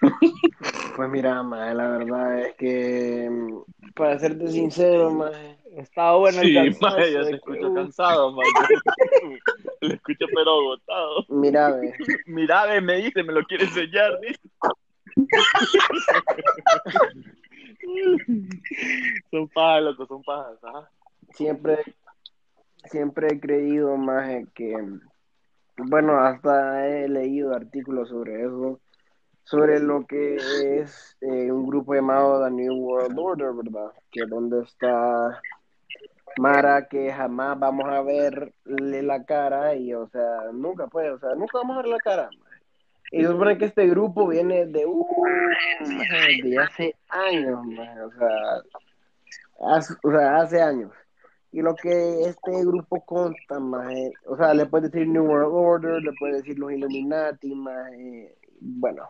Pues 0.96 1.10
mira, 1.10 1.42
maje, 1.42 1.74
la 1.74 1.88
verdad 1.88 2.40
es 2.40 2.56
que, 2.56 3.28
mm, 3.32 3.94
para 3.96 4.20
serte 4.20 4.50
sincero, 4.50 5.10
maje, 5.10 5.58
Estaba 5.78 6.18
bueno 6.18 6.42
el 6.42 6.48
Sí, 6.50 6.54
cansancio 6.54 6.90
mae, 6.90 7.12
ya 7.14 7.20
de 7.20 7.24
se 7.26 7.30
que, 7.32 7.36
escucha 7.38 7.68
uh, 7.68 7.74
cansado, 7.74 8.32
mae. 8.34 8.46
Lo 9.80 9.88
escucho 9.94 10.26
pero 10.36 10.52
agotado. 10.52 11.26
mira, 11.30 11.72
ve, 11.72 11.94
Mira, 12.26 12.66
ve, 12.66 12.82
me 12.82 12.98
dice, 12.98 13.24
me 13.24 13.32
lo 13.32 13.42
quiere 13.44 13.64
enseñar, 13.64 14.20
dice. 14.20 14.40
Son 19.32 19.48
pajas, 19.50 19.84
loco, 19.84 20.06
son 20.08 20.24
pajas, 20.24 20.62
ajá. 20.64 20.90
siempre, 21.34 21.78
siempre 22.86 23.28
he 23.32 23.40
creído, 23.40 23.98
maje, 23.98 24.48
que, 24.54 24.76
bueno, 25.78 26.20
hasta 26.20 26.88
he 26.88 27.08
leído 27.08 27.54
artículos 27.54 28.10
sobre 28.10 28.44
eso, 28.44 28.80
sobre 29.44 29.80
lo 29.80 30.06
que 30.06 30.36
es 30.36 31.18
eh, 31.22 31.52
un 31.52 31.68
grupo 31.68 31.94
llamado 31.94 32.44
The 32.46 32.52
New 32.52 32.76
World 32.76 33.20
Order, 33.20 33.54
¿verdad? 33.54 33.92
Que 34.12 34.26
donde 34.26 34.62
está 34.64 35.42
Mara, 36.38 36.88
que 36.88 37.12
jamás 37.12 37.60
vamos 37.60 37.86
a 37.90 38.02
verle 38.02 39.04
la 39.04 39.24
cara 39.26 39.76
y, 39.76 39.94
o 39.94 40.08
sea, 40.08 40.52
nunca 40.54 40.88
puede, 40.88 41.12
o 41.12 41.20
sea, 41.20 41.36
nunca 41.36 41.58
vamos 41.58 41.78
a 41.78 41.82
ver 41.82 41.90
la 41.90 41.98
cara. 42.00 42.30
Y 43.12 43.24
se 43.24 43.28
supone 43.28 43.58
que 43.58 43.66
este 43.66 43.88
grupo 43.88 44.28
viene 44.28 44.66
de, 44.68 44.86
uh, 44.86 45.06
de 46.44 46.60
hace 46.60 46.96
años, 47.10 47.66
maje, 47.66 48.02
o 48.02 48.12
sea, 48.14 48.62
hace, 49.76 49.94
o 50.02 50.12
sea, 50.12 50.38
hace 50.38 50.62
años. 50.62 50.92
Y 51.54 51.62
lo 51.62 51.76
que 51.76 52.22
este 52.22 52.52
grupo 52.64 53.02
consta, 53.06 53.60
maje, 53.60 54.14
o 54.26 54.38
sea, 54.38 54.54
le 54.54 54.66
puedes 54.68 54.92
decir 54.92 55.08
New 55.08 55.26
World 55.26 55.54
Order, 55.54 56.02
le 56.02 56.14
puedes 56.14 56.38
decir 56.38 56.58
los 56.58 56.72
Illuminati, 56.72 57.54
maje, 57.54 58.36
bueno, 58.62 59.04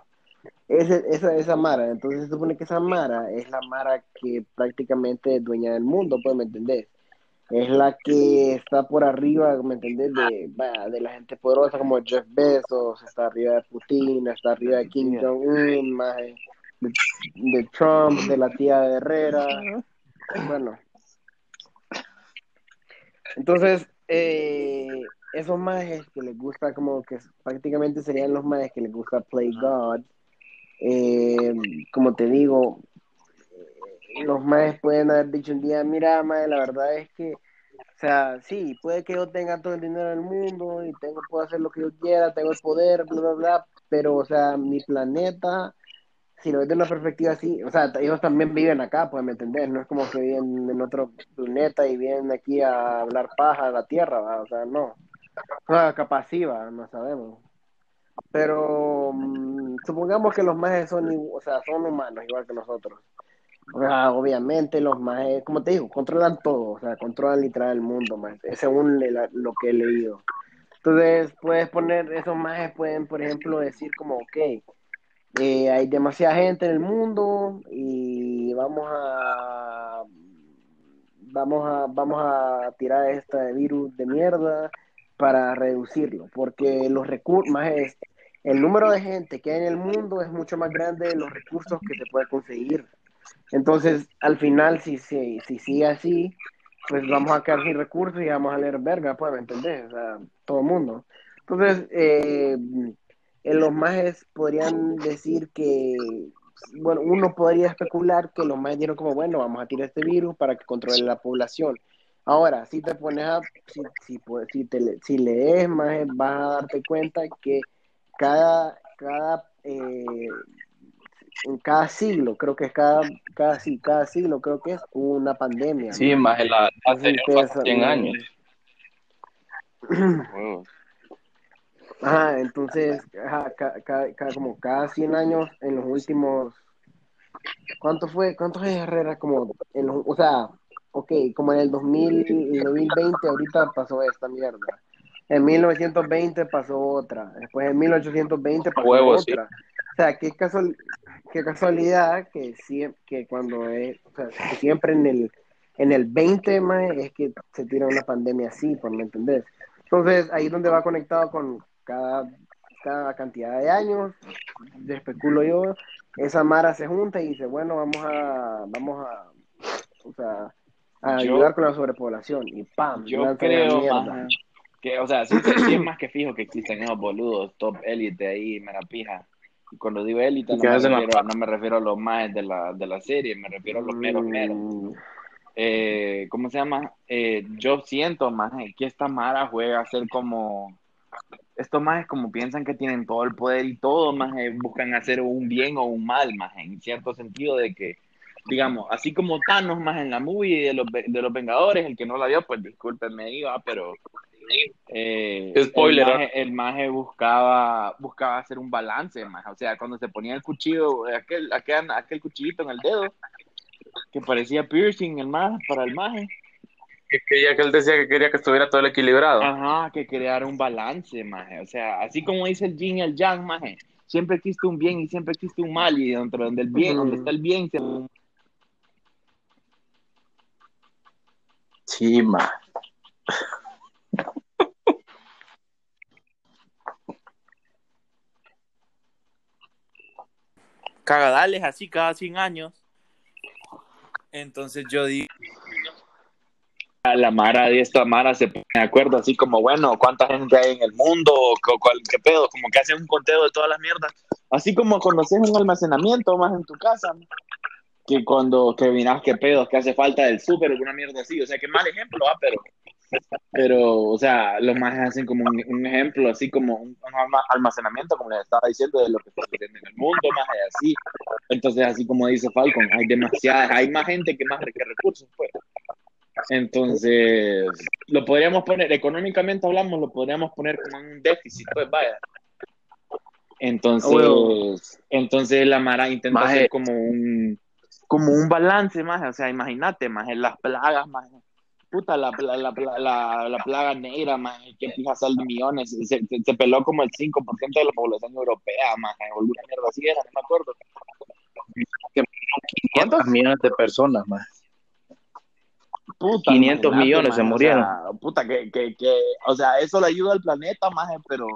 ese, 0.68 1.04
esa, 1.10 1.36
esa 1.36 1.56
Mara, 1.56 1.92
entonces 1.92 2.24
se 2.24 2.30
supone 2.30 2.58
que 2.58 2.64
esa 2.64 2.80
Mara 2.80 3.30
es 3.32 3.50
la 3.50 3.60
Mara 3.62 4.04
que 4.16 4.44
prácticamente 4.56 5.36
es 5.36 5.44
dueña 5.44 5.74
del 5.74 5.84
mundo, 5.84 6.18
pues, 6.24 6.36
¿me 6.36 6.46
entendés? 6.46 6.88
Es 7.50 7.70
la 7.70 7.98
que 8.02 8.54
está 8.54 8.88
por 8.88 9.04
arriba, 9.04 9.62
¿me 9.62 9.74
entendés? 9.74 10.14
De, 10.14 10.50
de 10.90 11.02
la 11.02 11.10
gente 11.12 11.36
poderosa 11.36 11.78
como 11.78 12.02
Jeff 12.02 12.26
Bezos, 12.30 13.04
está 13.04 13.26
arriba 13.28 13.56
de 13.56 13.64
Putin, 13.64 14.28
está 14.30 14.54
arriba 14.54 14.78
de 14.78 14.88
Kim 14.88 15.20
Jong-un, 15.20 15.92
maje, 15.92 16.36
de, 16.80 16.92
de 17.36 17.70
Trump, 17.78 18.22
de 18.22 18.38
la 18.38 18.50
tía 18.52 18.80
de 18.82 18.96
Herrera, 18.96 19.46
bueno. 20.48 20.78
Entonces, 23.36 23.88
eh, 24.08 25.08
esos 25.34 25.58
majes 25.58 26.06
que 26.14 26.22
les 26.22 26.38
gusta 26.38 26.74
como 26.74 27.04
que 27.04 27.20
prácticamente 27.44 28.04
serían 28.04 28.34
los 28.34 28.44
majes 28.44 28.72
que 28.74 28.82
les 28.82 28.92
gusta 28.92 29.22
Play 29.22 29.52
God, 29.60 30.02
eh, 30.82 31.54
como 31.92 32.16
te 32.16 32.26
digo, 32.26 32.80
eh, 33.52 34.24
los 34.26 34.44
majes 34.44 34.80
pueden 34.82 35.12
haber 35.12 35.30
dicho 35.30 35.54
un 35.54 35.62
día, 35.62 35.84
mira, 35.84 36.22
maje, 36.24 36.48
la 36.48 36.58
verdad 36.58 36.98
es 36.98 37.10
que, 37.14 37.34
o 37.34 38.00
sea, 38.00 38.42
sí, 38.42 38.78
puede 38.82 39.04
que 39.04 39.14
yo 39.14 39.30
tenga 39.30 39.62
todo 39.62 39.76
el 39.76 39.82
dinero 39.82 40.10
del 40.10 40.22
mundo 40.22 40.84
y 40.86 40.92
tengo, 40.94 41.22
puedo 41.30 41.46
hacer 41.46 41.60
lo 41.60 41.70
que 41.70 41.82
yo 41.82 41.92
quiera, 42.00 42.34
tengo 42.34 42.52
el 42.52 42.60
poder, 42.60 43.06
bla, 43.06 43.22
bla, 43.22 43.34
bla, 43.34 43.66
pero, 43.90 44.16
o 44.16 44.26
sea, 44.26 44.58
mi 44.58 44.80
planeta, 44.82 45.74
si 46.42 46.52
lo 46.52 46.60
ves 46.60 46.68
de 46.68 46.76
una 46.76 46.86
perspectiva 46.86 47.34
así, 47.34 47.64
o 47.64 47.70
sea, 47.70 47.92
ellos 48.00 48.20
también 48.20 48.54
viven 48.54 48.82
acá, 48.82 49.10
pues, 49.10 49.24
¿me 49.24 49.34
entendés? 49.34 49.70
No 49.70 49.82
es 49.82 49.88
como 49.88 50.10
que 50.10 50.20
viven 50.20 50.70
en 50.70 50.82
otro 50.82 51.12
planeta 51.36 51.88
y 51.88 51.98
vienen 51.98 52.32
aquí 52.32 52.62
a 52.62 53.02
hablar 53.02 53.30
paja 53.38 53.68
a 53.68 53.72
la 53.72 53.86
Tierra, 53.86 54.22
¿va? 54.22 54.42
o 54.42 54.48
sea, 54.48 54.66
no. 54.66 54.96
O 55.68 55.74
sea, 55.74 55.94
capaz 55.94 56.28
sí, 56.28 56.44
va, 56.44 56.70
no 56.72 56.88
sabemos. 56.88 57.40
Pero 58.32 59.12
mm, 59.14 59.78
supongamos 59.86 60.34
que 60.34 60.44
los 60.44 60.56
majes 60.56 60.90
son, 60.90 61.10
o 61.32 61.40
sea, 61.42 61.62
son 61.66 61.86
humanos 61.86 62.24
igual 62.28 62.46
que 62.46 62.54
nosotros. 62.54 63.00
O 63.74 63.80
sea, 63.80 64.12
obviamente 64.12 64.82
los 64.82 65.00
majes, 65.00 65.44
como 65.44 65.64
te 65.64 65.72
digo, 65.72 65.90
controlan 65.90 66.40
todo, 66.44 66.72
o 66.72 66.80
sea, 66.80 66.98
controlan 66.98 67.42
literal 67.42 67.72
el 67.72 67.82
mundo, 67.82 68.18
más, 68.18 68.38
según 68.54 69.00
lo 69.34 69.54
que 69.62 69.70
he 69.70 69.74
leído. 69.74 70.22
Entonces, 70.78 71.34
puedes 71.40 71.70
poner, 71.70 72.12
esos 72.12 72.36
majes 72.36 72.74
pueden, 72.74 73.08
por 73.08 73.22
ejemplo, 73.22 73.60
decir 73.60 73.92
como, 73.96 74.16
ok, 74.16 74.64
eh, 75.40 75.70
hay 75.70 75.88
demasiada 75.88 76.36
gente 76.36 76.66
en 76.66 76.72
el 76.74 76.80
mundo 76.80 77.62
y 77.70 78.54
vamos 78.54 78.86
a 78.90 80.04
vamos 81.34 81.66
a 81.66 81.86
vamos 81.88 82.22
a 82.22 82.74
tirar 82.78 83.10
este 83.12 83.54
virus 83.54 83.96
de 83.96 84.06
mierda 84.06 84.70
para 85.16 85.56
reducirlo, 85.56 86.28
porque 86.34 86.90
los 86.90 87.08
recursos 87.08 87.52
más 87.52 87.72
es 87.72 87.98
el 88.44 88.60
número 88.60 88.92
de 88.92 89.02
gente 89.02 89.40
que 89.40 89.52
hay 89.52 89.60
en 89.60 89.68
el 89.68 89.78
mundo 89.78 90.22
es 90.22 90.32
mucho 90.32 90.58
más 90.58 90.72
grande 90.72 91.10
de 91.10 91.16
los 91.16 91.30
recursos 91.32 91.80
que 91.88 91.96
se 91.96 92.10
puede 92.12 92.28
conseguir. 92.28 92.86
Entonces, 93.52 94.08
al 94.20 94.38
final, 94.40 94.82
si, 94.82 94.98
si, 94.98 95.40
si 95.42 95.60
sigue 95.60 95.86
así, 95.86 96.36
pues 96.90 97.08
vamos 97.08 97.32
a 97.32 97.44
quedar 97.44 97.62
sin 97.64 97.78
recursos 97.78 98.22
y 98.22 98.30
vamos 98.30 98.54
a 98.54 98.58
leer 98.58 98.80
verga, 98.80 99.16
pues, 99.16 99.32
¿me 99.34 99.40
entendés? 99.40 99.94
O 99.94 100.22
todo 100.46 100.60
el 100.62 100.66
mundo. 100.66 101.06
Entonces, 101.42 101.88
eh, 101.92 102.58
eh, 103.44 103.54
los 103.54 103.72
majes 103.72 104.26
podrían 104.34 104.96
decir 104.98 105.50
que, 105.50 106.28
bueno, 106.76 107.02
uno 107.02 107.34
podría 107.36 107.68
especular 107.68 108.32
que 108.34 108.46
los 108.46 108.58
majes 108.58 108.78
dijeron 108.80 108.96
como, 108.96 109.14
bueno, 109.16 109.40
vamos 109.40 109.62
a 109.62 109.66
tirar 109.66 109.88
este 109.88 110.04
virus 110.04 110.36
para 110.36 110.56
que 110.56 110.66
controle 110.66 111.04
la 111.04 111.18
población. 111.18 111.80
Ahora, 112.26 112.66
si 112.66 112.82
te 112.82 112.94
pones 112.94 113.26
a, 113.26 113.42
si, 113.68 113.82
si, 114.06 114.20
pues, 114.20 114.48
si, 114.52 114.66
te, 114.66 114.80
le- 114.80 115.00
si 115.04 115.18
lees 115.18 115.68
más, 115.68 116.06
vas 116.16 116.32
a 116.40 116.48
darte 116.62 116.84
cuenta 116.84 117.22
que 117.42 117.62
cada, 118.18 118.78
cada, 118.98 119.44
eh, 119.64 120.28
en 121.46 121.58
cada 121.58 121.88
siglo, 121.88 122.36
creo 122.36 122.56
que 122.56 122.66
es 122.66 122.72
cada, 122.74 123.02
cada, 123.34 123.60
sí, 123.60 123.80
cada 123.80 124.06
siglo, 124.06 124.40
creo 124.40 124.62
que 124.62 124.74
es 124.74 124.82
una 124.92 125.34
pandemia. 125.34 125.94
Sí, 125.94 126.12
¿no? 126.12 126.22
más 126.22 126.46
la, 126.46 126.70
hace 126.86 127.16
ustedes 127.16 127.52
100 127.64 127.80
saben- 127.80 127.84
años. 127.84 128.18
Huevos. 129.90 130.68
Ajá, 132.02 132.40
entonces, 132.40 133.04
ajá, 133.26 133.54
ca- 133.58 133.82
ca- 133.82 134.14
ca- 134.14 134.34
como 134.34 134.60
cada 134.60 134.88
100 134.90 135.16
años 135.16 135.50
en 135.62 135.76
los 135.76 135.86
últimos, 135.86 136.54
¿cuánto 137.80 138.08
fue? 138.08 138.36
¿Cuántos 138.36 138.64
años 138.64 138.88
Herrera? 138.88 139.18
Como, 139.18 139.54
en 139.74 139.88
los- 139.88 140.04
o 140.06 140.16
sea, 140.16 140.50
ok, 140.92 141.12
como 141.36 141.54
en 141.54 141.60
el 141.60 141.72
2000, 141.72 142.26
el 142.56 142.64
2020 142.64 143.28
ahorita 143.28 143.72
pasó 143.74 144.02
esta 144.04 144.28
mierda. 144.28 144.60
En 145.30 145.46
1920 145.46 146.46
pasó 146.46 146.78
otra, 146.80 147.32
después 147.40 147.70
en 147.70 147.78
1820 147.80 148.72
pasó 148.72 148.88
Huevos, 148.90 149.24
sí. 149.24 149.32
otra. 149.32 149.44
O 149.46 149.96
sea, 149.96 150.18
qué, 150.18 150.32
casual, 150.32 150.76
qué 151.32 151.44
casualidad 151.44 152.28
que, 152.34 152.54
sie- 152.56 152.94
que 153.06 153.28
cuando 153.28 153.70
es, 153.70 153.98
o 154.06 154.12
sea, 154.16 154.28
que 154.28 154.56
siempre 154.58 154.92
en 154.94 155.06
el, 155.06 155.32
en 155.78 155.92
el 155.94 156.06
20 156.06 156.60
más 156.60 156.92
es 156.98 157.14
que 157.14 157.32
se 157.54 157.66
tira 157.66 157.88
una 157.88 158.02
pandemia 158.02 158.50
así, 158.50 158.76
por 158.76 158.92
me 158.92 159.04
entendés. 159.04 159.46
Entonces, 159.84 160.30
ahí 160.34 160.48
es 160.48 160.52
donde 160.52 160.70
va 160.70 160.84
conectado 160.84 161.32
con 161.32 161.60
cada, 161.92 162.30
cada 162.84 163.14
cantidad 163.16 163.60
de 163.60 163.70
años, 163.70 164.14
de 164.76 164.96
especulo 164.96 165.44
yo, 165.44 165.76
esa 166.18 166.44
Mara 166.44 166.74
se 166.74 166.88
junta 166.88 167.22
y 167.22 167.30
dice, 167.30 167.46
bueno, 167.46 167.76
vamos 167.78 167.98
a, 167.98 168.64
vamos 168.68 169.06
a, 169.08 169.26
o 170.06 170.14
sea, 170.14 170.54
a 171.02 171.24
Yo- 171.24 171.36
ayudar 171.36 171.54
con 171.56 171.66
la 171.66 171.74
sobrepoblación 171.74 172.48
y 172.48 172.64
¡pam! 172.64 173.06
Yo 173.06 173.38
creo 173.38 173.82
más 174.04 174.28
que, 174.82 174.98
o 175.00 175.06
sea, 175.06 175.26
sí, 175.26 175.36
sí 175.66 175.74
es 175.76 175.80
más 175.80 175.98
que 175.98 176.10
fijo 176.10 176.34
que 176.34 176.42
existen 176.44 176.82
esos 176.82 176.98
boludos, 176.98 177.54
top 177.58 177.78
élite 177.84 178.28
ahí, 178.28 178.60
mera 178.60 178.80
pija. 178.82 179.28
Y 179.72 179.78
cuando 179.78 180.04
digo 180.04 180.20
élite, 180.20 180.54
¿Y 180.54 180.56
no 180.56 180.62
qué 180.62 180.70
me, 180.70 180.76
hacen 180.76 180.92
la 180.92 181.00
refiero, 181.02 181.24
no 181.24 181.36
me 181.40 181.46
refiero 181.46 181.78
a 181.78 181.80
los 181.80 181.98
más 181.98 182.34
de 182.34 182.42
la, 182.42 182.74
de 182.74 182.88
la 182.88 183.00
serie, 183.00 183.36
me 183.36 183.48
refiero 183.48 183.80
a 183.80 183.84
los 183.84 183.96
meros 183.96 184.24
meros. 184.26 184.58
Mm, 184.58 184.92
Eh, 185.56 186.28
¿Cómo 186.30 186.50
se 186.50 186.58
llama? 186.58 186.94
Eh, 187.08 187.46
yo 187.58 187.82
siento 187.82 188.32
más 188.32 188.54
que 188.78 188.86
esta 188.86 189.08
Mara 189.08 189.48
juega 189.48 189.82
a 189.82 189.86
ser 189.86 190.08
como. 190.10 190.78
Estos 191.62 191.82
más 191.82 192.06
como 192.08 192.32
piensan 192.32 192.66
que 192.66 192.74
tienen 192.74 193.06
todo 193.06 193.24
el 193.24 193.36
poder 193.36 193.66
y 193.66 193.76
todo, 193.76 194.14
más 194.14 194.34
buscan 194.62 194.94
hacer 194.94 195.22
un 195.22 195.48
bien 195.48 195.78
o 195.78 195.84
un 195.84 196.06
mal, 196.06 196.34
más 196.36 196.56
en 196.58 196.82
cierto 196.82 197.14
sentido 197.14 197.56
de 197.56 197.74
que, 197.74 197.98
digamos, 198.46 198.88
así 198.90 199.14
como 199.14 199.40
Thanos 199.48 199.80
más 199.80 200.02
en 200.02 200.10
la 200.10 200.20
movie 200.20 200.68
de 200.68 200.74
los, 200.74 200.88
de 200.92 201.22
los 201.22 201.32
Vengadores, 201.32 201.86
el 201.86 201.96
que 201.96 202.06
no 202.06 202.18
la 202.18 202.28
vio, 202.28 202.42
pues 202.42 202.62
discúlpenme, 202.62 203.32
iba, 203.32 203.58
pero 203.60 203.94
eh, 204.88 205.54
Spoiler, 205.66 206.08
el 206.08 206.14
maje, 206.14 206.42
el 206.42 206.52
maje 206.52 206.90
buscaba, 206.90 207.96
buscaba 208.00 208.40
hacer 208.40 208.60
un 208.60 208.70
balance, 208.70 209.24
maje. 209.26 209.50
o 209.50 209.56
sea, 209.56 209.78
cuando 209.78 209.98
se 209.98 210.10
ponía 210.10 210.36
el 210.36 210.42
cuchillo, 210.42 211.06
aquel, 211.08 211.52
aquel, 211.54 211.90
aquel 211.92 212.20
cuchillito 212.20 212.64
en 212.64 212.72
el 212.72 212.78
dedo, 212.78 213.14
que 214.12 214.22
parecía 214.22 214.68
piercing 214.68 215.20
el 215.20 215.28
maje, 215.28 215.58
para 215.68 215.84
el 215.84 215.94
maje. 215.94 216.28
Es 217.12 217.22
que 217.28 217.42
ya 217.42 217.56
que 217.58 217.62
él 217.62 217.74
decía 217.74 217.98
que 217.98 218.08
quería 218.08 218.32
que 218.32 218.38
estuviera 218.38 218.70
todo 218.70 218.86
equilibrado. 218.86 219.44
Ajá, 219.44 219.92
que 219.92 220.08
crear 220.08 220.46
un 220.46 220.58
balance, 220.58 221.22
maje. 221.26 221.60
O 221.60 221.68
sea, 221.68 222.02
así 222.02 222.24
como 222.24 222.46
dice 222.46 222.66
el 222.66 222.78
yin 222.78 223.00
y 223.00 223.02
el 223.02 223.16
yang, 223.16 223.46
maje. 223.46 223.78
Siempre 224.08 224.38
existe 224.38 224.66
un 224.66 224.78
bien 224.78 225.02
y 225.02 225.08
siempre 225.10 225.34
existe 225.34 225.62
un 225.62 225.74
mal. 225.74 226.00
Y 226.00 226.12
dentro 226.12 226.46
donde 226.46 226.62
el 226.62 226.70
bien, 226.70 226.96
donde 226.96 227.18
está 227.18 227.30
el 227.32 227.40
bien, 227.40 227.70
se... 227.70 227.80
Sí, 231.86 232.24
cagadales 241.04 241.62
así 241.64 241.90
cada 241.90 242.14
100 242.14 242.38
años. 242.38 242.74
Entonces 244.32 244.86
yo 244.90 245.06
digo, 245.06 245.28
la 247.16 247.32
Mara 247.32 247.68
de 247.70 247.80
esta 247.82 248.06
Mara 248.06 248.34
se 248.34 248.48
pone 248.48 248.66
de 248.74 248.82
acuerdo, 248.82 249.18
así 249.18 249.36
como, 249.36 249.62
bueno, 249.62 249.98
cuánta 249.98 250.28
gente 250.28 250.58
hay 250.58 250.74
en 250.78 250.84
el 250.84 250.94
mundo, 250.94 251.32
¿Cu- 251.64 251.80
cuál, 251.80 252.00
qué 252.10 252.18
pedo, 252.20 252.48
como 252.50 252.68
que 252.72 252.80
hacen 252.80 252.98
un 253.02 253.08
conteo 253.08 253.44
de 253.44 253.50
todas 253.52 253.70
las 253.70 253.80
mierdas. 253.80 254.12
Así 254.50 254.74
como 254.76 255.00
conoces 255.00 255.40
un 255.42 255.56
almacenamiento 255.56 256.38
más 256.38 256.54
en 256.54 256.64
tu 256.66 256.74
casa, 256.76 257.14
que 258.08 258.24
cuando 258.26 258.76
que 258.78 258.90
miras 258.92 259.22
qué 259.24 259.36
pedo, 259.38 259.68
que 259.70 259.78
hace 259.78 259.94
falta 259.94 260.24
del 260.26 260.40
súper, 260.40 260.72
una 260.72 260.94
mierda 260.94 261.22
así. 261.22 261.40
O 261.42 261.48
sea, 261.48 261.58
que 261.58 261.68
mal 261.68 261.86
ejemplo, 261.88 262.20
¿va? 262.26 262.34
Pero, 262.42 262.58
pero, 263.52 264.00
o 264.04 264.18
sea, 264.18 264.60
los 264.60 264.76
más 264.78 264.98
hacen 264.98 265.26
como 265.26 265.44
un, 265.46 265.62
un 265.68 265.86
ejemplo, 265.86 266.30
así 266.30 266.50
como 266.50 266.76
un, 266.76 266.90
un 266.90 267.16
alma- 267.16 267.44
almacenamiento, 267.50 268.16
como 268.18 268.30
les 268.30 268.42
estaba 268.42 268.68
diciendo, 268.68 269.04
de 269.04 269.10
lo 269.10 269.20
que 269.20 269.30
está 269.30 269.44
sucediendo 269.46 269.80
en 269.80 269.88
el 269.88 269.96
mundo, 269.96 270.30
más 270.36 270.48
así. 270.68 270.94
Entonces, 271.50 271.86
así 271.86 272.06
como 272.08 272.28
dice 272.28 272.50
Falcon, 272.54 272.88
hay 272.94 273.06
demasiadas, 273.08 273.70
hay 273.72 273.90
más 273.92 274.06
gente 274.06 274.36
que 274.38 274.46
más 274.46 274.60
que 274.60 274.84
recursos, 274.86 275.28
pues. 275.38 275.50
Entonces, 276.50 277.66
lo 278.08 278.26
podríamos 278.26 278.64
poner, 278.64 278.92
económicamente 278.92 279.68
hablamos, 279.68 280.00
lo 280.00 280.12
podríamos 280.12 280.52
poner 280.54 280.78
como 280.78 281.04
un 281.04 281.22
déficit, 281.22 281.68
pues 281.74 281.90
vaya. 281.90 282.18
Entonces, 283.60 284.12
Huevo. 284.12 284.76
entonces 285.10 285.68
la 285.68 285.80
Mara 285.80 286.10
intenta 286.10 286.40
Maje. 286.40 286.56
hacer 286.56 286.70
como 286.70 286.92
un, 286.92 287.60
como 288.08 288.32
un 288.32 288.50
balance 288.50 289.04
más, 289.04 289.22
o 289.22 289.34
sea, 289.34 289.50
imagínate, 289.50 290.10
más 290.10 290.28
las 290.36 290.58
plagas, 290.58 291.08
más 291.08 291.30
puta, 291.92 292.16
la, 292.18 292.32
la, 292.40 292.58
la, 292.58 292.72
la, 292.72 293.00
la, 293.00 293.50
la 293.50 293.58
plaga 293.60 293.94
negra, 293.94 294.38
más 294.38 294.60
que 294.80 294.92
fija 294.94 295.14
sal 295.14 295.36
de 295.36 295.44
millones, 295.44 295.92
se, 295.92 296.06
se, 296.06 296.22
se 296.44 296.54
peló 296.54 296.84
como 296.84 297.04
el 297.04 297.10
5% 297.10 297.80
de 297.80 297.86
la 297.86 297.92
población 297.92 298.34
europea, 298.34 298.96
más 298.98 299.14
alguna 299.20 299.62
mierda 299.68 299.90
así 299.90 300.08
era, 300.08 300.22
no 300.24 300.32
me 300.34 300.42
acuerdo. 300.42 300.74
500 302.96 303.26
millones 303.28 303.60
de 303.62 303.72
personas, 303.72 304.28
ma. 304.28 304.40
Puta, 306.22 306.52
500 306.52 306.86
imagínate, 306.86 306.96
millones 306.96 307.36
se 307.36 307.44
murieron. 307.44 307.84
O 307.84 307.86
sea, 307.86 308.20
puta, 308.20 308.48
que, 308.48 308.72
que, 308.72 308.96
que, 308.96 309.14
o 309.48 309.56
sea, 309.56 309.80
eso 309.80 310.00
le 310.00 310.08
ayuda 310.08 310.34
al 310.34 310.42
planeta, 310.42 310.90
más, 310.92 311.10
pero 311.28 311.48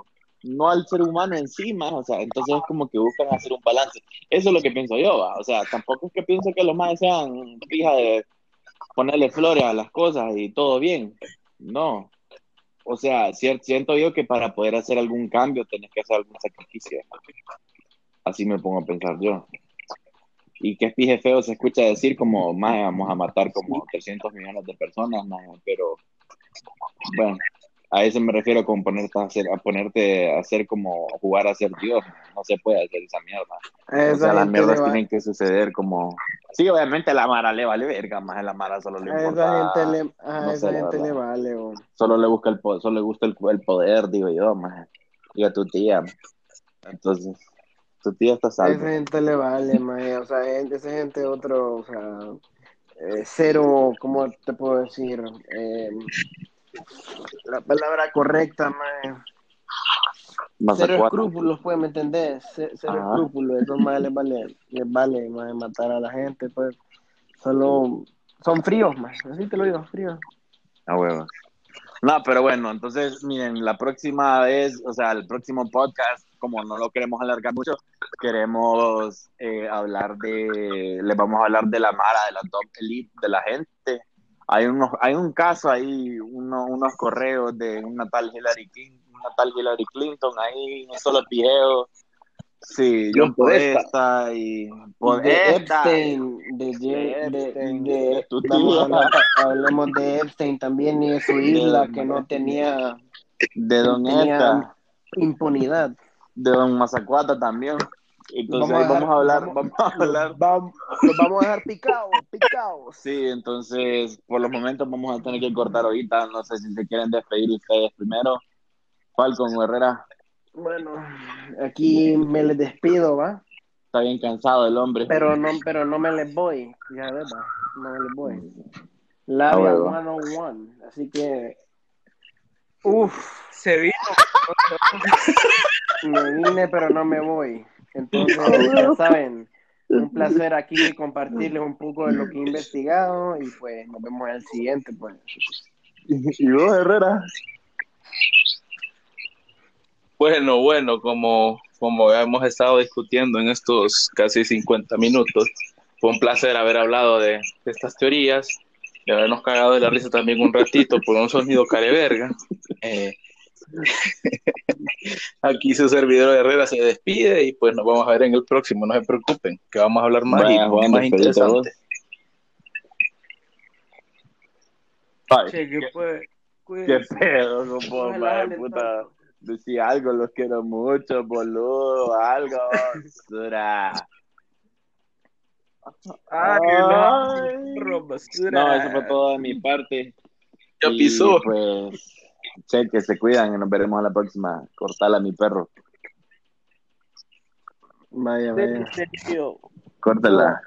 no 0.41 0.69
al 0.69 0.85
ser 0.87 1.01
humano 1.01 1.35
en 1.35 1.47
sí, 1.47 1.73
más, 1.73 1.93
o 1.93 2.03
sea, 2.03 2.21
entonces 2.21 2.55
es 2.55 2.61
como 2.67 2.87
que 2.87 2.97
buscan 2.97 3.27
hacer 3.31 3.53
un 3.53 3.61
balance. 3.63 4.01
Eso 4.29 4.49
es 4.49 4.53
lo 4.53 4.61
que 4.61 4.71
pienso 4.71 4.97
yo, 4.97 5.19
¿va? 5.19 5.35
o 5.35 5.43
sea, 5.43 5.63
tampoco 5.69 6.07
es 6.07 6.13
que 6.13 6.23
pienso 6.23 6.51
que 6.55 6.63
los 6.63 6.75
más 6.75 6.97
sean 6.99 7.59
fija 7.67 7.93
de 7.95 8.25
ponerle 8.95 9.29
flores 9.29 9.63
a 9.63 9.73
las 9.73 9.91
cosas 9.91 10.35
y 10.35 10.49
todo 10.49 10.79
bien, 10.79 11.15
no. 11.59 12.09
O 12.83 12.97
sea, 12.97 13.33
siento 13.33 13.97
yo 13.97 14.13
que 14.13 14.23
para 14.23 14.53
poder 14.53 14.75
hacer 14.75 14.99
algún 14.99 15.27
cambio 15.29 15.65
tenés 15.65 15.89
que 15.91 16.01
hacer 16.01 16.17
algún 16.17 16.37
sacrificio. 16.39 16.99
Así 18.23 18.45
me 18.45 18.59
pongo 18.59 18.79
a 18.79 18.85
pensar 18.85 19.17
yo. 19.19 19.47
Y 20.67 20.77
que 20.77 20.87
es 20.87 20.95
pije 20.95 21.19
feo 21.19 21.43
se 21.43 21.51
escucha 21.51 21.83
decir 21.83 22.15
como, 22.17 22.51
más 22.51 22.73
vamos 22.75 23.07
a 23.07 23.13
matar 23.13 23.51
como 23.53 23.85
300 23.91 24.33
millones 24.33 24.65
de 24.65 24.73
personas, 24.73 25.23
maje", 25.27 25.61
pero 25.63 25.95
bueno, 27.15 27.37
a 27.91 28.03
eso 28.03 28.19
me 28.19 28.33
refiero 28.33 28.65
con 28.65 28.83
ponerte 28.83 29.19
a 29.19 29.25
hacer, 29.25 29.45
a 29.53 29.57
ponerte 29.57 30.33
a 30.35 30.39
hacer 30.39 30.65
como 30.65 31.07
jugar 31.21 31.45
a 31.45 31.53
ser 31.53 31.69
Dios, 31.79 32.03
no 32.35 32.43
se 32.43 32.57
puede 32.63 32.83
hacer 32.83 33.03
esa 33.03 33.19
mierda. 33.19 33.55
A 33.89 33.95
O 34.11 34.15
esa 34.15 34.17
sea, 34.17 34.33
las 34.33 34.47
mierdas 34.47 34.79
va- 34.79 34.85
tienen 34.85 35.07
que 35.07 35.21
suceder 35.21 35.71
como... 35.71 36.15
Sí, 36.53 36.67
obviamente 36.67 37.11
a 37.11 37.13
la 37.13 37.27
Mara 37.27 37.53
le 37.53 37.65
vale 37.65 37.85
verga, 37.85 38.19
más 38.19 38.37
a 38.37 38.41
la 38.41 38.53
Mara 38.55 38.81
solo 38.81 38.99
le 38.99 39.11
a 39.11 39.17
importa... 39.19 39.71
esa 39.71 39.83
gente 39.83 40.03
le, 40.03 40.13
a 40.17 40.41
no 40.41 40.51
esa 40.51 40.67
sé, 40.67 40.73
la 40.73 40.79
gente 40.79 40.97
le 40.99 41.11
vale. 41.11 41.55
Solo 41.93 42.17
le 42.17 42.27
busca 42.27 42.49
el 42.49 42.59
solo 42.81 42.89
le 42.95 43.01
gusta 43.01 43.27
el, 43.27 43.35
el 43.51 43.61
poder, 43.61 44.09
digo 44.09 44.29
yo, 44.31 44.55
más. 44.55 44.87
Y 45.35 45.43
a 45.43 45.53
tu 45.53 45.63
tía. 45.67 46.01
Entonces, 46.89 47.37
tu 48.05 48.13
tía 48.13 48.35
está 48.35 48.51
salvo. 48.51 48.75
esa 48.75 48.89
gente 48.89 49.21
le 49.21 49.35
vale, 49.35 49.79
mae. 49.79 50.17
O 50.17 50.25
sea, 50.25 50.43
gente- 50.43 50.75
esa 50.75 50.91
gente 50.91 51.25
otro, 51.25 51.77
o 51.77 51.83
sea, 51.85 52.19
eh, 53.01 53.23
cero, 53.25 53.93
¿cómo 53.99 54.29
te 54.45 54.53
puedo 54.53 54.81
decir? 54.83 55.21
Eh, 55.49 55.89
la 57.45 57.61
palabra 57.61 58.11
correcta, 58.13 58.69
mae. 58.69 59.15
Más 60.59 60.77
Cero 60.77 61.03
escrúpulos, 61.03 61.59
pues, 61.61 61.77
¿me 61.77 61.87
entendés? 61.87 62.43
Ce- 62.53 62.71
Cero 62.75 62.99
escrúpulos, 62.99 63.61
esos 63.61 63.77
más 63.79 63.99
les 63.99 64.13
vale, 64.13 64.57
les 64.69 64.91
vale, 64.91 65.29
mae, 65.29 65.53
matar 65.53 65.91
a 65.91 65.99
la 65.99 66.11
gente, 66.11 66.49
pues. 66.49 66.77
Solo 67.41 68.05
son 68.43 68.63
fríos, 68.63 68.97
más. 68.97 69.17
Así 69.31 69.47
te 69.47 69.57
lo 69.57 69.63
digo, 69.65 69.83
fríos. 69.85 70.19
A 70.85 70.97
huevo. 70.97 71.25
No, 72.07 72.21
pero 72.23 72.43
bueno, 72.43 72.69
entonces, 72.69 73.23
miren, 73.23 73.65
la 73.65 73.77
próxima 73.77 74.41
vez, 74.41 74.79
o 74.85 74.93
sea, 74.93 75.11
el 75.13 75.25
próximo 75.25 75.67
podcast, 75.71 76.27
como 76.37 76.63
no 76.63 76.77
lo 76.77 76.91
queremos 76.91 77.19
alargar 77.19 77.51
mucho, 77.55 77.71
queremos 78.21 79.27
eh, 79.39 79.67
hablar 79.67 80.15
de, 80.17 80.99
les 81.01 81.17
vamos 81.17 81.41
a 81.41 81.45
hablar 81.45 81.63
de 81.65 81.79
la 81.79 81.91
Mara, 81.93 82.19
de 82.27 82.33
la 82.33 82.41
top 82.41 82.61
elite, 82.79 83.11
de 83.21 83.29
la 83.29 83.41
gente. 83.41 84.01
Hay 84.47 84.65
unos, 84.67 84.91
hay 85.01 85.15
un 85.15 85.33
caso 85.33 85.67
ahí, 85.71 86.19
uno- 86.19 86.65
unos 86.65 86.95
correos 86.95 87.57
de 87.57 87.83
una 87.83 88.07
tal 88.09 88.31
Hillary 88.35 88.67
Clinton, 88.69 89.01
una 89.15 89.29
tal 89.35 89.51
Hillary 89.57 89.85
Clinton 89.91 90.33
ahí, 90.37 90.85
un 90.87 90.99
solo 90.99 91.23
pijeo. 91.27 91.89
Sí, 92.67 93.11
John 93.15 93.33
Podesta. 93.35 93.79
Podesta 93.91 94.33
y 94.33 94.65
de 94.65 94.71
Podesta. 94.97 95.55
Epstein, 95.83 96.37
de, 96.57 96.65
de, 96.77 97.11
Epstein, 97.27 97.83
de- 97.83 97.91
de 97.91 98.27
tía. 98.41 98.81
hablar- 98.81 99.09
hablemos 99.45 99.87
de 99.95 100.17
Epstein 100.17 100.57
también 100.59 101.03
y 101.03 101.11
de 101.11 101.21
su 101.21 101.33
isla 101.33 101.87
que 101.93 102.03
no 102.03 102.25
tenía, 102.25 102.97
De 103.53 103.77
Don 103.79 104.03
tenía 104.03 104.75
impunidad. 105.17 105.91
de 106.33 106.51
Don 106.51 106.73
Mazacuata 106.77 107.37
también. 107.39 107.77
Entonces 108.33 108.71
Vamos 108.71 108.89
a 108.89 108.93
vamos 108.93 109.09
a 109.09 109.13
hablar, 109.19 109.45
vamos- 109.53 109.71
vamos 109.77 109.93
a 109.93 110.03
hablar. 110.03 110.35
Vamos, 110.39 110.73
los 111.03 111.17
vamos 111.17 111.43
a 111.43 111.47
dejar 111.47 111.63
picados, 111.63 112.11
picados. 112.31 112.95
Sí, 112.97 113.27
entonces 113.27 114.19
por 114.25 114.41
los 114.41 114.49
momentos 114.49 114.89
vamos 114.89 115.19
a 115.19 115.23
tener 115.23 115.39
que 115.39 115.53
cortar 115.53 115.85
ahorita. 115.85 116.25
No 116.27 116.43
sé 116.43 116.57
si 116.57 116.73
se 116.73 116.87
quieren 116.87 117.11
despedir 117.11 117.51
ustedes 117.51 117.91
primero. 117.95 118.39
Falcon 119.15 119.61
Herrera, 119.61 120.05
Bueno, 120.55 121.05
aquí 121.61 122.15
me 122.17 122.43
les 122.43 122.57
despido, 122.57 123.17
¿va? 123.17 123.43
está 123.95 124.03
bien 124.03 124.19
cansado 124.19 124.67
el 124.67 124.77
hombre. 124.77 125.05
Pero 125.07 125.37
no, 125.37 125.49
pero 125.63 125.85
no 125.85 125.97
me 125.97 126.11
les 126.11 126.33
voy, 126.33 126.75
ya 126.93 127.11
ves, 127.11 127.31
va, 127.33 127.45
no 127.77 127.89
me 127.91 127.99
les 128.01 128.13
voy. 128.13 128.53
Ah, 128.75 128.81
Labia 129.27 129.73
huevo. 129.73 129.89
101, 129.89 130.67
así 130.87 131.09
que, 131.09 131.57
uff, 132.83 133.41
Se 133.51 133.77
vino. 133.77 133.93
me 136.03 136.31
vine 136.35 136.67
pero 136.67 136.89
no 136.89 137.05
me 137.05 137.21
voy. 137.21 137.65
Entonces, 137.93 138.37
ya 138.75 138.93
saben, 138.95 139.47
un 139.87 140.09
placer 140.11 140.53
aquí 140.53 140.75
compartirles 140.95 141.61
un 141.61 141.77
poco 141.77 142.07
de 142.07 142.13
lo 142.13 142.27
que 142.27 142.37
he 142.37 142.47
investigado 142.47 143.41
y 143.41 143.49
pues 143.59 143.87
nos 143.87 144.01
vemos 144.01 144.27
en 144.27 144.35
el 144.35 144.41
siguiente, 144.43 144.91
pues. 144.99 145.15
¿Y 146.07 146.51
vos, 146.51 146.77
Herrera? 146.77 147.23
Bueno, 150.17 150.57
bueno, 150.61 151.01
como, 151.01 151.61
como 151.79 152.11
hemos 152.13 152.45
estado 152.45 152.77
discutiendo 152.79 153.39
en 153.39 153.49
estos 153.49 154.09
casi 154.15 154.45
50 154.45 154.97
minutos, 154.97 155.49
fue 155.99 156.11
un 156.11 156.19
placer 156.19 156.55
haber 156.55 156.77
hablado 156.77 157.19
de, 157.19 157.41
de 157.65 157.71
estas 157.71 157.97
teorías, 157.97 158.47
de 159.05 159.13
habernos 159.13 159.41
cagado 159.41 159.73
de 159.73 159.81
la 159.81 159.89
risa 159.89 160.09
también 160.09 160.41
un 160.41 160.53
ratito 160.53 160.97
por 161.05 161.15
un 161.15 161.29
sonido 161.29 161.65
careverga. 161.65 162.31
Eh, 162.81 163.13
aquí 165.41 165.73
su 165.73 165.89
servidor 165.89 166.35
Herrera 166.37 166.67
se 166.67 166.81
despide 166.81 167.43
y 167.43 167.53
pues 167.53 167.75
nos 167.75 167.85
vamos 167.85 168.07
a 168.07 168.11
ver 168.11 168.23
en 168.23 168.35
el 168.35 168.43
próximo, 168.45 168.85
no 168.85 168.93
se 168.93 169.01
preocupen, 169.01 169.59
que 169.71 169.79
vamos 169.79 170.01
a 170.01 170.05
hablar 170.05 170.23
más 170.25 170.43
Vaya, 170.43 170.65
y 170.65 170.69
Juan, 170.69 170.91
más 170.91 171.05
interesante. 171.05 171.71
Ay, 175.29 175.51
Che, 175.51 175.69
que 175.69 175.79
fue. 175.91 176.19
qué 176.21 176.27
Cuídense. 176.63 177.15
pedo, 177.15 177.65
compa, 177.67 177.95
Ojalá 177.95 178.17
madre, 178.19 178.41
hablen 178.41 178.59
puta. 178.59 179.03
Decía 179.39 179.87
algo, 179.87 180.11
los 180.13 180.31
quiero 180.31 180.63
mucho, 180.63 181.23
boludo, 181.23 182.19
algo, 182.19 182.57
basura. 182.71 183.91
Ay, 186.31 186.59
Ay. 186.61 187.75
no. 187.75 188.05
Basura. 188.05 188.51
No, 188.51 188.73
eso 188.73 188.91
fue 188.91 189.03
todo 189.03 189.31
de 189.33 189.39
mi 189.39 189.59
parte. 189.59 190.15
Ya 190.81 190.89
pisó. 190.89 191.39
Pues, 191.43 192.15
Che, 192.67 192.87
que 192.89 193.01
se 193.01 193.19
cuidan 193.19 193.53
y 193.53 193.57
nos 193.57 193.69
veremos 193.69 193.99
a 193.99 194.03
la 194.03 194.11
próxima. 194.11 194.63
Cortala 194.75 195.19
mi 195.19 195.33
perro. 195.33 195.69
Vaya, 198.11 198.53
vaya. 198.53 198.85
Córtala. 199.99 200.61